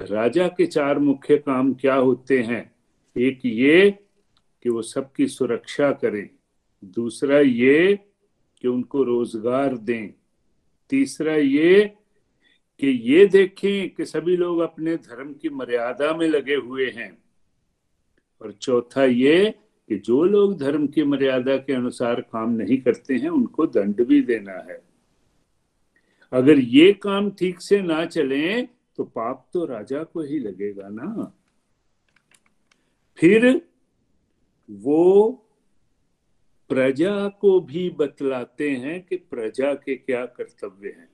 राजा 0.00 0.48
के 0.48 0.66
चार 0.66 0.98
मुख्य 0.98 1.36
काम 1.36 1.74
क्या 1.74 1.94
होते 1.94 2.42
हैं? 2.42 2.74
एक 3.16 3.40
ये 3.44 3.90
कि 4.62 4.70
वो 4.70 4.82
सबकी 4.82 5.26
सुरक्षा 5.26 5.92
करें। 5.92 6.28
दूसरा 6.84 7.38
ये 7.40 7.98
कि 8.60 8.68
उनको 8.68 9.02
रोज़गार 9.02 9.76
दें। 9.76 10.10
तीसरा 10.90 11.36
ये 11.36 11.92
कि 12.80 12.86
ये 12.86 13.26
देखें 13.26 13.90
कि 13.90 14.04
सभी 14.04 14.36
लोग 14.36 14.58
अपने 14.58 14.96
धर्म 14.96 15.32
की 15.32 15.48
मर्यादा 15.48 16.14
में 16.14 16.28
लगे 16.28 16.54
हुए 16.54 16.90
हैं। 16.90 17.18
और 18.42 18.52
चौथा 18.52 19.04
ये 19.04 19.54
कि 19.88 19.96
जो 19.96 20.24
लोग 20.24 20.58
धर्म 20.58 20.86
की 20.86 21.02
मर्यादा 21.02 21.56
के 21.56 21.72
अनुसार 21.72 22.20
काम 22.20 22.50
नहीं 22.50 22.78
करते 22.78 23.14
हैं, 23.14 23.28
उनको 23.28 23.66
दंड 23.66 24.06
भी 24.06 24.22
देना 24.22 24.52
है। 24.52 24.85
अगर 26.32 26.58
ये 26.58 26.92
काम 26.92 27.30
ठीक 27.30 27.60
से 27.60 27.80
ना 27.82 28.04
चले 28.04 28.62
तो 28.62 29.04
पाप 29.04 29.48
तो 29.52 29.64
राजा 29.64 30.02
को 30.02 30.20
ही 30.20 30.38
लगेगा 30.38 30.88
ना। 30.88 31.32
फिर 33.18 33.60
वो 34.68 35.30
प्रजा 36.70 37.28
को 37.40 37.58
भी 37.60 37.88
बतलाते 37.90 38.70
हैं 38.70 39.00
कि 39.02 39.16
प्रजा 39.16 39.74
के 39.74 39.94
क्या 39.96 40.24
कर्तव्य 40.26 40.88
हैं। 40.88 41.08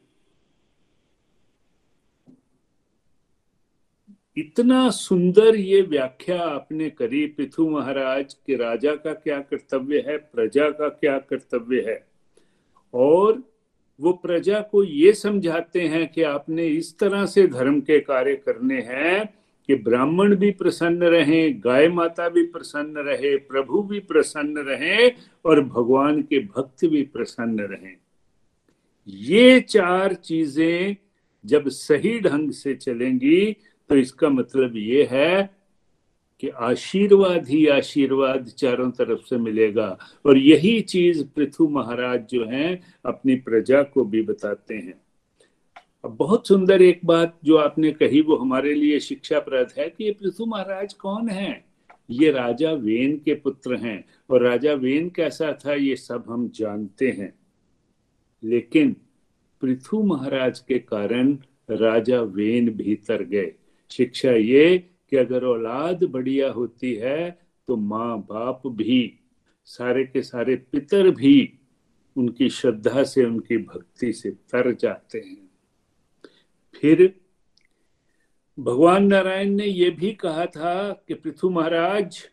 इतना 4.36 4.88
सुंदर 4.90 5.56
ये 5.56 5.80
व्याख्या 5.82 6.40
आपने 6.42 6.88
करी 6.90 7.26
पृथु 7.26 7.68
महाराज, 7.70 8.34
के 8.34 8.56
राजा 8.56 8.94
का 8.96 9.12
क्या 9.14 9.40
कर्तव्य 9.40 10.04
है, 10.06 10.16
प्रजा 10.16 10.70
का 10.70 10.88
क्या 10.88 11.18
कर्तव्य 11.18 11.80
है। 11.88 12.06
और 12.94 13.42
वो 14.02 14.12
प्रजा 14.12 14.60
को 14.60 14.82
ये 14.84 15.12
समझाते 15.12 15.80
हैं 15.80 16.06
कि 16.12 16.22
आपने 16.22 16.66
इस 16.66 16.98
तरह 16.98 17.24
से 17.26 17.46
धर्म 17.46 17.80
के 17.80 17.98
कार्य 18.00 18.34
करने 18.36 18.80
हैं 18.80 19.24
कि 19.68 19.74
ब्राह्मण 19.74 20.34
भी 20.36 20.50
प्रसन्न 20.50 21.02
रहे, 21.02 21.50
गाय 21.50 21.88
माता 21.88 22.28
भी 22.28 22.42
प्रसन्न 22.42 22.98
रहे, 22.98 23.36
प्रभु 23.36 23.82
भी 23.82 24.00
प्रसन्न 24.00 24.64
रहे 24.68 25.08
और 25.44 25.60
भगवान 25.64 26.20
के 26.22 26.38
भक्त 26.38 26.84
भी 26.84 27.02
प्रसन्न 27.02 27.60
रहे। 27.60 27.94
ये 29.08 29.60
चार 29.60 30.14
चीज़ें 30.14 30.96
जब 31.44 31.68
सही 31.68 32.18
ढंग 32.20 32.50
से 32.52 32.74
चलेंगी 32.74 33.56
तो 33.90 33.96
इसका 33.96 34.28
मतलब 34.28 34.76
ये 34.76 35.08
है 35.10 35.61
कि 36.42 36.48
आशीर्वाद 36.48 37.48
ही 37.48 37.66
आशीर्वाद 37.66 38.46
चारों 38.46 38.90
तरफ़ 38.90 39.20
से 39.20 39.38
मिलेगा। 39.38 39.98
और 40.26 40.38
यही 40.38 40.80
चीज़ 40.80 41.24
पृथु 41.36 41.68
महाराज 41.68 42.26
जो 42.30 42.44
हैं, 42.44 42.94
अपनी 43.06 43.34
प्रजा 43.34 43.82
को 43.82 44.04
भी 44.04 44.22
बताते 44.22 44.74
हैं। 44.74 44.94
अब 46.04 46.16
बहुत 46.16 46.48
सुंदर 46.48 46.82
एक 46.82 47.00
बात 47.04 47.38
जो 47.44 47.56
आपने 47.56 47.92
कही, 47.92 48.20
वो 48.20 48.36
हमारे 48.36 48.74
लिए 48.74 49.00
शिक्षाप्रद 49.00 49.68
है 49.78 49.88
कि 49.88 50.04
ये 50.04 50.10
पृथु 50.10 50.46
महाराज 50.46 50.94
कौन 50.94 51.28
है? 51.28 51.64
ये 52.10 52.30
राजा 52.30 52.72
वेन 52.72 53.16
के 53.16 53.34
पुत्र 53.34 53.76
हैं। 53.76 54.04
और 54.30 54.42
राजा 54.42 54.72
वेन 54.72 55.08
कैसा 55.08 55.58
था, 55.66 55.74
ये 55.74 55.96
सब 55.96 56.24
हम 56.28 56.48
जानते 56.48 57.08
हैं। 57.08 57.34
लेकिन 58.44 58.96
पृथु 59.60 60.02
महाराज 60.02 60.58
के 60.60 60.78
कारण 60.78 61.38
राजा 61.70 62.20
वेन 62.20 62.70
भीतर 62.70 63.22
गए। 63.22 63.52
शिक्षा 63.90 64.32
ये 64.32 64.88
कि 65.12 65.18
अगर 65.18 65.44
औलाद 65.44 66.04
बढ़िया 66.04 66.50
होती 66.50 66.94
है 66.94 67.30
तो 67.68 67.76
माँ 67.76 68.18
बाप 68.18 68.62
भी, 68.66 69.18
सारे 69.64 70.04
के 70.04 70.22
सारे 70.22 70.56
पितर 70.56 71.10
भी 71.10 71.58
उनकी 72.16 72.48
श्रद्धा 72.48 73.02
से, 73.04 73.24
उनकी 73.24 73.58
भक्ति 73.58 74.12
से 74.12 74.30
तर 74.30 74.72
जाते 74.74 75.18
हैं। 75.18 75.50
फिर 76.74 77.20
भगवान 78.58 79.06
नारायण 79.06 79.50
ने 79.50 79.64
यह 79.64 79.90
भी 79.90 80.12
कहा 80.12 80.46
था 80.46 80.92
कि 81.08 81.14
पृथु 81.14 81.50
महाराज, 81.50 82.28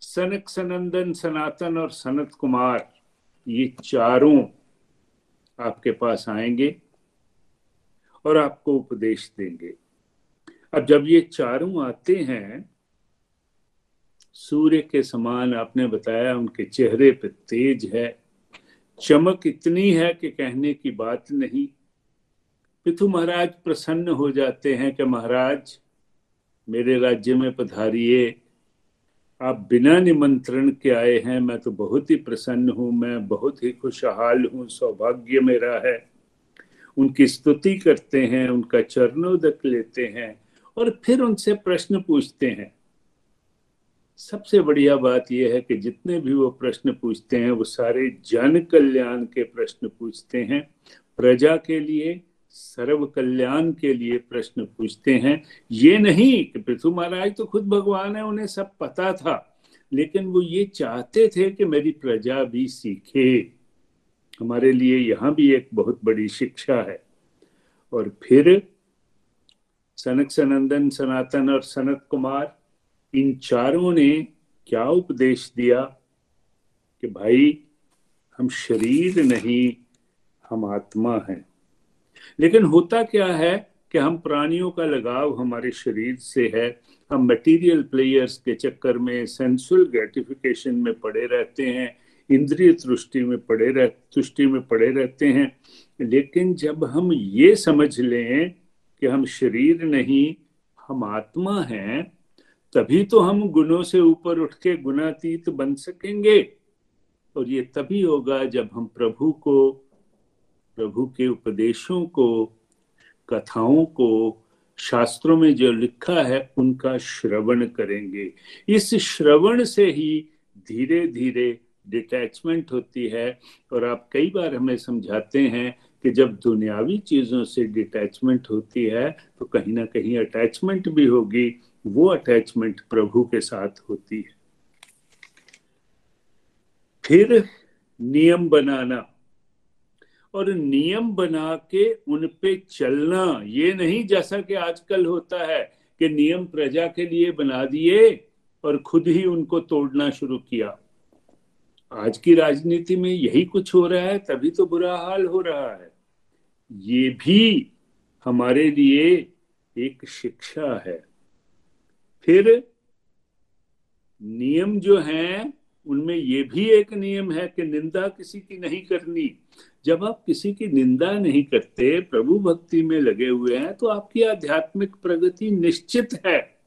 सनक 0.00 0.48
सनंदन, 0.48 1.12
सनातन 1.12 1.78
और 1.78 1.90
सनत 1.90 2.34
कुमार, 2.34 2.92
ये 3.48 3.74
चारों 3.84 4.46
आपके 5.60 5.92
पास 5.92 6.24
आएँगे 6.28 6.82
और 8.24 8.36
आपको 8.36 8.76
उपदेश 8.76 9.32
देंगे। 9.38 9.74
अब 10.72 10.86
जब 10.86 11.04
ये 11.06 11.20
चारों 11.20 11.86
आते 11.86 12.16
हैं, 12.16 12.70
सूर्य 14.32 14.78
के 14.82 15.02
समान 15.02 15.54
आपने 15.54 15.86
बताया 15.86 16.36
उनके 16.36 16.64
चेहरे 16.64 17.10
पे 17.10 17.28
तेज 17.28 17.90
है। 17.94 18.18
चमक 19.00 19.40
इतनी 19.46 19.90
है 19.90 20.14
कि 20.14 20.30
कहने 20.30 20.74
की 20.74 20.90
बात 20.90 21.32
नहीं। 21.32 21.68
पिथु 22.84 23.08
महाराज 23.08 23.48
प्रसन्न 23.64 24.08
हो 24.08 24.30
जाते 24.30 24.74
हैं 24.74 24.94
कि 24.94 25.04
महाराज, 25.04 25.78
मेरे 26.68 26.98
राज्य 26.98 27.34
में 27.34 27.54
पधारिए। 27.54 28.40
आप 29.42 29.66
बिना 29.70 30.00
निमंत्रण 30.00 30.70
के 30.70 30.90
आए 30.90 31.18
हैं, 31.18 31.40
मैं 31.40 31.58
तो 31.58 31.70
बहुत 31.70 32.10
ही 32.10 32.16
प्रसन्न 32.16 32.68
हूँ, 32.68 32.92
मैं 32.92 33.28
बहुत 33.28 33.62
ही 33.62 33.72
खुशहाल 33.72 34.44
हूँ, 34.54 34.68
सौभाग्य 34.68 35.40
मेरा 35.40 35.88
है। 35.88 36.10
उनकी 36.96 37.26
स्तुति 37.26 37.78
करते 37.78 38.26
हैं, 38.26 38.48
उनका 38.48 38.80
चरणोदक 38.80 39.58
लेते 39.64 40.06
हैं। 40.06 40.47
और 40.78 41.00
फिर 41.04 41.20
उनसे 41.20 41.54
प्रश्न 41.54 42.00
पूछते 42.00 42.50
हैं। 42.50 42.74
सबसे 44.16 44.60
बढ़िया 44.60 44.96
बात 44.96 45.32
यह 45.32 45.54
है 45.54 45.60
कि 45.60 45.76
जितने 45.76 46.20
भी 46.20 46.32
वो 46.32 46.50
प्रश्न 46.50 46.92
पूछते 46.92 47.36
हैं, 47.36 47.50
वो 47.50 47.64
सारे 47.64 48.16
जन 48.26 48.60
कल्याण 48.60 49.24
के 49.24 49.42
प्रश्न 49.42 49.88
पूछते 49.88 50.44
हैं। 50.44 50.70
प्रजा 51.16 51.56
के 51.56 51.80
लिए, 51.80 52.22
सर्व 52.50 53.06
कल्याण 53.06 53.72
के 53.72 53.94
लिए 53.94 54.18
प्रश्न 54.18 54.64
पूछते 54.64 55.14
हैं। 55.14 55.42
ये 55.70 55.98
नहीं 55.98 56.44
कि 56.44 56.58
पृथु 56.58 56.90
महाराज 56.90 57.36
तो 57.36 57.44
खुद 57.44 57.68
भगवान 57.68 58.16
है, 58.16 58.24
उन्हें 58.24 58.46
सब 58.46 58.70
पता 58.80 59.12
था, 59.12 59.60
लेकिन 59.92 60.26
वो 60.26 60.42
ये 60.42 60.64
चाहते 60.64 61.28
थे 61.28 61.50
कि 61.50 61.64
मेरी 61.64 61.90
प्रजा 61.90 62.44
भी 62.44 62.68
सीखे। 62.68 63.52
हमारे 64.40 64.72
लिए 64.72 64.98
यहाँ 64.98 65.34
भी 65.34 65.54
एक 65.54 65.68
बहुत 65.74 66.00
बड़ी 66.04 66.28
शिक्षा 66.28 66.82
है। 66.82 67.02
और 67.92 68.16
फिर 68.22 68.62
सनक 69.98 70.30
सनंदन, 70.30 70.88
सनातन 70.88 71.50
और 71.50 71.62
सनत 71.62 72.06
कुमार, 72.10 72.58
इन 73.14 73.36
चारों 73.36 73.92
ने 73.92 74.26
क्या 74.66 74.84
उपदेश 74.84 75.52
दिया 75.56 75.80
कि 77.00 77.06
भाई, 77.06 77.64
हम 78.38 78.48
शरीर 78.48 79.24
नहीं, 79.24 79.76
हम 80.50 80.64
आत्मा 80.64 81.26
हैं। 81.30 81.48
लेकिन 82.40 82.62
होता 82.62 83.02
क्या 83.02 83.26
है 83.26 83.70
कि 83.92 83.98
हम 83.98 84.18
प्राणियों 84.18 84.70
का 84.70 84.84
लगाव 84.84 85.40
हमारे 85.40 85.70
शरीर 85.70 86.16
से 86.16 86.52
है। 86.54 86.80
हम 87.10 87.26
मटेरियल 87.26 87.82
प्लेयर्स 87.82 88.38
के 88.38 88.54
चक्कर 88.54 88.98
में 88.98 89.26
सेंसुअल 89.26 89.84
ग्रेटिफिकेशन 89.84 90.74
में 90.74 90.94
पड़े 90.94 91.26
रहते 91.26 91.66
हैं, 91.66 91.96
इंद्रिय 92.30 92.72
तुष्टि 92.72 93.24
में 93.24 93.38
पड़े 93.38 93.72
रह, 93.72 93.86
तुष्टि 93.86 94.46
में 94.46 94.62
पड़े 94.62 94.90
रहते 94.90 95.26
हैं। 95.26 95.56
लेकिन 96.00 96.54
जब 96.54 96.84
हम 96.84 97.12
ये 97.12 97.56
समझ 97.56 98.00
लें 98.00 98.54
कि 99.00 99.06
हम 99.06 99.24
शरीर 99.24 99.82
नहीं, 99.82 100.34
हम 100.88 101.04
आत्मा 101.04 101.62
हैं, 101.62 102.18
तभी 102.74 103.04
तो 103.04 103.20
हम 103.20 103.48
गुणों 103.48 103.82
से 103.82 104.00
ऊपर 104.00 104.38
उठ 104.38 104.54
के 104.54 104.76
गुणातीत 104.76 105.48
बन 105.48 105.74
सकेंगे। 105.74 106.52
और 107.36 107.48
ये 107.48 107.62
तभी 107.62 108.02
होगा 108.02 108.44
जब 108.44 108.70
हम 108.72 108.86
प्रभु 108.86 109.32
को, 109.32 109.72
प्रभु 110.76 111.06
के 111.06 111.28
उपदेशों 111.28 112.06
को, 112.06 112.44
कथाओं 113.28 113.84
को, 113.84 114.42
शास्त्रों 114.76 115.36
में 115.36 115.54
जो 115.54 115.72
लिखा 115.72 116.22
है, 116.22 116.52
उनका 116.56 116.98
श्रवण 116.98 117.66
करेंगे। 117.66 118.32
इस 118.68 118.94
श्रवण 118.94 119.64
से 119.64 119.90
ही 119.90 120.28
धीरे 120.58 121.08
धीरे 121.08 121.60
डिटैचमेंट 121.88 122.72
होती 122.72 123.08
है। 123.08 123.40
और 123.72 123.84
आप 123.84 124.08
कई 124.12 124.30
बार 124.30 124.54
हमें 124.54 124.76
समझाते 124.76 125.48
हैं 125.48 125.78
कि 126.04 126.10
जब 126.10 126.34
दुनियावी 126.34 126.98
चीज़ों 126.98 127.44
से 127.44 127.64
डिटैचमेंट 127.64 128.46
होती 128.50 128.84
है 128.84 129.10
तो 129.38 129.44
कहीं 129.44 129.72
ना 129.72 129.84
कहीं 129.84 130.18
अटैचमेंट 130.18 130.88
भी 130.88 131.06
होगी, 131.06 131.54
वो 131.86 132.06
अटैचमेंट 132.06 132.80
प्रभु 132.90 133.22
के 133.24 133.40
साथ 133.40 133.80
होती 133.90 134.16
है। 134.16 134.36
फिर 137.04 137.44
नियम 138.00 138.48
बनाना। 138.48 139.04
और 140.34 140.52
नियम 140.52 141.10
बना 141.12 141.54
के 141.70 141.92
उन 141.94 142.26
पे 142.42 142.54
चलना, 142.70 143.42
ये 143.44 143.72
नहीं 143.74 144.06
जैसा 144.06 144.40
कि 144.40 144.54
आजकल 144.54 145.06
होता 145.06 145.44
है 145.46 145.62
कि 146.00 146.08
नियम 146.08 146.44
प्रजा 146.46 146.86
के 146.86 147.06
लिए 147.06 147.30
बना 147.32 147.64
दिए 147.64 148.28
और 148.64 148.76
खुद 148.78 149.08
ही 149.08 149.24
उनको 149.24 149.60
तोड़ना 149.60 150.10
शुरू 150.10 150.38
किया। 150.38 150.78
आज 151.92 152.18
की 152.18 152.34
राजनीति 152.34 152.96
में 152.96 153.10
यही 153.10 153.44
कुछ 153.44 153.74
हो 153.74 153.86
रहा 153.86 154.02
है, 154.02 154.18
तभी 154.18 154.50
तो 154.50 154.66
बुरा 154.66 154.96
हाल 154.96 155.26
हो 155.26 155.40
रहा 155.40 155.74
है। 155.74 155.92
ये 156.72 157.10
भी 157.10 157.72
हमारे 158.24 158.70
लिए 158.70 159.32
एक 159.78 160.08
शिक्षा 160.08 160.82
है। 160.86 161.04
फिर 162.22 162.68
नियम 164.22 164.80
जो 164.80 164.98
हैं, 164.98 165.52
उनमें 165.86 166.16
ये 166.16 166.42
भी 166.42 166.70
एक 166.70 166.92
नियम 166.92 167.32
है 167.32 167.48
कि 167.48 167.62
निंदा 167.62 168.08
किसी 168.08 168.40
की 168.40 168.58
नहीं 168.58 168.82
करनी। 168.82 169.38
जब 169.84 170.04
आप 170.04 170.22
किसी 170.26 170.54
की 170.54 170.66
निंदा 170.66 171.12
नहीं 171.12 171.44
करते, 171.44 172.00
प्रभु 172.00 172.38
भक्ति 172.38 172.82
में 172.82 173.00
लगे 173.00 173.28
हुए 173.28 173.56
हैं 173.56 173.74
तो 173.74 173.86
आपकी 173.86 174.22
आध्यात्मिक 174.22 174.96
प्रगति 174.96 175.50
निश्चित 175.50 176.08
है। 176.26 176.58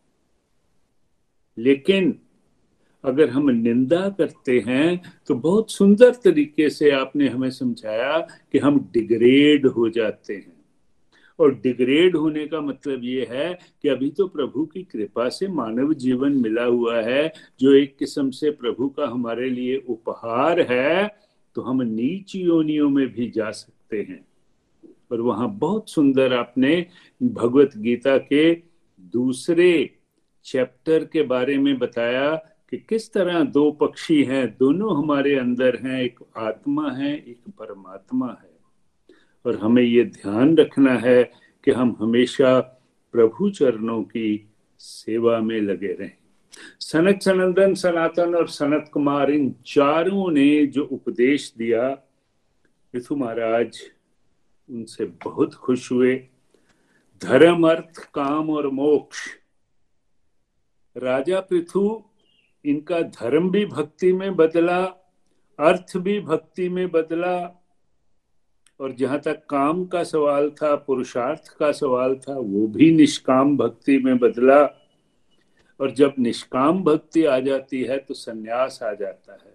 लेकिन 1.57 2.19
अगर 3.04 3.30
हम 3.30 3.49
निंदा 3.49 4.08
करते 4.10 4.58
हैं 4.68 5.02
तो 5.28 5.36
बहुत 5.36 5.72
सुंदर 5.72 6.14
तरीके 6.24 6.70
से 6.70 6.91
आपने 6.91 7.28
हमें 7.28 7.49
समझाया 7.52 8.18
कि 8.52 8.60
हम 8.60 8.80
डिग्रेड 8.93 9.68
हो 9.68 9.89
जाते 9.89 10.34
हैं। 10.34 10.60
और 11.39 11.54
डिग्रेड 11.56 12.16
होने 12.16 12.45
का 12.47 12.60
मतलब 12.62 13.04
ये 13.04 13.28
है 13.30 13.54
कि 13.82 13.89
अभी 13.89 14.10
तो 14.10 14.28
प्रभु 14.28 14.66
की 14.66 14.84
कृपा 14.84 15.28
से 15.30 15.47
मानव 15.47 15.93
जीवन 15.93 16.34
मिला 16.34 16.64
हुआ 16.64 17.02
है, 17.02 17.32
जो 17.60 17.74
एक 17.74 17.95
किस्म 17.97 18.30
से 18.30 18.52
प्रभु 18.52 18.89
का 18.89 19.08
हमारे 19.08 19.49
लिए 19.49 19.78
उपहार 19.88 20.60
है 20.72 21.08
तो 21.56 21.62
हम 21.62 21.82
नीच 21.82 22.36
योनियों 22.36 22.89
में 22.89 23.08
भी 23.08 23.30
जा 23.30 23.49
सकते 23.52 24.02
हैं। 24.02 24.26
और 25.12 25.22
वहाँ 25.22 25.49
बहुत 25.49 25.89
सुंदर 25.89 26.34
आपने 26.34 26.86
भगवत 27.24 27.72
गीता 27.78 28.18
के 28.18 28.54
दूसरे 29.14 29.97
चैप्टर 30.45 31.06
के 31.06 31.22
बारे 31.24 31.58
में 31.58 31.78
बताया 31.80 32.36
कि 32.72 32.78
किस 32.78 33.13
तरह 33.13 33.43
दो 33.43 33.72
पक्षी 33.72 34.24
हैं, 34.24 34.57
दोनों 34.59 34.97
हमारे 34.97 35.36
अंदर 35.36 35.76
हैं, 35.76 36.01
एक 36.01 36.19
आत्मा 36.38 36.91
है, 36.91 37.17
एक 37.17 37.39
परमात्मा 37.49 38.38
है। 38.43 38.51
और 39.45 39.57
हमें 39.57 39.84
ये 39.84 40.05
ध्यान 40.05 40.57
रखना 40.57 40.93
है 40.93 41.32
कि 41.63 41.72
हम 41.72 41.97
हमेशा 41.99 42.59
प्रभु 43.11 43.49
चरणों 43.49 44.03
की 44.03 44.53
सेवा 44.80 45.39
में 45.39 45.61
लगे 45.61 45.93
रहें। 45.93 46.11
सनत 46.80 47.22
सनंदन, 47.22 47.74
सनातन 47.74 48.36
और 48.36 48.47
सनत 48.47 48.89
कुमार, 48.93 49.32
इन 49.32 49.55
चारों 49.65 50.32
ने 50.32 50.65
जो 50.65 50.84
उपदेश 50.84 51.53
दिया 51.57 51.89
पृथु 52.93 53.15
महाराज 53.15 53.82
उनसे 54.69 55.05
बहुत 55.05 55.53
खुश 55.53 55.91
हुए। 55.91 56.15
धर्म, 57.22 57.69
अर्थ, 57.69 58.11
काम 58.13 58.49
और 58.49 58.67
मोक्ष। 58.69 59.17
राजा 60.97 61.39
पृथु 61.39 62.03
इनका 62.66 63.01
धर्म 63.01 63.49
भी 63.51 63.66
भक्ति 63.66 64.14
में 64.14 64.36
बदला, 64.36 64.84
अर्थ 65.59 65.97
भी 65.97 66.20
भक्ति 66.20 66.70
में 66.70 66.91
बदला। 66.91 67.38
और 68.80 68.91
जहाँ 68.91 69.20
तक 69.20 69.45
काम 69.49 69.86
का 69.86 70.03
सवाल 70.03 70.49
था, 70.49 70.76
पुरुषार्थ 70.76 71.57
का 71.57 71.72
सवाल 71.72 72.16
था, 72.16 72.34
वो 72.34 72.68
भी 72.68 72.91
निष्काम 72.91 73.57
भक्ति 73.57 73.97
में 73.97 74.18
बदला। 74.18 74.62
और 75.80 75.91
जब 75.91 76.14
निष्काम 76.20 76.84
भक्ति 76.84 77.26
आ 77.26 77.39
जाती 77.39 77.84
है 77.84 77.97
तो 77.97 78.14
सन्यास 78.14 78.80
आ 78.84 78.93
जाता 78.93 79.34
है। 79.34 79.53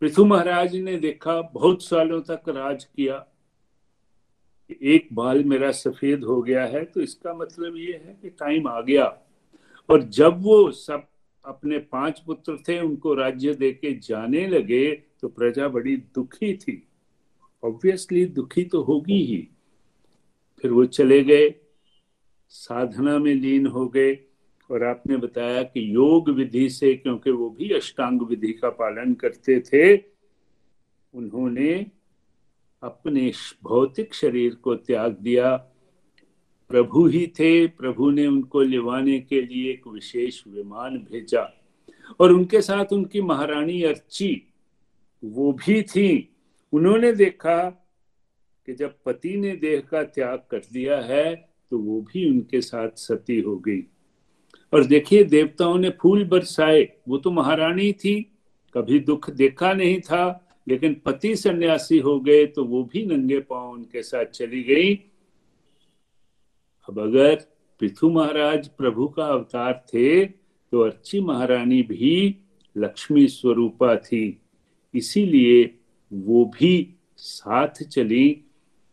पृथु 0.00 0.24
महाराज 0.24 0.76
ने 0.76 0.96
देखा, 0.96 1.40
बहुत 1.40 1.82
सालों 1.82 2.20
तक 2.20 2.48
राज 2.48 2.84
किया। 2.84 3.26
एक 4.82 5.08
बाल 5.12 5.44
मेरा 5.44 5.70
सफ़ेद 5.72 6.24
हो 6.24 6.42
गया 6.42 6.64
है 6.64 6.84
तो 6.84 7.00
इसका 7.00 7.34
मतलब 7.34 7.76
ये 7.76 7.92
है 8.06 8.18
कि 8.22 8.30
टाइम 8.30 8.68
आ 8.68 8.80
गया। 8.80 9.04
और 9.88 10.02
जब 10.02 10.42
वो 10.42 10.70
सब 10.70 11.06
अपने 11.44 11.78
पाँच 11.78 12.18
पुत्र 12.20 12.56
थे, 12.68 12.80
उनको 12.80 13.14
राज्य 13.14 13.54
देके 13.54 13.92
जाने 13.92 14.46
लगे 14.48 14.90
तो 15.20 15.28
प्रजा 15.28 15.68
बड़ी 15.68 15.96
दुखी 15.96 16.54
थी। 16.54 16.88
ऑब्वियसली 17.64 18.24
दुखी 18.24 18.64
तो 18.64 18.82
होगी 18.82 19.22
ही। 19.24 19.48
फिर 20.62 20.70
वो 20.70 20.84
चले 20.84 21.24
गए, 21.24 21.54
साधना 22.48 23.18
में 23.18 23.34
लीन 23.34 23.66
हो 23.66 23.88
गए, 23.88 24.18
और 24.70 24.84
आपने 24.84 25.16
बताया 25.16 25.62
कि 25.62 25.94
योग 25.94 26.30
विधि 26.30 26.68
से, 26.70 26.94
क्योंकि 26.94 27.30
वो 27.30 27.50
भी 27.50 27.70
अष्टांग 27.72 28.22
विधि 28.22 28.52
का 28.52 28.70
पालन 28.70 29.14
करते 29.14 29.60
थे, 29.60 29.96
उन्होंने 31.14 31.86
अपने 32.82 33.32
भौतिक 33.62 34.14
शरीर 34.14 34.54
को 34.54 34.74
त्याग 34.74 35.16
दिया 35.20 35.69
प्रभु 36.70 37.06
ही 37.06 37.26
थे, 37.26 37.66
प्रभु 37.66 38.10
ने 38.10 38.26
उनको 38.26 38.60
लिवाने 38.62 39.18
के 39.20 39.40
लिए 39.42 39.70
एक 39.70 39.86
विशेष 39.88 40.42
विमान 40.48 40.98
भेजा। 40.98 41.42
और 42.20 42.32
उनके 42.32 42.60
साथ 42.62 42.92
उनकी 42.92 43.20
महारानी 43.20 43.82
अर्ची, 43.82 44.42
वो 45.24 45.52
भी 45.52 45.82
थी। 45.82 46.28
उन्होंने 46.72 47.12
देखा 47.12 47.58
कि 48.66 48.74
जब 48.74 48.94
पति 49.06 49.36
ने 49.36 49.56
देह 49.56 49.80
का 49.80 50.02
त्याग 50.02 50.38
कर 50.50 50.62
दिया 50.72 51.00
है 51.00 51.34
तो 51.70 51.78
वो 51.78 52.00
भी 52.00 52.30
उनके 52.30 52.60
साथ 52.60 52.90
सती 52.96 53.40
हो 53.40 53.56
गई। 53.56 53.82
और 54.72 54.84
देखिए, 54.84 55.24
देवताओं 55.24 55.78
ने 55.78 55.90
फूल 55.90 56.24
बरसाए। 56.24 56.88
वो 57.08 57.18
तो 57.18 57.30
महारानी 57.30 57.92
थी, 57.92 58.20
कभी 58.74 58.98
दुख 59.00 59.30
देखा 59.30 59.72
नहीं 59.72 60.00
था, 60.00 60.46
लेकिन 60.68 60.94
पति 61.04 61.36
सन्यासी 61.36 61.98
हो 61.98 62.20
गए 62.20 62.46
तो 62.46 62.64
वो 62.64 62.82
भी 62.84 63.06
नंगे 63.06 63.40
पाँव 63.40 63.70
उनके 63.70 64.02
साथ 64.02 64.24
चली 64.24 64.62
गई। 64.62 64.94
अब 66.90 66.98
अगर 66.98 67.34
पृथु 67.80 68.08
महाराज 68.10 68.68
प्रभु 68.68 69.06
का 69.08 69.24
अवतार 69.24 69.72
थे 69.88 70.24
तो 70.24 70.80
अर्ची 70.80 71.20
महारानी 71.20 71.82
भी 71.82 72.36
लक्ष्मी 72.76 73.26
स्वरूपा 73.28 73.94
थी। 73.96 74.40
इसीलिए 74.94 75.62
वो 76.12 76.44
भी 76.44 76.72
साथ 77.16 77.82
चली 77.82 78.44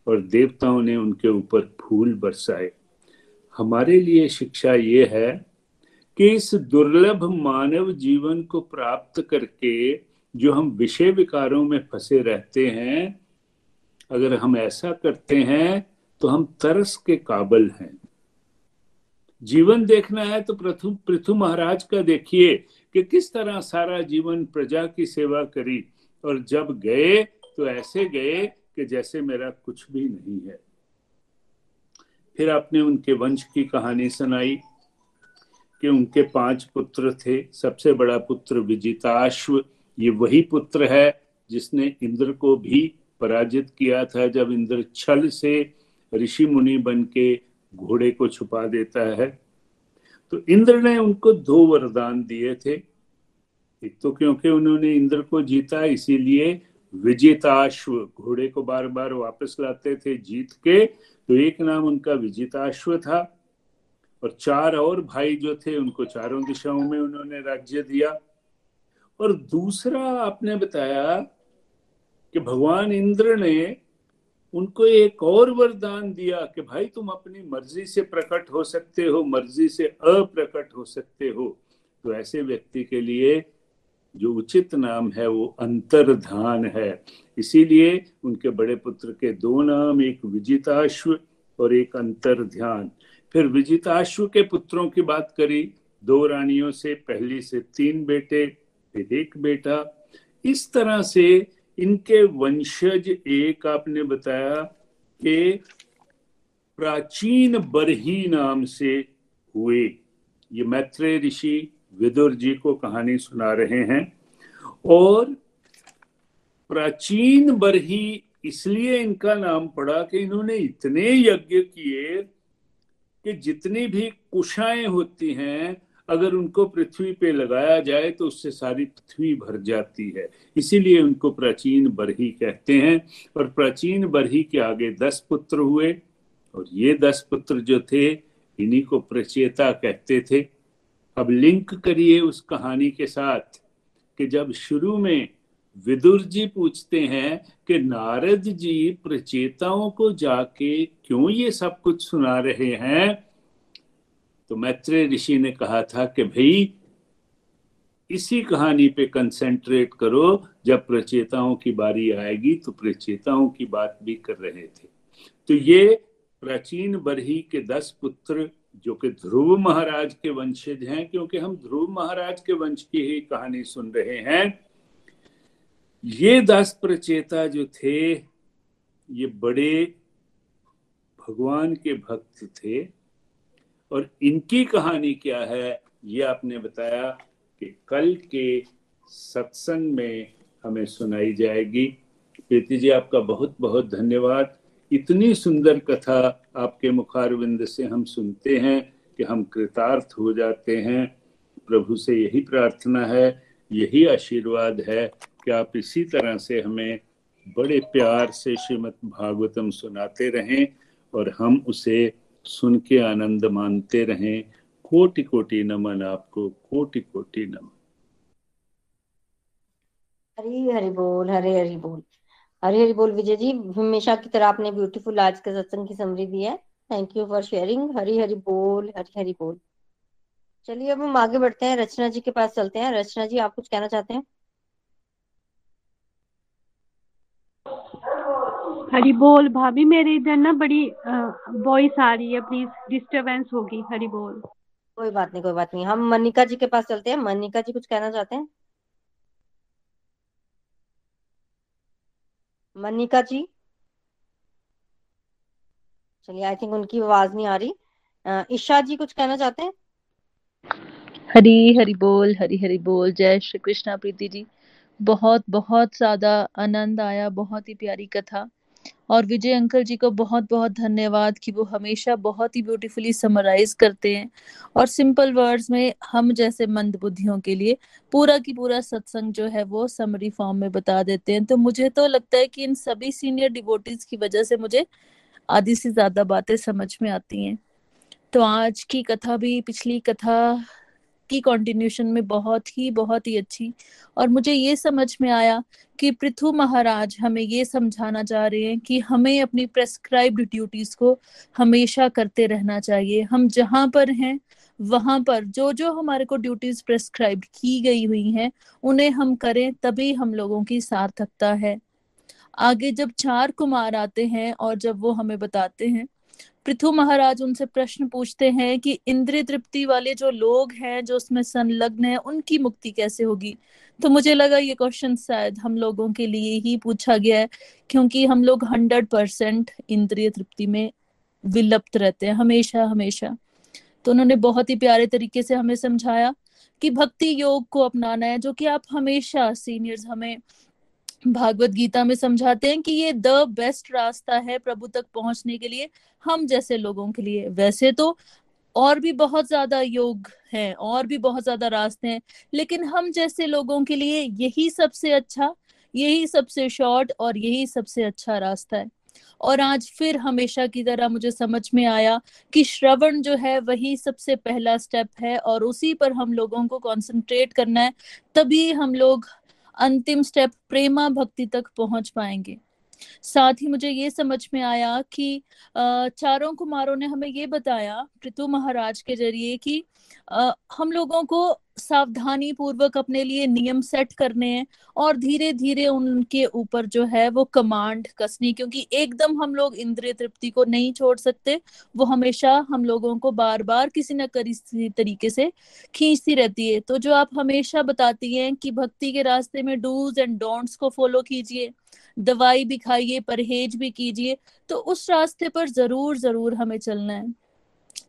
और 0.08 0.22
देवताओं 0.22 0.82
ने 0.82 0.96
उनके 0.96 1.28
ऊपर 1.28 1.62
फूल 1.82 2.14
बरसाए। 2.14 2.72
हमारे 3.58 4.00
लिए 4.00 4.28
शिक्षा 4.30 4.74
ये 4.74 5.06
है 5.06 5.46
कि 6.18 6.30
इस 6.30 6.54
दुर्लभ 6.56 7.24
मानव 7.24 7.92
जीवन 7.92 8.44
को 8.44 8.62
प्राप्त 8.62 9.22
करके 9.22 9.76
जो 10.36 10.54
हम 10.54 10.70
विषय 10.72 11.12
विकारों 11.12 11.64
में 11.64 11.80
फंसे 11.92 12.20
रहते 12.22 12.68
हैं, 12.68 13.20
अगर 14.12 14.34
हम 14.34 14.58
ऐसा 14.58 14.92
करते 14.92 15.44
हैं 15.44 15.97
तो 16.22 16.28
हम 16.28 16.46
तरस 16.62 16.96
के 16.98 17.16
काबल 17.18 17.70
हैं। 17.82 17.98
जीवन 19.42 19.86
देखना 19.86 20.24
है 20.24 20.42
तो 20.42 20.54
प्रथु, 20.54 20.92
पृथु 21.08 21.34
महाराज 21.36 21.84
का 21.84 22.02
देखिए 22.02 22.56
कि 22.96 23.04
किस 23.04 23.32
तरह 23.34 23.60
सारा 23.62 24.02
जीवन 24.02 24.46
प्रजा 24.46 24.86
की 24.88 25.06
सेवा 25.06 25.44
करी 25.44 25.84
और 26.24 26.44
जब 26.44 26.80
गए 26.80 27.24
तो 27.58 27.68
ऐसे 27.68 28.06
गए 28.06 28.46
कि 28.46 28.86
जैसे 28.86 29.22
मेरा 29.22 29.50
कुछ 29.50 29.86
भी 29.92 30.08
नहीं 30.10 30.40
है। 30.48 30.60
फिर 32.38 32.50
आपने 32.50 32.82
उनके 32.82 33.14
वंश 33.14 33.44
की 33.44 33.64
कहानी 33.64 34.10
सुनाई 34.10 34.56
कि 35.84 35.88
उनके 35.88 36.22
पाँच 36.24 36.64
पुत्र 36.64 37.14
थे। 37.16 37.42
सबसे 37.54 37.94
बड़ा 37.94 38.18
पुत्र 38.18 38.60
विजिताश्व, 38.60 39.64
ये 39.98 40.10
वही 40.10 40.42
पुत्र 40.42 40.88
है 40.92 41.22
जिसने 41.50 41.96
इंद्र 42.04 42.32
को 42.32 42.56
भी 42.58 42.94
पराजित 43.22 43.70
किया 43.70 44.04
था 44.06 44.28
जब 44.28 44.52
इंद्र 44.52 44.86
छल 44.96 45.28
से 45.30 45.74
ऋषि 46.14 46.46
मुनि 46.46 46.78
बन 46.78 47.04
के 47.04 47.40
घोड़े 47.76 48.12
को 48.12 48.28
छुपा 48.28 48.68
देता 48.68 49.02
है। 49.02 49.40
तो 50.32 50.42
इंद्र 50.50 50.82
ने 50.82 50.98
उनको 50.98 51.34
दो 51.34 51.66
वरदान 51.68 52.24
दिए 52.24 52.56
थे। 52.56 52.74
एक 53.84 53.96
तो 54.02 54.12
क्योंकि 54.12 54.50
उन्होंने 54.50 54.94
इंद्र 54.94 55.22
को 55.22 55.42
जीता, 55.42 55.84
इसीलिए 55.86 56.62
विजिताश्व 56.96 58.10
घोड़े 58.22 58.48
को 58.48 58.64
बार 58.64 58.88
बार 58.88 59.14
वापस 59.14 59.58
लाते 59.60 59.96
थे 59.96 60.18
जीत 60.18 60.52
के 60.52 60.86
तो 60.86 61.36
एक 61.36 61.62
नाम 61.62 61.84
उनका 61.84 62.14
विजिताश्व 62.14 62.98
था। 62.98 63.34
और 64.24 64.32
चार 64.32 64.76
और 64.76 65.02
भाई 65.02 65.36
जो 65.36 65.56
थे, 65.56 65.78
उनको 65.78 66.06
चारों 66.06 66.44
दिशाओं 66.44 66.82
में 66.82 67.00
उन्होंने 67.00 67.40
राज्य 67.40 67.82
दिया। 67.82 68.20
और 69.20 69.34
दूसरा 69.34 70.02
आपने 70.02 70.56
बताया 70.56 71.20
कि 72.34 72.40
भगवान 72.40 72.92
इंद्र 72.92 73.36
ने 73.36 73.78
उनको 74.54 74.86
एक 74.86 75.24
और 75.24 75.52
वरदान 75.52 76.14
दिया 76.14 76.40
कि 76.56 76.62
भाई 76.62 76.86
तुम 76.86 77.08
अपनी 77.08 77.42
मर्ज़ी 77.50 77.86
से 77.86 78.02
प्रकट 78.02 78.52
हो 78.54 78.64
सकते 78.64 79.06
हो, 79.06 79.24
मर्ज़ी 79.24 79.70
से 79.70 79.86
अप्रकट 79.86 80.70
हो 80.78 80.86
सकते 80.86 81.30
हो। 81.30 81.58
तो 82.04 82.14
ऐसे 82.14 82.42
व्यक्ति 82.42 82.84
के 82.84 83.02
लिए 83.02 83.44
जो 84.16 84.34
उचित 84.34 84.76
नाम 84.76 85.12
है, 85.12 85.28
वो 85.28 85.46
अंतर्धान 85.60 86.66
है। 86.66 87.04
इसीलिए 87.38 88.06
उनके 88.24 88.50
बड़े 88.50 88.76
पुत्र 88.76 89.12
के 89.12 89.34
दो 89.34 89.62
नाम, 89.62 90.02
एक 90.02 90.26
विजिताश्व 90.26 91.20
और 91.60 91.74
एक 91.74 91.96
अंतर 91.96 92.44
ध्यान 92.44 92.92
फिर 93.34 93.48
विजिताश्व 93.48 94.28
के 94.28 94.42
पुत्रों 94.42 94.90
की 94.90 95.02
बात 95.02 95.34
करी। 95.38 95.74
दो 96.04 96.26
रानियों 96.28 96.72
से, 96.72 96.94
पहली 96.94 97.42
से 97.42 97.60
तीन 97.60 98.06
बेटे, 98.06 98.46
फिर 98.94 99.14
एक 99.14 99.38
बेटा। 99.38 100.08
इस 100.46 100.72
तरह 100.74 101.02
से 101.02 101.48
इनके 101.80 102.24
वंशज 102.24 103.18
एक 103.28 103.68
आपने 103.68 104.04
बताया 104.04 104.62
कि 105.22 105.60
प्राचीन 106.78 107.58
बरही 107.58 108.28
नाम 108.28 108.66
से 108.66 109.08
हुए। 109.56 109.96
ये 110.54 110.64
मैत्रेय 110.64 111.20
ऋषि 111.20 111.74
विदुर 112.00 112.36
जी 112.36 112.54
को 112.56 112.74
कहानी 112.74 113.18
सुना 113.18 113.54
रहे 113.54 113.84
हैं। 113.84 114.20
और 114.86 115.34
प्राचीन 116.70 117.52
बरही 117.52 118.24
इसलिए 118.46 118.98
इनका 119.00 119.36
नाम 119.36 119.68
पड़ा 119.68 120.02
कि 120.02 120.18
इन्होंने 120.18 120.56
इतने 120.56 121.12
यज्ञ 121.12 121.60
किए 121.60 122.22
कि 123.24 123.34
जितनी 123.34 123.88
भी 123.88 124.10
कुशाएँ 124.32 124.86
होती 124.86 125.34
हैं 125.34 125.87
अगर 126.10 126.34
उनको 126.34 126.66
पृथ्वी 126.66 127.12
पे 127.14 127.32
लगाया 127.32 127.80
जाए 127.80 128.10
तो 128.12 128.28
उससे 128.28 128.52
सारी 128.52 128.86
पृथ्वी 128.86 129.34
भर 129.36 129.62
जाती 129.62 130.10
है। 130.18 130.28
इसीलिए 130.56 131.02
उनको 131.02 131.32
प्राचीन 131.32 131.90
बरही 131.90 132.30
कहते 132.32 132.80
हैं 132.82 133.02
और 133.38 133.48
प्राचीन 133.48 134.08
बरही 134.08 134.44
के 134.44 134.60
आगे 134.60 134.92
दस 134.92 135.26
पुत्र 135.30 135.58
हुए 135.58 135.92
और 136.56 136.66
ये 136.74 136.94
दस 136.94 137.26
पुत्र 137.32 137.60
जो 137.60 137.80
थे, 137.92 138.08
इन्हीं 138.60 138.82
को 138.82 139.00
प्रचेता 139.00 139.72
कहते 139.72 140.22
थे। 140.32 140.46
अब 141.18 141.30
लिंक 141.30 141.74
करिए 141.76 142.20
उस 142.20 142.42
कहानी 142.42 142.90
के 142.92 143.08
साथ 143.08 143.62
कि 144.20 144.28
जब 144.28 144.52
शुरू 144.52 144.98
में 144.98 145.30
विदुर 145.86 146.22
जी 146.22 146.46
पूछते 146.48 147.00
हैं 147.00 147.38
कि 147.68 147.80
नारद 147.80 148.42
जी 148.42 148.90
प्रचेताओं 149.04 149.90
को 149.92 150.12
जाके 150.14 150.86
क्यों 150.86 151.30
ये 151.30 151.52
सब 151.52 151.82
कुछ 151.82 152.02
सुना 152.02 152.38
रहे 152.40 152.72
हैं 152.76 153.27
तो 154.52 154.56
मैत्रेय 154.56 155.08
ऋषि 155.08 155.38
ने 155.38 155.52
कहा 155.52 155.82
था 155.84 156.06
कि 156.06 156.24
भाई, 156.24 156.74
इसी 158.10 158.42
कहानी 158.42 158.88
पे 158.90 159.06
कंसेंट्रेट 159.06 159.94
करो, 159.94 160.48
जब 160.66 160.86
प्रचेताओं 160.88 161.56
की 161.56 161.72
बारी 161.72 162.12
आएगी 162.12 162.54
तो 162.56 162.72
प्रचेताओं 162.72 163.50
की 163.50 163.66
बात 163.66 164.00
भी 164.04 164.16
कर 164.16 164.38
रहे 164.38 164.68
थे। 164.68 164.88
तो 165.50 165.54
ये 165.54 166.04
प्राचीन 166.44 166.98
बरही 166.98 167.40
के 167.52 167.60
दस 167.60 167.96
पुत्र, 168.02 168.50
जो 168.86 168.94
कि 168.96 169.10
ध्रुव 169.10 169.58
महाराज 169.58 170.14
के 170.14 170.30
वंशज 170.30 170.84
हैं, 170.84 171.08
क्योंकि 171.10 171.38
हम 171.38 171.56
ध्रुव 171.56 171.92
महाराज 171.92 172.42
के 172.42 172.54
वंश 172.54 172.84
की 172.92 173.02
ही 173.02 173.20
कहानी 173.22 173.64
सुन 173.64 173.92
रहे 173.92 174.18
हैं, 174.18 174.60
ये 176.04 176.42
दस 176.42 176.78
प्रचेता 176.82 177.48
जो 177.48 177.66
थे, 177.66 178.12
ये 179.10 179.28
बड़े 179.28 179.96
भगवान 181.20 181.76
के 181.76 181.94
भक्त 181.94 182.46
थे। 182.56 182.97
और 183.92 184.10
इनकी 184.22 184.66
कहानी 184.66 185.14
क्या 185.14 185.40
है, 185.40 185.82
ये 186.06 186.22
आपने 186.22 186.58
बताया 186.58 187.10
कि 187.60 187.66
कल 187.88 188.16
के 188.16 188.64
सत्संग 189.08 189.94
में 189.94 190.34
हमें 190.64 190.86
सुनाई 190.86 191.34
जाएगी। 191.34 191.86
प्रीति 192.50 192.78
जी, 192.78 192.90
आपका 192.90 193.20
बहुत 193.20 193.56
बहुत 193.62 193.86
धन्यवाद। 193.86 194.58
इतनी 194.92 195.34
सुंदर 195.34 195.80
कथा 195.80 196.46
आपके 196.58 196.92
मुखारविंद 196.92 197.66
से 197.66 197.84
हम 197.84 198.04
सुनते 198.04 198.58
हैं 198.58 198.94
कि 199.18 199.24
हम 199.24 199.44
कृतार्थ 199.44 200.10
हो 200.20 200.34
जाते 200.34 200.78
हैं। 200.78 201.22
प्रभु 201.68 201.96
से 201.96 202.16
यही 202.16 202.42
प्रार्थना 202.42 203.06
है, 203.06 203.44
यही 203.72 204.06
आशीर्वाद 204.06 204.82
है 204.82 205.12
कि 205.46 205.52
आप 205.52 205.72
इसी 205.76 206.04
तरह 206.04 206.38
से 206.38 206.62
हमें 206.62 207.00
बड़े 207.58 207.80
प्यार 207.80 208.32
से 208.32 208.56
श्रीमद 208.56 208.94
भागवतम 209.06 209.70
सुनाते 209.70 210.30
रहें 210.30 210.68
और 211.14 211.36
हम 211.38 211.64
उसे 211.68 212.14
सुन 212.48 212.80
के 212.80 212.98
आनंद 212.98 213.46
मानते 213.46 214.04
रहें। 214.04 214.44
कोटि 214.84 215.24
कोटि 215.24 215.64
नमन 215.64 216.04
आपको 216.04 216.50
कोटि 216.50 217.00
कोटि 217.00 217.46
नमन। 217.46 217.70
हरी, 220.40 220.70
हरि 220.70 220.90
बोल, 220.90 221.30
हरे, 221.30 221.60
हरि 221.60 221.78
बोल। 221.78 222.04
हरी, 222.66 222.82
हरि 222.82 222.94
बोल 222.94 223.12
विजय 223.12 223.36
जी, 223.36 223.52
हमेशा 223.52 224.16
की 224.16 224.30
तरह 224.30 224.48
आपने 224.48 224.72
ब्यूटीफुल 224.72 225.20
आज 225.20 225.40
के 225.40 225.64
सत्संग 225.64 225.88
की 225.88 225.94
समरी 225.94 226.26
दी 226.26 226.44
है। 226.44 226.58
Thank 226.92 227.18
you 227.18 227.26
for 227.26 227.44
sharing 227.44 227.98
Hari, 227.98 228.20
Hari 228.20 228.36
बोल, 228.36 228.92
हरी, 228.98 229.20
हरि 229.20 229.36
बोल। 229.40 229.60
चलिए 230.66 230.90
अब 230.90 231.02
हम 231.02 231.18
आगे 231.18 231.40
बढ़ते 231.40 231.66
हैं। 231.66 231.78
रचना 231.78 232.10
जी 232.10 232.22
के 232.22 232.32
पास 232.32 232.54
चलते 232.54 232.80
हैं। 232.80 232.92
रचना 232.92 233.26
जी, 233.26 233.38
आप 233.38 233.56
कुछ 233.56 233.68
कहना 233.68 233.88
चाहते 233.88 234.14
हैं? 234.14 234.24
हरी 238.94 239.12
बोल 239.14 239.48
भाभी 239.50 239.84
मेरे 239.86 240.14
इधर 240.16 240.36
ना 240.38 240.52
बड़ी 240.60 240.84
वॉइस 241.66 242.00
आ 242.00 242.14
रही 242.14 242.32
है 242.34 242.42
प्लीज़ 242.42 242.70
डिस्टरबेंस 242.90 243.50
होगी 243.54 243.82
हरी 243.92 244.08
बोल। 244.08 244.42
कोई 244.98 245.10
बात 245.12 245.34
नहीं 245.34 245.44
कोई 245.44 245.54
बात 245.54 245.74
नहीं 245.74 245.86
हम 245.86 246.08
मनिका 246.10 246.46
जी 246.46 246.56
के 246.56 246.68
पास 246.68 246.86
चलते 246.86 247.10
हैं। 247.10 247.18
मनिका 247.18 247.62
जी 247.62 247.72
कुछ 247.72 247.86
कहना 247.86 248.12
चाहते 248.12 248.36
हैं? 248.36 248.48
मनिका 252.76 253.22
जी? 253.22 253.48
चलिए 256.30 256.44
आई 256.44 256.56
थिंक 256.56 256.74
उनकी 256.74 257.00
आवाज़ 257.02 257.34
नहीं 257.34 257.48
आ 257.48 257.56
रही। 257.56 257.74
ईशा 258.56 258.80
जी 258.82 258.96
कुछ 258.96 259.14
कहना 259.14 259.38
चाहते 259.38 259.64
हैं? 259.64 259.72
हरी 261.36 261.78
हरी 261.78 261.94
बोल 261.96 262.36
हरी 262.36 262.58
हरी 262.58 262.78
बोल 262.82 263.12
जय 263.14 263.40
श्री 263.40 263.60
कृष्णा 263.60 263.96
प्रीति 263.98 264.28
जी। 264.28 264.46
बहुत 265.00 265.44
बहुत 265.50 265.96
ज़्यादा 265.98 266.32
आनंद 266.60 267.02
आया 267.02 267.30
बहुत 267.40 267.70
ही 267.70 267.74
प्यारी 267.76 268.06
कथा। 268.06 268.50
और 269.10 269.26
विजय 269.26 269.52
अंकल 269.54 269.84
जी 269.84 269.96
को 269.98 270.10
बहुत 270.12 270.50
बहुत 270.50 270.72
धन्यवाद 270.72 271.38
कि 271.38 271.52
वो 271.52 271.64
हमेशा 271.66 272.16
बहुत 272.18 272.56
ही 272.56 272.62
ब्यूटीफुली 272.62 273.14
समराइज 273.14 273.74
करते 273.76 274.16
हैं। 274.16 274.30
और 274.76 274.88
सिंपल 274.88 275.34
वर्ड्स 275.34 275.70
में 275.72 275.94
हम 276.12 276.32
जैसे 276.34 276.68
मंद 276.68 276.96
बुद्धियों 276.96 277.40
के 277.40 277.56
लिए 277.56 277.78
पूरा 278.14 278.38
की 278.38 278.54
पूरा 278.54 278.80
सत्संग 278.82 279.34
जो 279.34 279.48
है 279.48 279.64
वो 279.66 279.88
समरी 279.88 280.30
फॉर्म 280.30 280.58
में 280.58 280.72
बता 280.72 281.02
देते 281.04 281.34
हैं। 281.34 281.46
तो 281.46 281.58
मुझे 281.58 281.90
तो 281.90 282.08
लगता 282.08 282.38
है 282.38 282.48
कि 282.48 282.64
इन 282.64 282.74
सभी 282.76 283.12
सीनियर 283.12 283.52
डिवोटीज 283.52 284.04
की 284.04 284.18
वजह 284.18 284.44
से 284.44 284.58
मुझे 284.58 284.86
आधी 285.50 285.76
से 285.76 285.92
ज़्यादा 285.92 286.24
बातें 286.26 286.56
समझ 286.58 286.98
में 287.02 287.10
आती 287.12 287.46
हैं। 287.46 287.58
तो 288.34 288.42
आज 288.42 288.84
की 288.84 289.04
कथा 289.04 289.38
भी, 289.38 289.60
पिछली 289.62 290.00
कथा 290.00 290.66
की 291.30 291.42
कंटिन्यूशन 291.42 292.08
में 292.08 292.28
बहुत 292.28 292.78
ही 292.78 292.92
बहुत 292.92 293.28
ही 293.28 293.38
अच्छी। 293.38 293.74
और 294.18 294.28
मुझे 294.28 294.54
ये 294.54 294.76
समझ 294.76 295.18
में 295.22 295.30
आया 295.32 295.64
कि 296.00 296.12
पृथु 296.12 296.52
महाराज 296.52 297.18
हमें 297.22 297.42
ये 297.42 297.66
समझाना 297.66 298.24
चाह 298.24 298.48
रहे 298.48 298.64
हैं 298.64 298.80
कि 298.80 299.00
हमें 299.00 299.42
अपनी 299.42 299.66
प्रेस्क्राइब्ड 299.66 300.42
ड्यूटीज़ 300.42 300.96
को 300.98 301.20
हमेशा 301.58 302.10
करते 302.10 302.48
रहना 302.48 302.80
चाहिए। 302.80 303.22
हम 303.22 303.48
जहाँ 303.48 303.88
पर 303.90 304.12
हैं, 304.12 304.40
वहाँ 304.82 305.24
पर 305.24 305.44
जो 305.46 305.74
जो 305.74 305.94
हमारे 305.94 306.26
को 306.26 306.38
ड्यूटीज़ 306.38 306.84
प्रेस्क्राइब 306.86 307.42
की 307.62 307.82
गई 307.82 308.06
हुई 308.06 308.32
हैं, 308.32 308.52
उन्हें 308.84 309.10
हम 309.10 309.36
करें, 309.36 309.74
तभी 309.74 310.14
हम 310.14 310.34
लोगों 310.34 310.64
की 310.64 310.82
सार्थकता 310.82 311.54
है। 311.54 311.80
आगे 312.60 312.92
जब 312.92 313.12
चार 313.12 313.52
कुमार 313.52 313.96
आते 313.96 314.26
हैं 314.26 314.54
और 314.60 314.76
जब 314.76 315.00
वो 315.00 315.12
हमें 315.12 315.40
बताते 315.40 315.88
हैं 315.88 316.08
पृथु 316.68 316.92
महाराज 316.92 317.42
उनसे 317.42 317.66
प्रश्न 317.66 318.08
पूछते 318.08 318.50
हैं 318.50 318.80
कि 318.80 319.00
इंद्रिय 319.08 319.44
तृप्ति 319.44 319.86
वाले 319.86 320.14
जो 320.14 320.30
लोग 320.30 320.72
हैं, 320.72 321.06
जो 321.06 321.16
उसमें 321.16 321.44
संलग्न 321.44 322.06
है, 322.06 322.18
उनकी 322.18 322.58
मुक्ति 322.58 322.92
कैसे 322.92 323.24
होगी? 323.24 323.58
तो 324.02 324.10
मुझे 324.10 324.34
लगा 324.34 324.58
ये 324.58 324.76
क्वेश्चन 324.76 325.16
शायद 325.16 325.60
हम 325.60 325.78
लोगों 325.78 326.14
के 326.14 326.28
लिए 326.28 326.60
ही 326.60 326.78
पूछा 326.78 327.18
गया 327.18 327.40
है, 327.40 327.50
क्योंकि 327.90 328.26
हम 328.26 328.44
लोग 328.44 328.64
हंड्रेड 328.64 329.08
परसेंट 329.08 329.72
इंद्रिय 329.90 330.30
तृप्ति 330.30 330.68
में 330.68 330.92
विलप्त 331.46 331.98
रहते 331.98 332.26
हैं, 332.26 332.34
हमेशा 332.34 332.84
हमेशा। 332.84 333.38
तो 334.06 334.12
उन्होंने 334.12 334.36
बहुत 334.36 334.70
ही 334.70 334.76
प्यारे 334.76 335.08
तरीके 335.08 335.44
से 335.44 335.56
हमें 335.56 335.76
समझाया 335.76 336.36
कि 336.82 336.90
भक्ति 336.90 337.42
योग 337.42 337.70
को 337.70 337.80
अपनाना 337.80 338.26
है, 338.26 338.38
जो 338.38 338.54
कि 338.54 338.66
आप 338.66 338.82
हमेशा 338.90 339.54
सीनियर्स 339.54 340.06
हमें 340.06 340.38
भागवत 341.24 341.70
गीता 341.72 342.04
में 342.04 342.14
समझाते 342.16 342.70
हैं 342.70 342.82
कि 342.82 342.92
ये 342.92 343.12
द 343.14 343.28
बेस्ट 343.52 343.92
रास्ता 343.94 344.38
है 344.40 344.58
प्रभु 344.60 344.88
तक 344.88 345.06
पहुँचने 345.16 345.58
के 345.58 345.68
लिए, 345.68 345.90
हम 346.26 346.46
जैसे 346.48 346.78
लोगों 346.78 347.12
के 347.12 347.22
लिए। 347.22 347.48
वैसे 347.50 347.92
तो 347.92 348.18
और 348.76 349.00
भी 349.00 349.12
बहुत 349.14 349.48
ज़्यादा 349.48 349.82
योग 349.82 350.28
हैं, 350.54 350.74
और 350.74 351.08
भी 351.08 351.18
बहुत 351.20 351.44
ज़्यादा 351.44 351.68
रास्ते 351.68 352.08
हैं, 352.08 352.22
लेकिन 352.54 352.84
हम 352.86 353.12
जैसे 353.12 353.46
लोगों 353.48 353.84
के 353.84 353.96
लिए 353.96 354.22
यही 354.36 354.70
सबसे 354.70 355.12
अच्छा 355.14 355.54
यही 355.94 356.28
सबसे 356.28 356.68
शॉर्ट 356.70 357.12
और 357.20 357.38
यही 357.38 357.66
सबसे 357.68 358.04
अच्छा 358.04 358.38
रास्ता 358.38 358.78
है। 358.78 358.88
और 359.42 359.62
आज 359.62 359.90
फिर 359.98 360.18
हमेशा 360.20 360.66
की 360.68 360.84
तरह 360.84 361.08
मुझे 361.10 361.32
समझ 361.32 361.70
में 361.74 361.86
आया 361.86 362.20
कि 362.54 362.64
श्रवण 362.66 363.22
जो 363.22 363.36
है 363.38 363.60
वही 363.62 363.96
सबसे 363.98 364.36
पहला 364.38 364.78
स्टेप 364.78 365.10
है, 365.22 365.38
और 365.38 365.64
उसी 365.64 365.94
पर 365.96 366.14
हम 366.14 366.34
लोगों 366.34 366.68
को 366.68 366.80
कंसंट्रेट 366.80 367.54
करना 367.54 367.82
है, 367.82 367.94
तभी 368.36 368.72
हम 368.74 368.96
लोग 368.96 369.26
अंतिम 369.80 370.22
स्टेप 370.22 370.52
प्रेमा 370.70 371.08
भक्ति 371.10 371.46
तक 371.46 371.68
पहुँच 371.78 372.10
पाएँगे। 372.10 372.58
साथ 373.24 373.54
ही 373.62 373.68
मुझे 373.68 373.90
ये 373.90 374.10
समझ 374.10 374.48
में 374.54 374.62
आया 374.62 375.02
कि 375.14 375.44
चारों 375.78 376.54
कुमारों 376.54 376.96
ने 376.96 377.06
हमें 377.06 377.28
ये 377.28 377.48
बताया 377.48 378.02
पृथु 378.24 378.48
महाराज 378.48 379.02
के 379.02 379.16
ज़रिए 379.16 379.58
कि 379.58 379.84
हम 380.78 380.92
लोगों 380.92 381.24
को 381.24 381.50
सावधानी 381.78 382.52
पूर्वक 382.54 382.98
अपने 382.98 383.24
लिए 383.24 383.48
नियम 383.48 383.82
सेट 383.82 384.14
करने 384.14 384.48
हैं 384.48 384.66
और 384.96 385.18
धीरे 385.18 385.52
धीरे 385.54 385.88
उनके 385.88 386.44
ऊपर 386.46 386.86
जो 386.88 387.04
है 387.06 387.28
वो 387.30 387.44
कमांड 387.46 388.08
कसनी, 388.18 388.52
क्योंकि 388.54 388.86
एकदम 388.94 389.42
हम 389.44 389.56
लोग 389.56 389.76
इंद्रिय 389.78 390.14
तृप्ति 390.14 390.50
को 390.50 390.64
नहीं 390.66 390.92
छोड़ 390.94 391.18
सकते। 391.18 391.60
वो 391.96 392.06
हमेशा 392.06 392.54
हम 392.70 392.86
लोगों 392.86 393.18
को 393.18 393.32
बार 393.34 393.64
बार 393.64 393.90
किसी 393.90 394.14
न 394.14 394.28
किसी 394.28 394.90
तरीके 394.92 395.30
से 395.30 395.52
खींचती 395.94 396.36
रहती 396.36 396.68
है। 396.70 396.80
तो 396.80 396.98
जो 396.98 397.14
आप 397.14 397.30
हमेशा 397.34 397.82
बताती 397.84 398.36
हैं 398.36 398.56
कि 398.56 398.72
भक्ति 398.74 399.12
के 399.12 399.22
रास्ते 399.24 399.62
में 399.64 399.80
डूज 399.82 400.20
एंड 400.20 400.38
डोंट्स 400.40 400.76
को 400.76 400.90
फॉलो 400.90 401.22
कीजिए, 401.24 401.72
दवाई 402.20 402.66
भी 402.66 402.78
खाइए, 402.78 403.20
परहेज 403.22 403.76
भी 403.76 403.90
कीजिए 403.92 404.38
तो 404.70 404.76
उस 404.78 405.10
रास्ते 405.10 405.50
पर 405.50 405.70
ज़रूर 405.70 406.18
ज़रूर 406.18 406.54
हमें 406.56 406.78
चलना 406.80 407.14
है। 407.14 407.34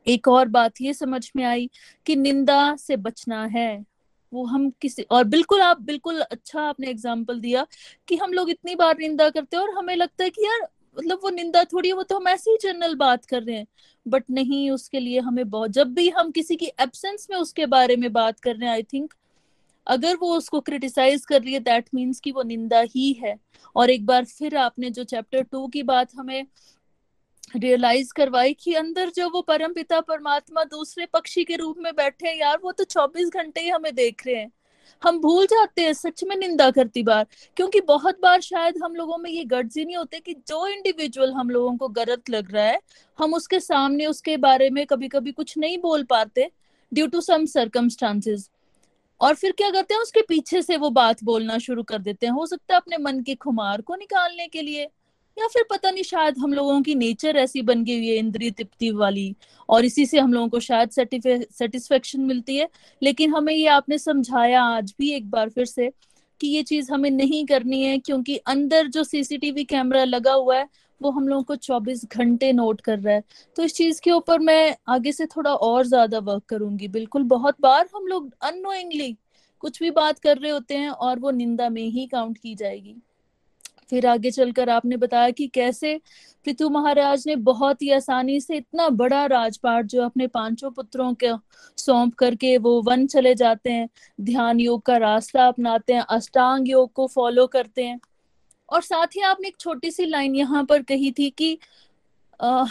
एक 0.09 0.28
और 0.28 0.48
बात 0.48 0.80
ये 0.80 0.92
समझ 0.94 1.30
में 1.36 1.44
आई 1.44 1.68
कि 2.06 2.16
निंदा 2.16 2.74
से 2.76 2.96
बचना 2.98 3.44
है। 3.46 3.84
वो 4.32 4.44
हम 4.46 4.68
किसी, 4.82 5.02
और 5.02 5.24
बिल्कुल 5.26 5.61
आप, 5.61 5.80
बिल्कुल 5.82 6.20
अच्छा 6.20 6.62
आपने 6.62 6.88
एग्ज़ाम्पल 6.88 7.40
दिया 7.40 7.66
कि 8.09 8.16
हम 8.16 8.32
लोग 8.32 8.50
इतनी 8.50 8.74
बार 8.74 8.96
निंदा 8.98 9.28
करते 9.30 9.56
हैं 9.56 9.62
और 9.64 9.76
हमें 9.78 9.94
लगता 9.96 10.24
है 10.24 10.30
कि 10.30 10.44
यार 10.44 10.68
मतलब 10.96 11.20
वो 11.22 11.30
निंदा 11.30 11.62
थोड़ी 11.64 11.88
है, 11.88 11.94
वो 11.94 12.02
तो 12.02 12.16
हम 12.16 12.28
ऐसे 12.28 12.50
ही 12.50 12.56
जनरल 12.62 12.94
बात 12.96 13.24
कर 13.24 13.42
रहे 13.42 13.56
हैं। 13.56 13.66
बट 14.06 14.24
नहीं, 14.30 14.70
उसके 14.70 15.00
लिए 15.00 15.20
हमें 15.20 15.48
बहुत, 15.50 15.70
जब 15.70 15.92
भी 15.94 16.09
हम 16.11 16.30
किसी 16.30 16.56
की 16.56 16.66
एब्सेंस 16.80 17.26
में 17.30 17.36
उसके 17.38 17.66
बारे 17.66 17.96
में 17.96 18.12
बात 18.12 18.40
कर 18.40 18.56
रहे 18.56 18.68
हैं 18.68 18.74
आई 18.74 18.82
थिंक 18.82 19.14
अगर 19.86 20.16
वो 20.16 20.32
उसको 20.36 20.61
क्रिटिसाइज 20.61 21.24
कर 21.26 21.42
रही 21.42 21.52
है 21.52 21.61
दैट 21.61 21.88
मीन्स 21.94 22.20
कि 22.20 22.32
वो 22.32 22.42
निंदा 22.42 22.80
ही 22.96 23.12
है। 23.22 23.34
और 23.76 23.90
एक 23.90 24.04
बार 24.06 24.24
फिर 24.24 24.56
आपने 24.56 24.90
जो 24.90 25.04
चैप्टर 25.04 25.42
टू 25.42 25.66
की 25.68 25.82
बात 25.82 26.14
हमें 26.14 26.46
रियलाइज़ 27.57 28.12
करवाई 28.12 28.53
कि 28.53 28.74
अंदर 28.74 29.11
जो 29.11 29.28
वो 29.28 29.42
परम 29.42 29.72
पिता, 29.72 30.01
परमात्मा 30.01 30.64
दूसरे 30.64 31.07
पक्षी 31.07 31.44
के 31.44 31.57
रूप 31.57 31.76
में 31.78 31.96
बैठे 31.96 32.28
हैं 32.28 32.36
यार, 32.36 32.59
वो 32.62 32.72
तो 32.72 32.84
24 32.84 33.28
घंटे 33.28 33.61
ही 33.61 33.68
हमें 33.68 33.94
देख 33.94 34.26
रहे 34.26 34.36
हैं। 34.36 34.53
हम 35.05 35.20
भूल 35.20 35.46
जाते 35.46 35.82
हैं, 35.82 35.92
सच 35.92 36.24
में 36.24 36.36
निंदा 36.36 36.70
करती 36.70 37.03
बार। 37.03 37.26
क्योंकि 37.57 37.80
बहुत 37.80 38.20
बार 38.22 38.40
शायद 38.40 38.74
हम 38.82 38.94
लोगों 38.94 39.18
में 39.18 39.30
ये 39.30 39.44
गट्स 39.44 39.76
ही 39.76 39.84
नहीं 39.84 39.96
होते 39.96 40.20
कि 40.20 40.34
जो 40.34 40.66
इंडिविजुअल 40.66 41.32
हम 41.32 41.51
लोगों 41.51 41.76
को 41.76 41.88
गलत 41.88 42.30
लग 42.30 42.55
रहा 42.55 42.64
है, 42.64 42.80
हम 43.18 43.34
उसके 43.34 43.61
सामने, 43.61 44.07
उसके 44.07 44.36
बारे 44.36 44.70
में 44.70 44.86
कभी 44.86 45.09
कभी 45.09 45.32
कुछ 45.32 45.59
नहीं 45.59 45.78
बोल 45.78 46.05
पाते 46.05 46.51
ड्यू 46.94 47.07
टू 47.07 47.20
सम 47.20 47.44
सर्कमस्टांसेस 47.44 48.51
और 49.20 49.34
फिर 49.34 49.53
क्या 49.53 49.70
करते 49.70 49.94
हैं, 49.94 50.01
उसके 50.01 50.22
पीछे 50.22 50.62
से 50.62 50.76
वो 50.76 50.90
बात 50.90 51.24
बोलना 51.24 51.59
शुरू 51.59 51.82
कर 51.82 51.99
देते 51.99 52.26
हैं। 52.26 52.32
हो 52.32 52.46
सकता 52.46 52.74
है 52.74 52.80
अपने 52.80 52.96
मन 52.99 53.22
के 53.22 53.34
खुमार 53.34 53.80
को 53.80 53.94
निकालने 53.94 54.49
के 54.49 54.62
लिए। 54.62 54.88
या 55.39 55.47
फिर 55.47 55.64
पता 55.70 55.91
नहीं, 55.91 56.03
शायद 56.03 56.39
हम 56.39 56.53
लोगों 56.53 56.80
की 56.82 56.95
नेचर 56.95 57.36
ऐसी 57.36 57.62
बन 57.62 57.84
गई 57.84 57.97
हुई 57.97 58.09
है, 58.09 58.16
इंद्रिय 58.16 58.51
तृप्ति 58.51 58.91
वाली, 58.93 59.34
और 59.68 59.84
इसी 59.84 60.07
से 60.07 60.18
हम 60.18 60.32
लोगों 60.32 60.49
को 60.49 60.61
शायद 60.61 60.91
सेटिस्फेक्शन 60.91 62.20
मिलती 62.22 62.57
है। 62.57 62.68
लेकिन 63.03 63.34
हमें 63.34 63.53
ये 63.55 63.66
आपने 63.68 63.99
समझाया 63.99 64.62
आज 64.62 64.95
भी 64.99 65.11
एक 65.12 65.30
बार 65.30 65.49
फिर 65.49 65.64
से 65.64 65.91
कि 66.41 66.49
ये 66.49 66.62
चीज़ 66.62 66.93
हमें 66.93 67.11
नहीं 67.11 67.45
करनी 67.47 67.82
है, 67.82 67.99
क्योंकि 67.99 68.36
अंदर 68.36 68.86
जो 68.89 69.05
सीसीटीवी 69.05 69.64
कैमरा 69.64 70.05
लगा 70.05 70.32
हुआ 70.32 70.57
है, 70.57 70.68
वो 71.01 71.11
हम 71.11 71.28
लोगों 71.28 71.43
को 71.43 71.57
24 71.57 72.05
घंटे 72.07 72.53
नोट 72.53 72.80
कर 72.80 72.99
रहा 72.99 73.14
है। 73.14 73.22
तो 73.57 73.62
इस 73.62 73.74
चीज़ 73.74 74.01
के 74.01 74.11
ऊपर 74.11 74.39
मैं 74.39 74.76
आगे 74.89 75.12
से 75.12 75.26
थोड़ा 75.26 75.55
और 75.55 75.86
ज़्यादा 75.86 76.18
वर्क 76.18 76.45
करूँगी। 76.49 76.89
बिल्कुल, 76.89 77.22
बहुत 77.24 77.57
बार 77.61 77.89
हम 77.97 78.07
लोग 78.07 78.32
अनोइंगली 78.43 79.16
कुछ 79.62 79.80
भी 79.80 79.91
बात 79.91 80.18
कर 80.18 80.39
रहे 80.39 80.51
होते 80.51 80.76
हैं 80.76 80.91
और 80.91 81.18
वो 81.18 81.30
निंदा 81.30 81.68
में 81.68 81.82
ही 81.82 82.07
काउंट 82.07 82.39
की 82.39 82.55
जाएगी। 82.55 82.97
फिर 83.91 84.07
आगे 84.07 84.30
चलकर 84.30 84.68
आपने 84.68 84.97
बताया 84.97 85.30
कि 85.30 85.47
कैसे 85.47 86.01
पृथु 86.47 86.68
महाराज 86.70 87.24
ने 87.26 87.36
बहुत 87.36 87.82
ही 87.82 87.91
आसानी 87.91 88.41
से 88.41 88.57
इतना 88.57 88.89
बड़ा 88.89 89.24
राजपाट 89.26 89.86
जो 89.86 90.03
अपने 90.03 90.26
पाँचों 90.26 90.70
पुत्रों 90.70 91.12
के 91.14 91.32
सौंप 91.78 92.14
करके 92.14 92.57
वो 92.59 92.80
वन 92.82 93.07
चले 93.07 93.34
जाते 93.34 93.70
हैं 93.70 93.89
ध्यान 94.20 94.61
योग 94.61 94.82
का 94.82 94.97
रास्ता 94.97 95.47
अपनाते 95.47 95.93
हैं 95.93 96.05
अष्टांग 96.11 96.68
योग 96.68 96.93
को 96.93 97.07
फॉलो 97.07 97.47
करते 97.47 97.84
हैं। 97.84 98.01
और 98.68 98.82
साथ 98.82 99.16
ही 99.16 99.20
आपने 99.20 99.49
एक 99.49 99.57
छोटी 99.61 99.91
सी 99.91 100.05
लाइन 100.07 100.34
यहाँ 100.34 100.64
पर 100.64 100.82
कही 100.82 101.11
थी 101.11 101.30
कि 101.30 101.59
आ, 102.41 102.66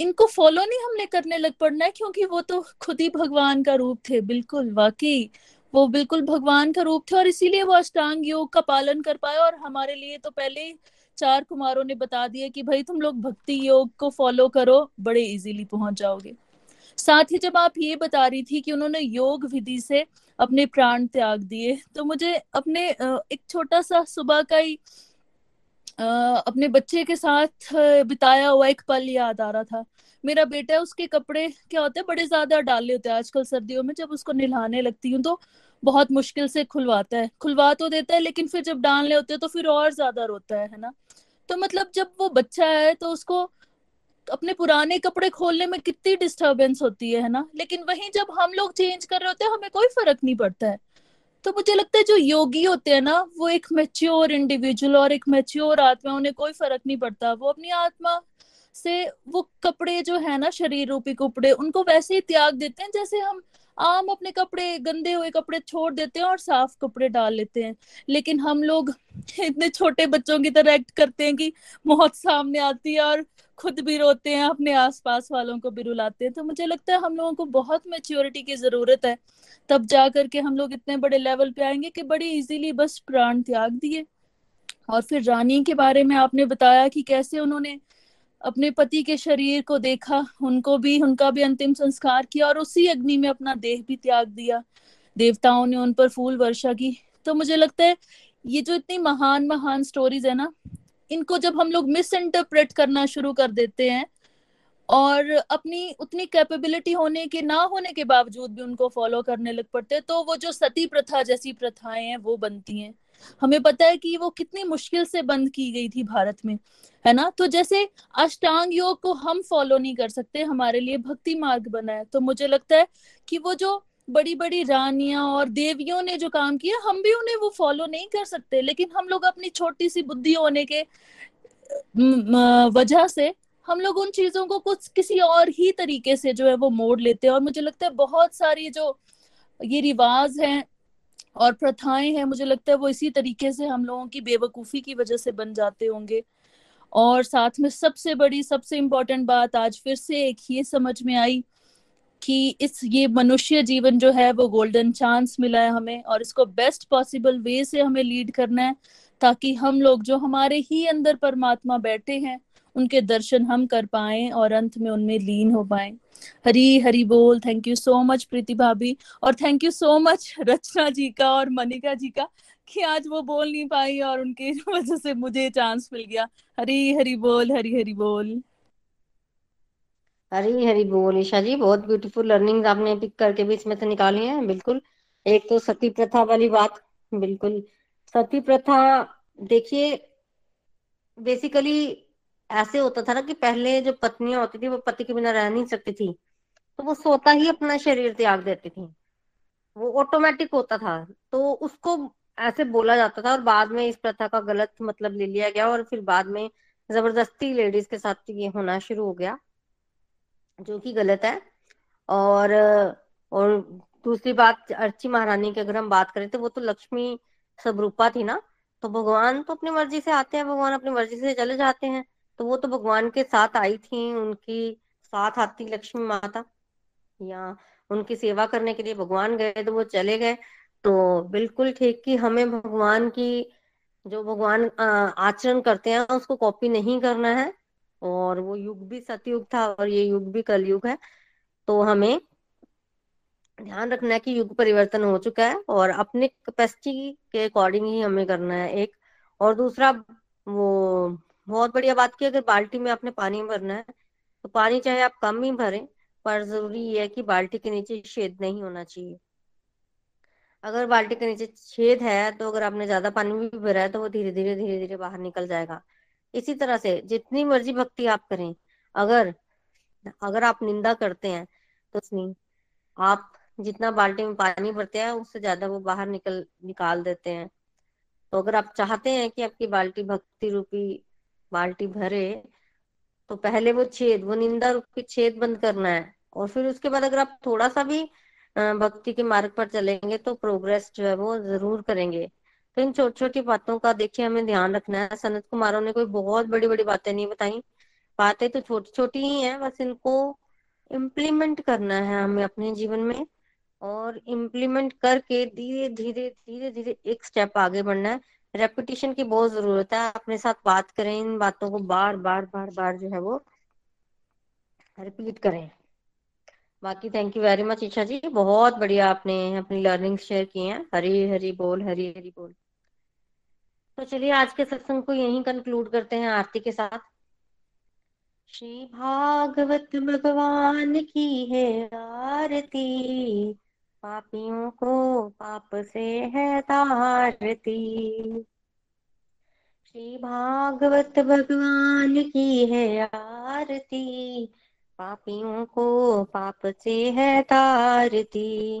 इनको 0.00 0.26
फॉलो 0.26 0.64
नहीं 0.64 0.84
हमने 0.84 1.06
करने 1.06 1.38
लग 1.38 1.52
पड़ना 1.60 1.84
है 1.84 1.90
क्योंकि 1.90 2.24
वो 2.24 2.40
तो 2.40 2.64
खुद 2.80 3.00
ही 3.00 3.08
भगवान 3.08 3.62
का 3.62 3.74
रूप 3.74 3.98
थे 4.10 4.20
बिल्कुल 4.20 4.72
वाकई। 4.72 5.30
वो 5.74 5.86
बिल्कुल 5.88 6.22
भगवान 6.22 6.72
का 6.72 6.82
रूप 6.82 7.04
थे 7.12 7.16
और 7.16 7.26
इसीलिए 7.26 7.62
वो 7.62 7.72
अष्टांग 7.72 8.26
योग 8.26 8.52
का 8.52 8.60
पालन 8.60 9.00
कर 9.00 9.16
पाए 9.16 9.36
और 9.36 9.54
हमारे 9.56 9.94
लिए 9.94 10.18
तो 10.18 10.30
पहले 10.30 10.72
चार 11.18 11.44
कुमारों 11.44 11.84
ने 11.84 11.94
बता 11.94 12.26
दिया 12.28 12.48
कि 12.48 12.62
भाई 12.62 12.82
तुम 12.82 13.00
लोग 13.00 13.20
भक्ति 13.20 13.58
योग 13.68 13.90
को 13.98 14.10
फॉलो 14.10 14.48
करो, 14.48 14.90
बड़े 15.00 15.22
इजीली 15.24 15.64
पहुँच 15.64 15.94
जाओगे। 15.94 16.34
साथ 16.98 17.32
ही 17.32 17.38
जब 17.38 17.56
आप 17.56 17.78
ये 17.78 17.96
बता 17.96 18.26
रही 18.26 18.42
थी 18.42 18.60
कि 18.60 18.72
उन्होंने 18.72 19.00
योग 19.00 19.44
विधि 19.52 19.78
से 19.80 20.04
अपने 20.38 20.66
प्राण 20.66 21.06
त्याग 21.06 21.42
दिए 21.42 21.78
तो 21.94 22.04
मुझे 22.04 22.34
अपने 22.54 22.88
एक 22.90 23.40
छोटा 23.48 23.80
सा 23.82 24.02
सुबह 24.04 24.42
का 24.42 24.56
ही 24.56 24.78
अपने 25.98 26.68
बच्चे 26.68 27.04
के 27.04 27.16
साथ 27.16 27.72
बिताया 28.06 28.48
हुआ 28.48 28.66
एक 28.68 28.82
पल 28.88 29.08
याद 29.08 29.40
आ 29.40 29.50
रहा 29.50 29.64
था। 29.64 29.84
मेरा 30.24 30.44
बेटा 30.46 30.74
है, 30.74 30.80
उसके 30.80 31.06
कपड़े 31.06 31.46
क्या 31.70 31.80
होते 31.80 32.00
हैं, 32.00 32.04
बड़े 32.08 32.24
ज़्यादा 32.26 32.60
डाले 32.62 32.92
होते 32.92 33.08
हैं 33.08 33.16
आजकल 33.16 33.44
सर्दियों 33.44 33.82
में, 33.82 33.94
जब 33.94 34.10
उसको 34.10 34.32
नहलाने 34.32 34.80
लगती 34.82 35.10
हूँ 35.10 35.22
तो 35.22 35.38
बहुत 35.82 36.10
मुश्किल 36.12 36.48
से 36.48 36.64
खुलवाता 36.66 37.18
है। 37.18 37.30
खुलवा 37.40 37.72
तो 37.74 37.88
देता 37.88 38.14
है, 38.14 38.20
लेकिन 38.20 38.48
फिर 38.48 38.62
जब 38.62 38.80
डालने 38.80 39.14
होते 39.14 39.32
हैं 39.34 39.40
तो 39.40 39.48
फिर 39.48 39.66
और 39.68 39.92
ज़्यादा 39.92 40.24
रोता 40.24 40.56
है 40.56 40.68
है 40.68 40.80
ना? 40.80 40.92
तो 41.48 41.56
मतलब 41.56 41.90
जब 41.94 42.10
वो 42.20 42.28
बच्चा 42.30 42.66
है 42.66 42.92
तो 42.94 43.10
उसको 43.10 43.42
अपने 44.28 44.52
पुराने 44.52 44.98
कपड़े 44.98 45.28
खोलने 45.30 45.66
में 45.66 45.78
कितनी 45.80 46.14
डिस्टरबेंस 46.16 46.82
होती 46.82 47.10
है 47.12 47.28
ना? 47.28 47.44
लेकिन 47.56 47.84
वहीं 47.88 48.10
जब 48.14 48.26
हम 48.40 48.52
लोग 48.52 48.72
चेंज 48.72 49.04
कर 49.04 49.20
रहे 49.20 49.28
होते 49.28 49.44
हैं, 49.44 49.52
हमें 49.52 49.70
कोई 49.70 49.86
फ़र्क 49.90 50.18
नहीं 50.24 50.36
पड़ता 50.36 50.66
है। 50.66 50.78
तो 51.44 51.50
मुझे 51.52 51.74
लगता 51.74 51.98
है 51.98 52.04
जो 52.04 52.16
योगी 52.16 52.62
होते 52.64 52.90
हैं 52.90 53.00
ना, 53.00 53.20
वो 53.38 53.48
एक 53.48 53.66
मेच्योर 53.72 54.32
इंडिविजुअल 54.32 54.96
और 54.96 55.12
एक 55.12 55.24
मेच्योर 55.28 55.80
आत्मा, 55.80 56.12
उन्हें 56.12 56.34
कोई 56.34 56.52
फ़र्क 56.52 56.80
नहीं 56.86 56.96
पड़ता। 56.96 57.32
वो 57.32 57.48
अपनी 57.48 57.70
आत्मा 57.70 58.20
से 58.74 59.04
वो 59.28 59.42
कपड़े 59.62 60.00
जो 60.02 60.18
है 60.18 60.38
ना, 60.38 60.50
शरीर 60.50 60.88
रूपी 60.88 61.14
कपड़े, 61.14 61.52
उनको 61.52 61.82
वैसे 61.82 62.14
ही 62.14 62.20
त्याग 62.20 62.54
देते 62.54 62.82
हैं, 62.82 62.90
जैसे 62.94 63.18
हम 63.18 63.40
आम 63.78 64.06
अपने 64.08 64.30
कपड़े, 64.30 64.78
गंदे 64.78 65.12
हुए 65.12 65.30
कपड़े 65.30 65.58
छोड़ 65.60 65.92
देते 65.94 66.20
हैं 66.20 66.26
और 66.26 66.38
साफ़ 66.38 66.76
कपड़े 66.82 67.08
डाल 67.08 67.34
लेते 67.34 67.62
हैं। 67.62 67.74
लेकिन 68.08 68.40
हम 68.40 68.62
लोग 68.62 68.94
इतने 69.40 69.68
छोटे 69.68 70.06
बच्चों 70.06 70.38
की 70.38 70.50
तरह 70.50 70.72
एक्ट 70.74 70.90
करते 70.90 71.24
हैं 71.24 71.36
कि 71.36 71.52
मौत 71.86 72.14
सामने 72.14 72.58
आती 72.58 72.94
है 72.94 73.00
और 73.00 73.24
खुद 73.60 73.80
भी 73.80 73.96
रोते 73.98 74.30
हैं, 74.30 74.44
अपने 74.44 74.72
आसपास 74.72 75.28
वालों 75.32 75.58
को 75.58 75.70
भी 75.70 75.82
रुलाते 75.82 76.24
हैं। 76.24 76.34
तो 76.34 76.44
मुझे 76.44 76.66
लगता 76.66 76.92
है 76.92 77.00
हम 77.00 77.16
लोगों 77.16 77.32
को 77.32 77.44
बहुत 77.44 77.82
मेच्योरिटी 77.86 78.42
की 78.42 78.56
ज़रूरत 78.56 79.04
है। 79.04 79.18
तब 79.68 79.86
जा 79.86 80.08
करके 80.08 80.40
हम 80.40 80.56
लोग 80.56 80.72
इतने 80.72 80.96
बड़े 80.96 81.18
लेवल 81.18 81.50
पे 81.50 81.64
आएँगे 81.64 81.90
कि 81.90 82.02
बड़ी 82.02 82.30
इजीली 82.30 82.72
बस 82.72 82.98
प्राण 82.98 83.42
त्याग 83.42 83.72
दिए। 83.72 84.06
और 84.90 85.02
फिर 85.02 85.22
रानी 85.22 85.64
के 85.64 85.74
बारे 85.74 86.04
में 86.04 86.16
आपने 86.16 86.44
बताया 86.44 86.88
कि 86.88 87.02
कैसे 87.02 87.38
उन्होंने 87.38 87.80
अपने 88.44 88.70
पति 88.70 89.02
के 89.02 89.16
शरीर 89.16 89.62
को 89.62 89.78
देखा, 89.78 90.26
उनको 90.42 90.78
भी, 90.78 91.00
उनका 91.02 91.30
भी 91.30 91.42
अंतिम 91.42 91.74
संस्कार 91.74 92.26
किया 92.26 92.46
और 92.46 92.58
उसी 92.58 92.86
अग्नि 92.86 93.16
में 93.16 93.28
अपना 93.28 93.54
देह 93.54 93.84
भी 93.88 93.96
त्याग 93.96 94.28
दिया। 94.28 94.62
देवताओं 95.16 95.66
ने 95.66 95.76
उन 95.76 95.92
पर 95.92 96.08
फूल 96.08 96.36
वर्षा 96.36 96.72
की। 96.72 96.96
तो 97.24 97.34
मुझे 97.34 97.56
लगता 97.56 97.84
है 97.84 97.96
ये 98.46 98.62
जो 98.62 98.74
इतनी 98.74 98.98
महान 98.98 99.46
महान 99.46 99.82
स्टोरीज 99.82 100.26
है 100.26 100.34
ना 100.34 100.52
इनको 101.10 101.38
जब 101.38 101.60
हम 101.60 101.70
लोग 101.70 101.90
मिस 101.90 102.14
इंटरप्रेट 102.14 102.72
करना 102.72 103.06
शुरू 103.06 103.32
कर 103.32 103.50
देते 103.52 103.90
हैं 103.90 104.06
और 104.88 105.30
अपनी 105.30 105.90
उतनी 106.00 106.26
कैपेबिलिटी 106.26 106.92
होने 106.92 107.26
के, 107.26 107.42
ना 107.42 107.62
होने 107.62 107.92
के 107.92 108.04
बावजूद 108.04 108.54
भी 108.54 108.62
उनको 108.62 108.88
फॉलो 108.88 109.20
करने 109.22 109.52
लग 109.52 109.64
पड़ते 109.72 109.94
हैं 109.94 110.04
तो 110.08 110.22
वो 110.24 110.36
जो 110.36 110.52
सती 110.52 110.86
प्रथा 110.86 111.22
जैसी 111.22 111.52
प्रथाएँ 111.52 112.04
हैं, 112.06 112.16
वो 112.16 112.36
बनती 112.36 112.78
हैं। 112.80 112.94
हमें 113.42 113.60
पता 113.62 113.86
है 113.86 113.96
कि 113.96 114.16
वो 114.16 114.30
कितनी 114.30 114.64
मुश्किल 114.64 115.04
से 115.04 115.22
बंद 115.22 115.50
की 115.50 115.70
गई 115.72 115.88
थी 115.88 116.02
भारत 116.04 116.44
में, 116.46 116.58
है 117.04 117.12
ना? 117.12 117.30
तो 117.30 117.46
जैसे 117.46 117.88
अष्टांग 118.14 118.74
योग 118.74 119.00
को 119.00 119.12
हम 119.14 119.42
फॉलो 119.42 119.78
नहीं 119.78 119.94
कर 119.94 120.08
सकते, 120.08 120.42
हमारे 120.42 120.80
लिए 120.80 120.96
भक्ति 120.98 121.34
मार्ग 121.34 121.68
बना 121.68 121.92
है 121.92 122.04
तो 122.04 122.20
मुझे 122.20 122.46
लगता 122.46 122.76
है 122.76 122.86
कि 123.28 123.38
वो 123.38 123.54
जो 123.54 123.76
बड़ी 124.10 124.34
बड़ी 124.34 124.62
रानियाँ 124.64 125.24
और 125.26 125.48
देवियों 125.48 126.00
ने 126.02 126.16
जो 126.18 126.28
काम 126.28 126.56
किया, 126.58 126.78
हम 126.84 127.02
भी 127.02 127.12
उन्हें 127.14 127.36
वो 127.36 127.48
फॉलो 127.56 127.86
नहीं 127.86 128.06
कर 128.08 128.24
सकते। 128.24 128.60
लेकिन 128.62 128.90
हम 128.96 129.08
लोग 129.08 129.24
अपनी 129.24 129.48
छोटी 129.50 129.88
सी 129.88 130.02
बुद्धि 130.02 130.32
होने 130.34 130.64
के 130.64 130.82
वजह 132.70 133.06
से 133.06 133.32
हम 133.66 133.80
लोग 133.80 133.98
उन 133.98 134.10
चीज़ों 134.10 134.46
को 134.46 134.58
कुछ, 134.58 134.88
किसी 134.88 135.18
और 135.20 135.48
ही 135.48 135.70
तरीके 135.72 136.16
से 136.16 136.32
जो 136.32 136.46
है 136.46 136.54
वो 136.56 136.70
मोड़ 136.70 137.00
लेते 137.00 137.26
हैं। 137.26 137.34
और 137.34 137.40
मुझे 137.40 137.60
लगता 137.60 137.86
है 137.86 137.92
बहुत 137.94 138.34
सारी 138.34 138.68
जो 138.70 138.98
ये 139.60 139.80
रिवाज 139.80 140.38
हैं 140.40 140.64
और 141.36 141.52
प्रथाएँ 141.52 142.12
हैं, 142.12 142.24
मुझे 142.24 142.44
लगता 142.44 142.72
है 142.72 142.78
वो 142.78 142.88
इसी 142.88 143.10
तरीके 143.10 143.52
से 143.52 143.66
हम 143.66 143.84
लोगों 143.84 144.06
की 144.06 144.20
बेवकूफ़ी 144.20 144.80
की 144.80 144.94
वजह 144.94 145.16
से 145.16 145.32
बन 145.32 145.52
जाते 145.54 145.86
होंगे। 145.86 146.22
और 146.92 147.22
साथ 147.22 147.60
में 147.60 147.68
सबसे 147.70 148.14
बड़ी, 148.14 148.42
सबसे 148.42 148.78
इम्पोर्टेंट 148.78 149.26
बात 149.26 149.56
आज 149.56 149.80
फिर 149.84 149.96
से 149.96 150.26
एक 150.28 150.38
ये 150.50 150.64
समझ 150.64 151.02
में 151.02 151.14
आई 151.16 151.42
कि 152.30 152.56
इस 152.60 152.80
ये 152.84 153.06
मनुष्य 153.06 153.62
जीवन 153.62 153.98
जो 153.98 154.12
है, 154.12 154.32
वो 154.32 154.48
गोल्डन 154.48 154.92
चांस 154.92 155.36
मिला 155.40 155.60
है 155.60 155.70
हमें 155.70 156.02
और 156.02 156.22
इसको 156.22 156.44
बेस्ट 156.46 156.88
पॉसिबल 156.88 157.38
वे 157.38 157.64
से 157.64 157.80
हमें 157.80 158.02
लीड 158.02 158.30
करना 158.30 158.62
है, 158.62 158.76
ताकि 159.20 159.54
हम 159.54 159.80
लोग 159.80 160.02
जो 160.02 160.18
हमारे 160.18 160.58
ही 160.58 160.86
अंदर 160.86 161.14
परमात्मा 161.16 161.78
बैठे 161.78 162.18
हैं, 162.18 162.40
उनके 162.76 163.00
दर्शन 163.00 163.44
हम 163.44 163.66
कर 163.66 163.86
पाए 163.86 164.28
और 164.28 164.52
अंत 164.52 164.78
में 164.78 164.90
उनमें 164.90 165.18
लीन 165.18 165.50
हो 165.50 165.64
पाए। 165.64 165.90
हरी 166.46 166.80
हरी 166.80 167.04
बोल। 167.04 167.40
Thank 167.40 167.68
you 167.68 167.74
so 167.74 168.02
much 168.02 168.24
Preeti 168.24 168.54
भाभी। 168.54 168.96
और 169.22 169.34
thank 169.34 169.64
you 169.64 169.70
so 169.70 169.98
much 169.98 170.34
Rachna 170.40 170.90
ji 170.90 171.10
का 171.10 171.32
और 171.32 171.50
मनिका 171.50 171.94
जी 171.94 172.08
का, 172.08 172.28
कि 172.68 172.80
आज 172.80 173.06
वो 173.08 173.22
बोल 173.22 173.52
नहीं 173.52 173.68
पाई 173.68 174.00
और 174.00 174.20
उनकी 174.20 174.50
वजह 174.74 174.96
से 174.96 175.14
मुझे 175.14 175.50
चांस 175.50 175.90
मिल 175.92 176.04
गया। 176.04 176.28
हरी 176.60 176.94
हरी 176.94 177.16
बोल, 177.16 177.52
हरी 177.52 177.74
हरी 177.74 177.94
बोल। 177.94 178.42
हरी 180.32 180.64
हरी 180.66 180.84
बोल 180.84 181.16
ईशा 181.18 181.40
जी, 181.40 181.54
बहुत 181.56 181.86
ब्यूटीफुल 181.86 182.26
लर्निंग 182.26 182.66
आपने 182.66 182.94
पिक 182.96 183.14
करके 183.18 183.44
भी 183.44 183.54
इसमें 183.54 183.74
से 183.76 183.86
निकाली 183.86 184.26
है, 184.26 184.46
बिल्कुल। 184.46 184.80
एक 185.26 185.48
तो 185.48 185.58
सती 185.58 185.88
प्रथा 185.90 186.22
वाली 186.22 186.48
बात, 186.48 186.80
बिल्कुल। 187.12 187.62
सती 188.14 188.40
प्रथा, 188.40 188.78
देखिए 189.42 189.96
बेसिकली 191.18 192.06
ऐसे 192.50 192.78
होता 192.78 193.02
था 193.02 193.14
ना 193.14 193.20
कि 193.22 193.34
पहले 193.34 193.80
जो 193.80 193.92
पत्नियाँ 193.92 194.40
होती 194.40 194.58
थी, 194.58 194.68
वो 194.68 194.78
पति 194.78 195.04
के 195.04 195.14
बिना 195.14 195.30
रह 195.30 195.48
नहीं 195.50 195.64
सकती 195.64 195.92
थी 195.92 196.12
तो 196.78 196.84
वो 196.84 196.94
सोता 196.94 197.30
ही 197.30 197.48
अपना 197.48 197.76
शरीर 197.78 198.12
त्याग 198.14 198.42
देती 198.44 198.68
थी। 198.70 198.86
वो 199.76 199.92
ऑटोमेटिक 200.00 200.54
होता 200.54 200.78
था 200.78 201.04
तो 201.32 201.52
उसको 201.52 201.96
ऐसे 202.38 202.64
बोला 202.66 202.96
जाता 202.96 203.22
था 203.22 203.32
और 203.32 203.40
बाद 203.42 203.70
में 203.72 203.86
इस 203.86 203.96
प्रथा 203.96 204.28
का 204.28 204.40
गलत 204.40 204.72
मतलब 204.82 205.12
ले 205.12 205.26
लिया 205.26 205.50
गया 205.50 205.68
और 205.68 205.82
फिर 205.82 206.00
बाद 206.02 206.26
में 206.26 206.48
ज़बरदस्ती 206.90 207.52
लेडीज़ 207.54 207.88
के 207.90 207.98
साथ 207.98 208.30
ये 208.30 208.46
होना 208.48 208.78
शुरू 208.78 209.04
हो 209.04 209.12
गया। 209.12 209.38
जो 210.60 210.78
कि 210.78 210.92
गलत 210.92 211.24
है। 211.24 211.40
और 212.08 212.52
और 213.32 213.58
दूसरी 214.04 214.32
बात, 214.32 214.72
अर्ची 214.72 215.08
महारानी 215.08 215.52
की 215.52 215.60
अगर 215.60 215.76
हम 215.76 215.88
बात 215.90 216.10
करें 216.10 216.28
तो 216.30 216.38
वो 216.38 216.48
तो 216.48 216.60
लक्ष्मी 216.60 217.18
स्वरूपा 217.58 218.08
थी 218.10 218.22
ना? 218.24 218.40
तो 218.82 218.88
भगवान 218.88 219.42
तो 219.42 219.54
अपनी 219.54 219.70
मर्ज़ी 219.70 220.00
से 220.00 220.10
आते 220.10 220.36
हैं, 220.36 220.46
भगवान 220.46 220.72
अपनी 220.72 220.90
मर्ज़ी 220.90 221.16
से 221.16 221.34
चले 221.34 221.56
जाते 221.56 221.86
हैं। 221.86 222.04
तो 222.38 222.44
वो 222.44 222.56
तो 222.56 222.68
भगवान 222.68 223.10
के 223.10 223.22
साथ 223.24 223.56
आई 223.56 223.76
थी, 223.78 224.14
उनकी 224.14 224.80
साथ 225.02 225.38
आती 225.38 225.64
लक्ष्मी 225.68 226.02
माता। 226.02 226.44
या 227.20 227.56
उनकी 227.90 228.16
सेवा 228.16 228.46
करने 228.46 228.74
के 228.74 228.82
लिए 228.82 228.94
भगवान 228.94 229.36
गए 229.36 229.62
तो 229.64 229.72
वो 229.72 229.82
चले 229.84 230.18
गए। 230.18 230.34
तो 230.84 231.22
बिल्कुल 231.22 231.72
ठीक 231.72 232.02
कि 232.04 232.16
हमें 232.16 232.50
भगवान 232.50 233.08
की 233.10 233.50
जो 234.06 234.22
भगवान 234.24 234.70
आचरण 235.18 235.60
करते 235.60 235.90
हैं, 235.90 236.00
उसको 236.00 236.36
कॉपी 236.36 236.68
नहीं 236.68 237.00
करना 237.00 237.28
है। 237.34 237.52
और 238.02 238.40
वो 238.40 238.56
युग 238.56 238.86
भी 238.88 239.00
सतयुग 239.02 239.46
था 239.54 239.66
और 239.68 239.88
ये 239.88 240.04
युग 240.04 240.30
भी 240.32 240.42
कलयुग 240.44 240.86
है। 240.86 240.96
तो 241.68 241.80
हमें 241.82 242.20
ध्यान 243.58 243.90
रखना 243.92 244.14
है 244.14 244.20
कि 244.20 244.38
युग 244.38 244.54
परिवर्तन 244.56 245.04
हो 245.04 245.16
चुका 245.20 245.46
है 245.46 245.56
और 245.70 245.90
अपने 245.92 246.28
कैपेसिटी 246.28 247.12
के 247.32 247.44
अकॉर्डिंग 247.44 247.86
ही 247.86 248.00
हमें 248.00 248.26
करना 248.26 248.54
है 248.54 248.72
एक। 248.74 248.92
और 249.40 249.54
दूसरा, 249.54 249.90
वो 250.46 251.18
बहुत 251.48 251.74
बढ़िया 251.74 251.94
बात 251.94 252.14
की, 252.14 252.24
अगर 252.26 252.40
बाल्टी 252.46 252.78
में 252.78 252.90
आपने 252.90 253.10
पानी 253.12 253.42
भरना 253.44 253.74
है 253.74 253.84
तो 254.44 254.48
पानी 254.50 254.80
चाहे 254.80 255.00
आप 255.02 255.12
कम 255.22 255.42
ही 255.42 255.50
भरें, 255.54 255.86
पर 256.24 256.42
ज़रूरी 256.44 256.80
ये 256.84 257.00
है 257.00 257.08
कि 257.08 257.22
बाल्टी 257.24 257.58
के 257.58 257.70
नीचे 257.70 258.00
छेद 258.06 258.38
नहीं 258.40 258.62
होना 258.62 258.84
चाहिए। 258.84 259.18
अगर 260.64 260.86
बाल्टी 260.86 261.14
के 261.14 261.26
नीचे 261.26 261.46
छेद 261.58 262.02
है 262.02 262.30
तो 262.38 262.48
अगर 262.50 262.62
आपने 262.62 262.86
ज़्यादा 262.86 263.10
पानी 263.10 263.32
भी 263.34 263.58
भरा 263.58 263.80
है 263.82 263.88
तो 263.88 264.00
वो 264.00 264.08
धीरे 264.08 264.32
धीरे 264.32 264.54
धीरे 264.56 264.78
धीरे 264.78 264.96
बाहर 264.96 265.18
निकल 265.20 265.46
जाएगा। 265.48 265.80
इसी 266.34 266.54
तरह 266.56 266.76
से 266.78 267.00
जितनी 267.06 267.44
मर्ज़ी 267.44 267.72
भक्ति 267.74 268.06
आप 268.08 268.26
करें, 268.30 268.54
अगर 268.94 269.34
अगर 270.22 270.44
आप 270.44 270.62
निंदा 270.62 270.92
करते 270.96 271.28
हैं 271.28 271.46
तो 271.94 272.34
आप 272.98 273.32
जितना 273.58 273.90
बाल्टी 273.92 274.24
में 274.24 274.34
पानी 274.36 274.70
भरते 274.72 274.98
हैं, 274.98 275.10
उससे 275.12 275.40
ज़्यादा 275.40 275.66
वो 275.66 275.78
बाहर 275.80 276.06
निकल, 276.08 276.44
निकाल 276.64 277.02
देते 277.02 277.30
हैं। 277.30 277.48
तो 278.32 278.38
अगर 278.38 278.54
आप 278.56 278.72
चाहते 278.76 279.10
हैं 279.10 279.30
कि 279.30 279.42
आपकी 279.42 279.66
बाल्टी 279.68 280.02
भक्ति 280.04 280.50
रूपी 280.50 281.02
बाल्टी 281.52 281.86
भरे 281.88 282.42
तो 283.30 283.36
पहले 283.38 283.72
वो 283.72 283.84
छेद, 283.86 284.24
वो 284.24 284.34
निंदा 284.36 284.70
रूपी 284.70 285.02
छेद 285.04 285.36
बंद 285.38 285.58
करना 285.60 285.88
है। 285.88 286.14
और 286.34 286.48
फिर 286.48 286.66
उसके 286.66 286.88
बाद 286.88 287.04
अगर 287.04 287.18
आप 287.18 287.38
थोड़ा 287.46 287.68
सा 287.68 287.82
भी 287.84 288.02
भक्ति 288.56 289.12
के 289.12 289.22
मार्ग 289.24 289.52
पर 289.56 289.68
चलेंगे 289.68 290.18
तो 290.18 290.34
प्रोग्रेस 290.36 290.90
जो 290.94 291.04
है 291.04 291.14
वो 291.16 291.38
ज़रूर 291.40 291.82
करेंगे। 291.82 292.28
तो 292.76 292.82
इन 292.82 292.92
छोटी 292.92 293.18
छोटी 293.18 293.40
बातों 293.40 293.78
का 293.78 293.92
देखिए 293.92 294.26
हमें 294.26 294.46
ध्यान 294.46 294.74
रखना 294.76 294.98
है। 294.98 295.16
सनत 295.16 295.46
कुमारों 295.50 295.80
ने 295.80 295.92
कोई 295.92 296.04
बहुत 296.06 296.46
बड़ी 296.46 296.68
बड़ी 296.68 296.84
बातें 296.84 297.12
नहीं 297.12 297.26
बताई। 297.26 297.62
बातें 298.18 298.48
तो 298.50 298.60
छोटी 298.60 298.90
छोटी 298.96 299.18
ही 299.18 299.40
हैं, 299.42 299.60
बस 299.60 299.80
इनको 299.80 300.38
इम्प्लीमेंट 300.90 301.60
करना 301.60 301.94
है 301.94 302.22
हमें 302.24 302.42
अपने 302.44 302.72
जीवन 302.74 303.00
में 303.00 303.26
और 303.82 304.20
इम्प्लीमेंट 304.28 304.92
करके 304.92 305.44
धीरे 305.46 305.88
धीरे 305.88 306.28
धीरे 306.30 306.70
धीरे 306.70 306.96
एक 307.06 307.24
स्टेप 307.24 307.58
आगे 307.58 307.82
बढ़ना 307.82 308.08
है। 308.08 308.20
रेपिटेशन 308.54 309.12
की 309.14 309.24
बहुत 309.24 309.52
ज़रूरत 309.52 309.92
है। 309.94 310.10
अपने 310.12 310.38
साथ 310.38 310.54
बात 310.64 310.90
करें, 310.90 311.18
इन 311.20 311.38
बातों 311.38 311.70
को 311.70 311.78
बार 311.78 312.16
बार 312.16 312.46
बार 312.46 312.70
बार 312.70 312.96
जो 312.98 313.10
है 313.10 313.20
वो 313.20 313.44
रिपीट 314.98 315.38
करें। 315.38 315.70
बाकी 316.82 317.10
thank 317.10 317.36
you 317.36 317.42
very 317.42 317.62
much 317.62 317.82
Isha 317.82 318.04
ji. 318.04 318.20
बहुत 318.26 318.74
बढ़िया 318.74 319.08
आपने 319.10 319.56
अपनी 319.56 319.80
लर्निंग 319.82 320.18
शेयर 320.18 320.44
की 320.44 320.66
हैं। 320.66 320.84
हरी 320.94 321.28
हरी 321.28 321.52
बोल, 321.52 321.82
हरी 321.82 322.08
हरी 322.16 322.32
बोल। 322.36 322.54
तो 324.00 324.04
चलिए 324.04 324.30
आज 324.30 324.52
के 324.52 324.64
सत्संग 324.64 325.02
को 325.02 325.12
यहीं 325.12 325.42
कंक्लूड 325.42 325.90
करते 325.90 326.16
हैं 326.16 326.28
आरती 326.28 326.60
के 326.60 326.72
साथ। 326.72 326.98
श्री 328.46 328.86
भागवत 328.86 329.96
भगवान 329.96 331.00
की 331.00 331.46
है 331.46 331.86
आरती, 331.94 333.52
पापियों 334.02 334.70
को 334.70 335.28
पाप 335.28 335.70
से 335.74 336.20
है 336.20 336.60
तारती। 336.60 338.32
श्री 339.86 340.18
भागवत 340.18 341.18
भगवान 341.18 342.22
की 342.22 342.66
है 342.66 343.10
आरती, 343.14 344.46
पापियों 344.98 345.66
को 345.66 346.24
पाप 346.24 346.66
से 346.66 347.10
है 347.10 347.42
तारती। 347.42 348.80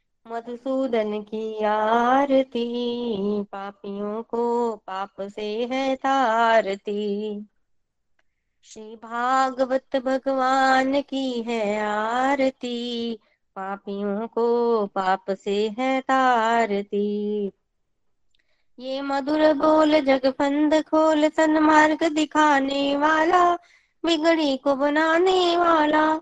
मधुसूदन 0.27 1.21
की 1.21 1.63
आरती, 1.63 2.65
पापियों 3.43 4.23
को 4.23 4.75
पाप 4.75 5.21
से 5.21 5.65
है 5.65 5.95
तारती। 5.95 7.45
श्री 8.63 8.95
भागवत 8.95 9.95
भगवान 9.95 11.01
की 11.01 11.41
है 11.41 11.81
आरती, 11.81 13.19
पापियों 13.55 14.27
को 14.27 14.85
पाप 14.85 15.25
से 15.31 15.75
है 15.79 16.01
तारती। 16.01 17.51
ये 18.79 19.01
मधुर 19.01 19.53
बोल 19.53 19.99
जगफंद 20.01 20.83
खोल 20.83 21.29
सन्मार्ग 21.29 22.13
दिखाने 22.13 22.97
वाला, 22.97 23.55
बिगड़ी 24.05 24.57
को 24.57 24.75
बनाने 24.75 25.57
वाला 25.57 26.21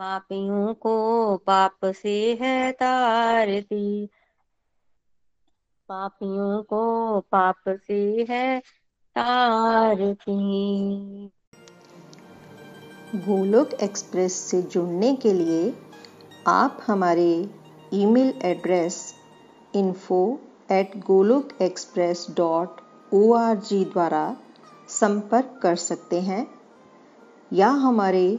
पापियों 0.00 0.74
को 0.74 1.36
पाप 1.36 1.78
से 1.84 2.38
है 2.40 2.72
तारती। 2.72 4.06
पापियों 5.88 6.62
को 6.62 7.20
पाप 7.20 7.56
से 7.68 8.26
है 8.30 8.60
तारती। 9.16 10.32
गोलोक 13.16 13.70
एक्सप्रेस 13.74 14.32
से 14.32 14.62
जुड़ने 14.62 15.16
के 15.16 15.32
लिए 15.32 15.74
आप 16.46 16.78
हमारे 16.86 17.50
email 17.94 18.38
address 18.42 19.14
info 19.74 20.40
at 20.72 20.96
Golok 20.96 21.48
express 21.62 22.26
dot 22.30 22.80
O 23.14 23.36
द्वारा 23.84 24.36
संपर्क 24.88 25.60
कर 25.62 25.76
सकते 25.76 26.20
हैं 26.20 26.46
या 27.52 27.68
हमारे 27.68 28.38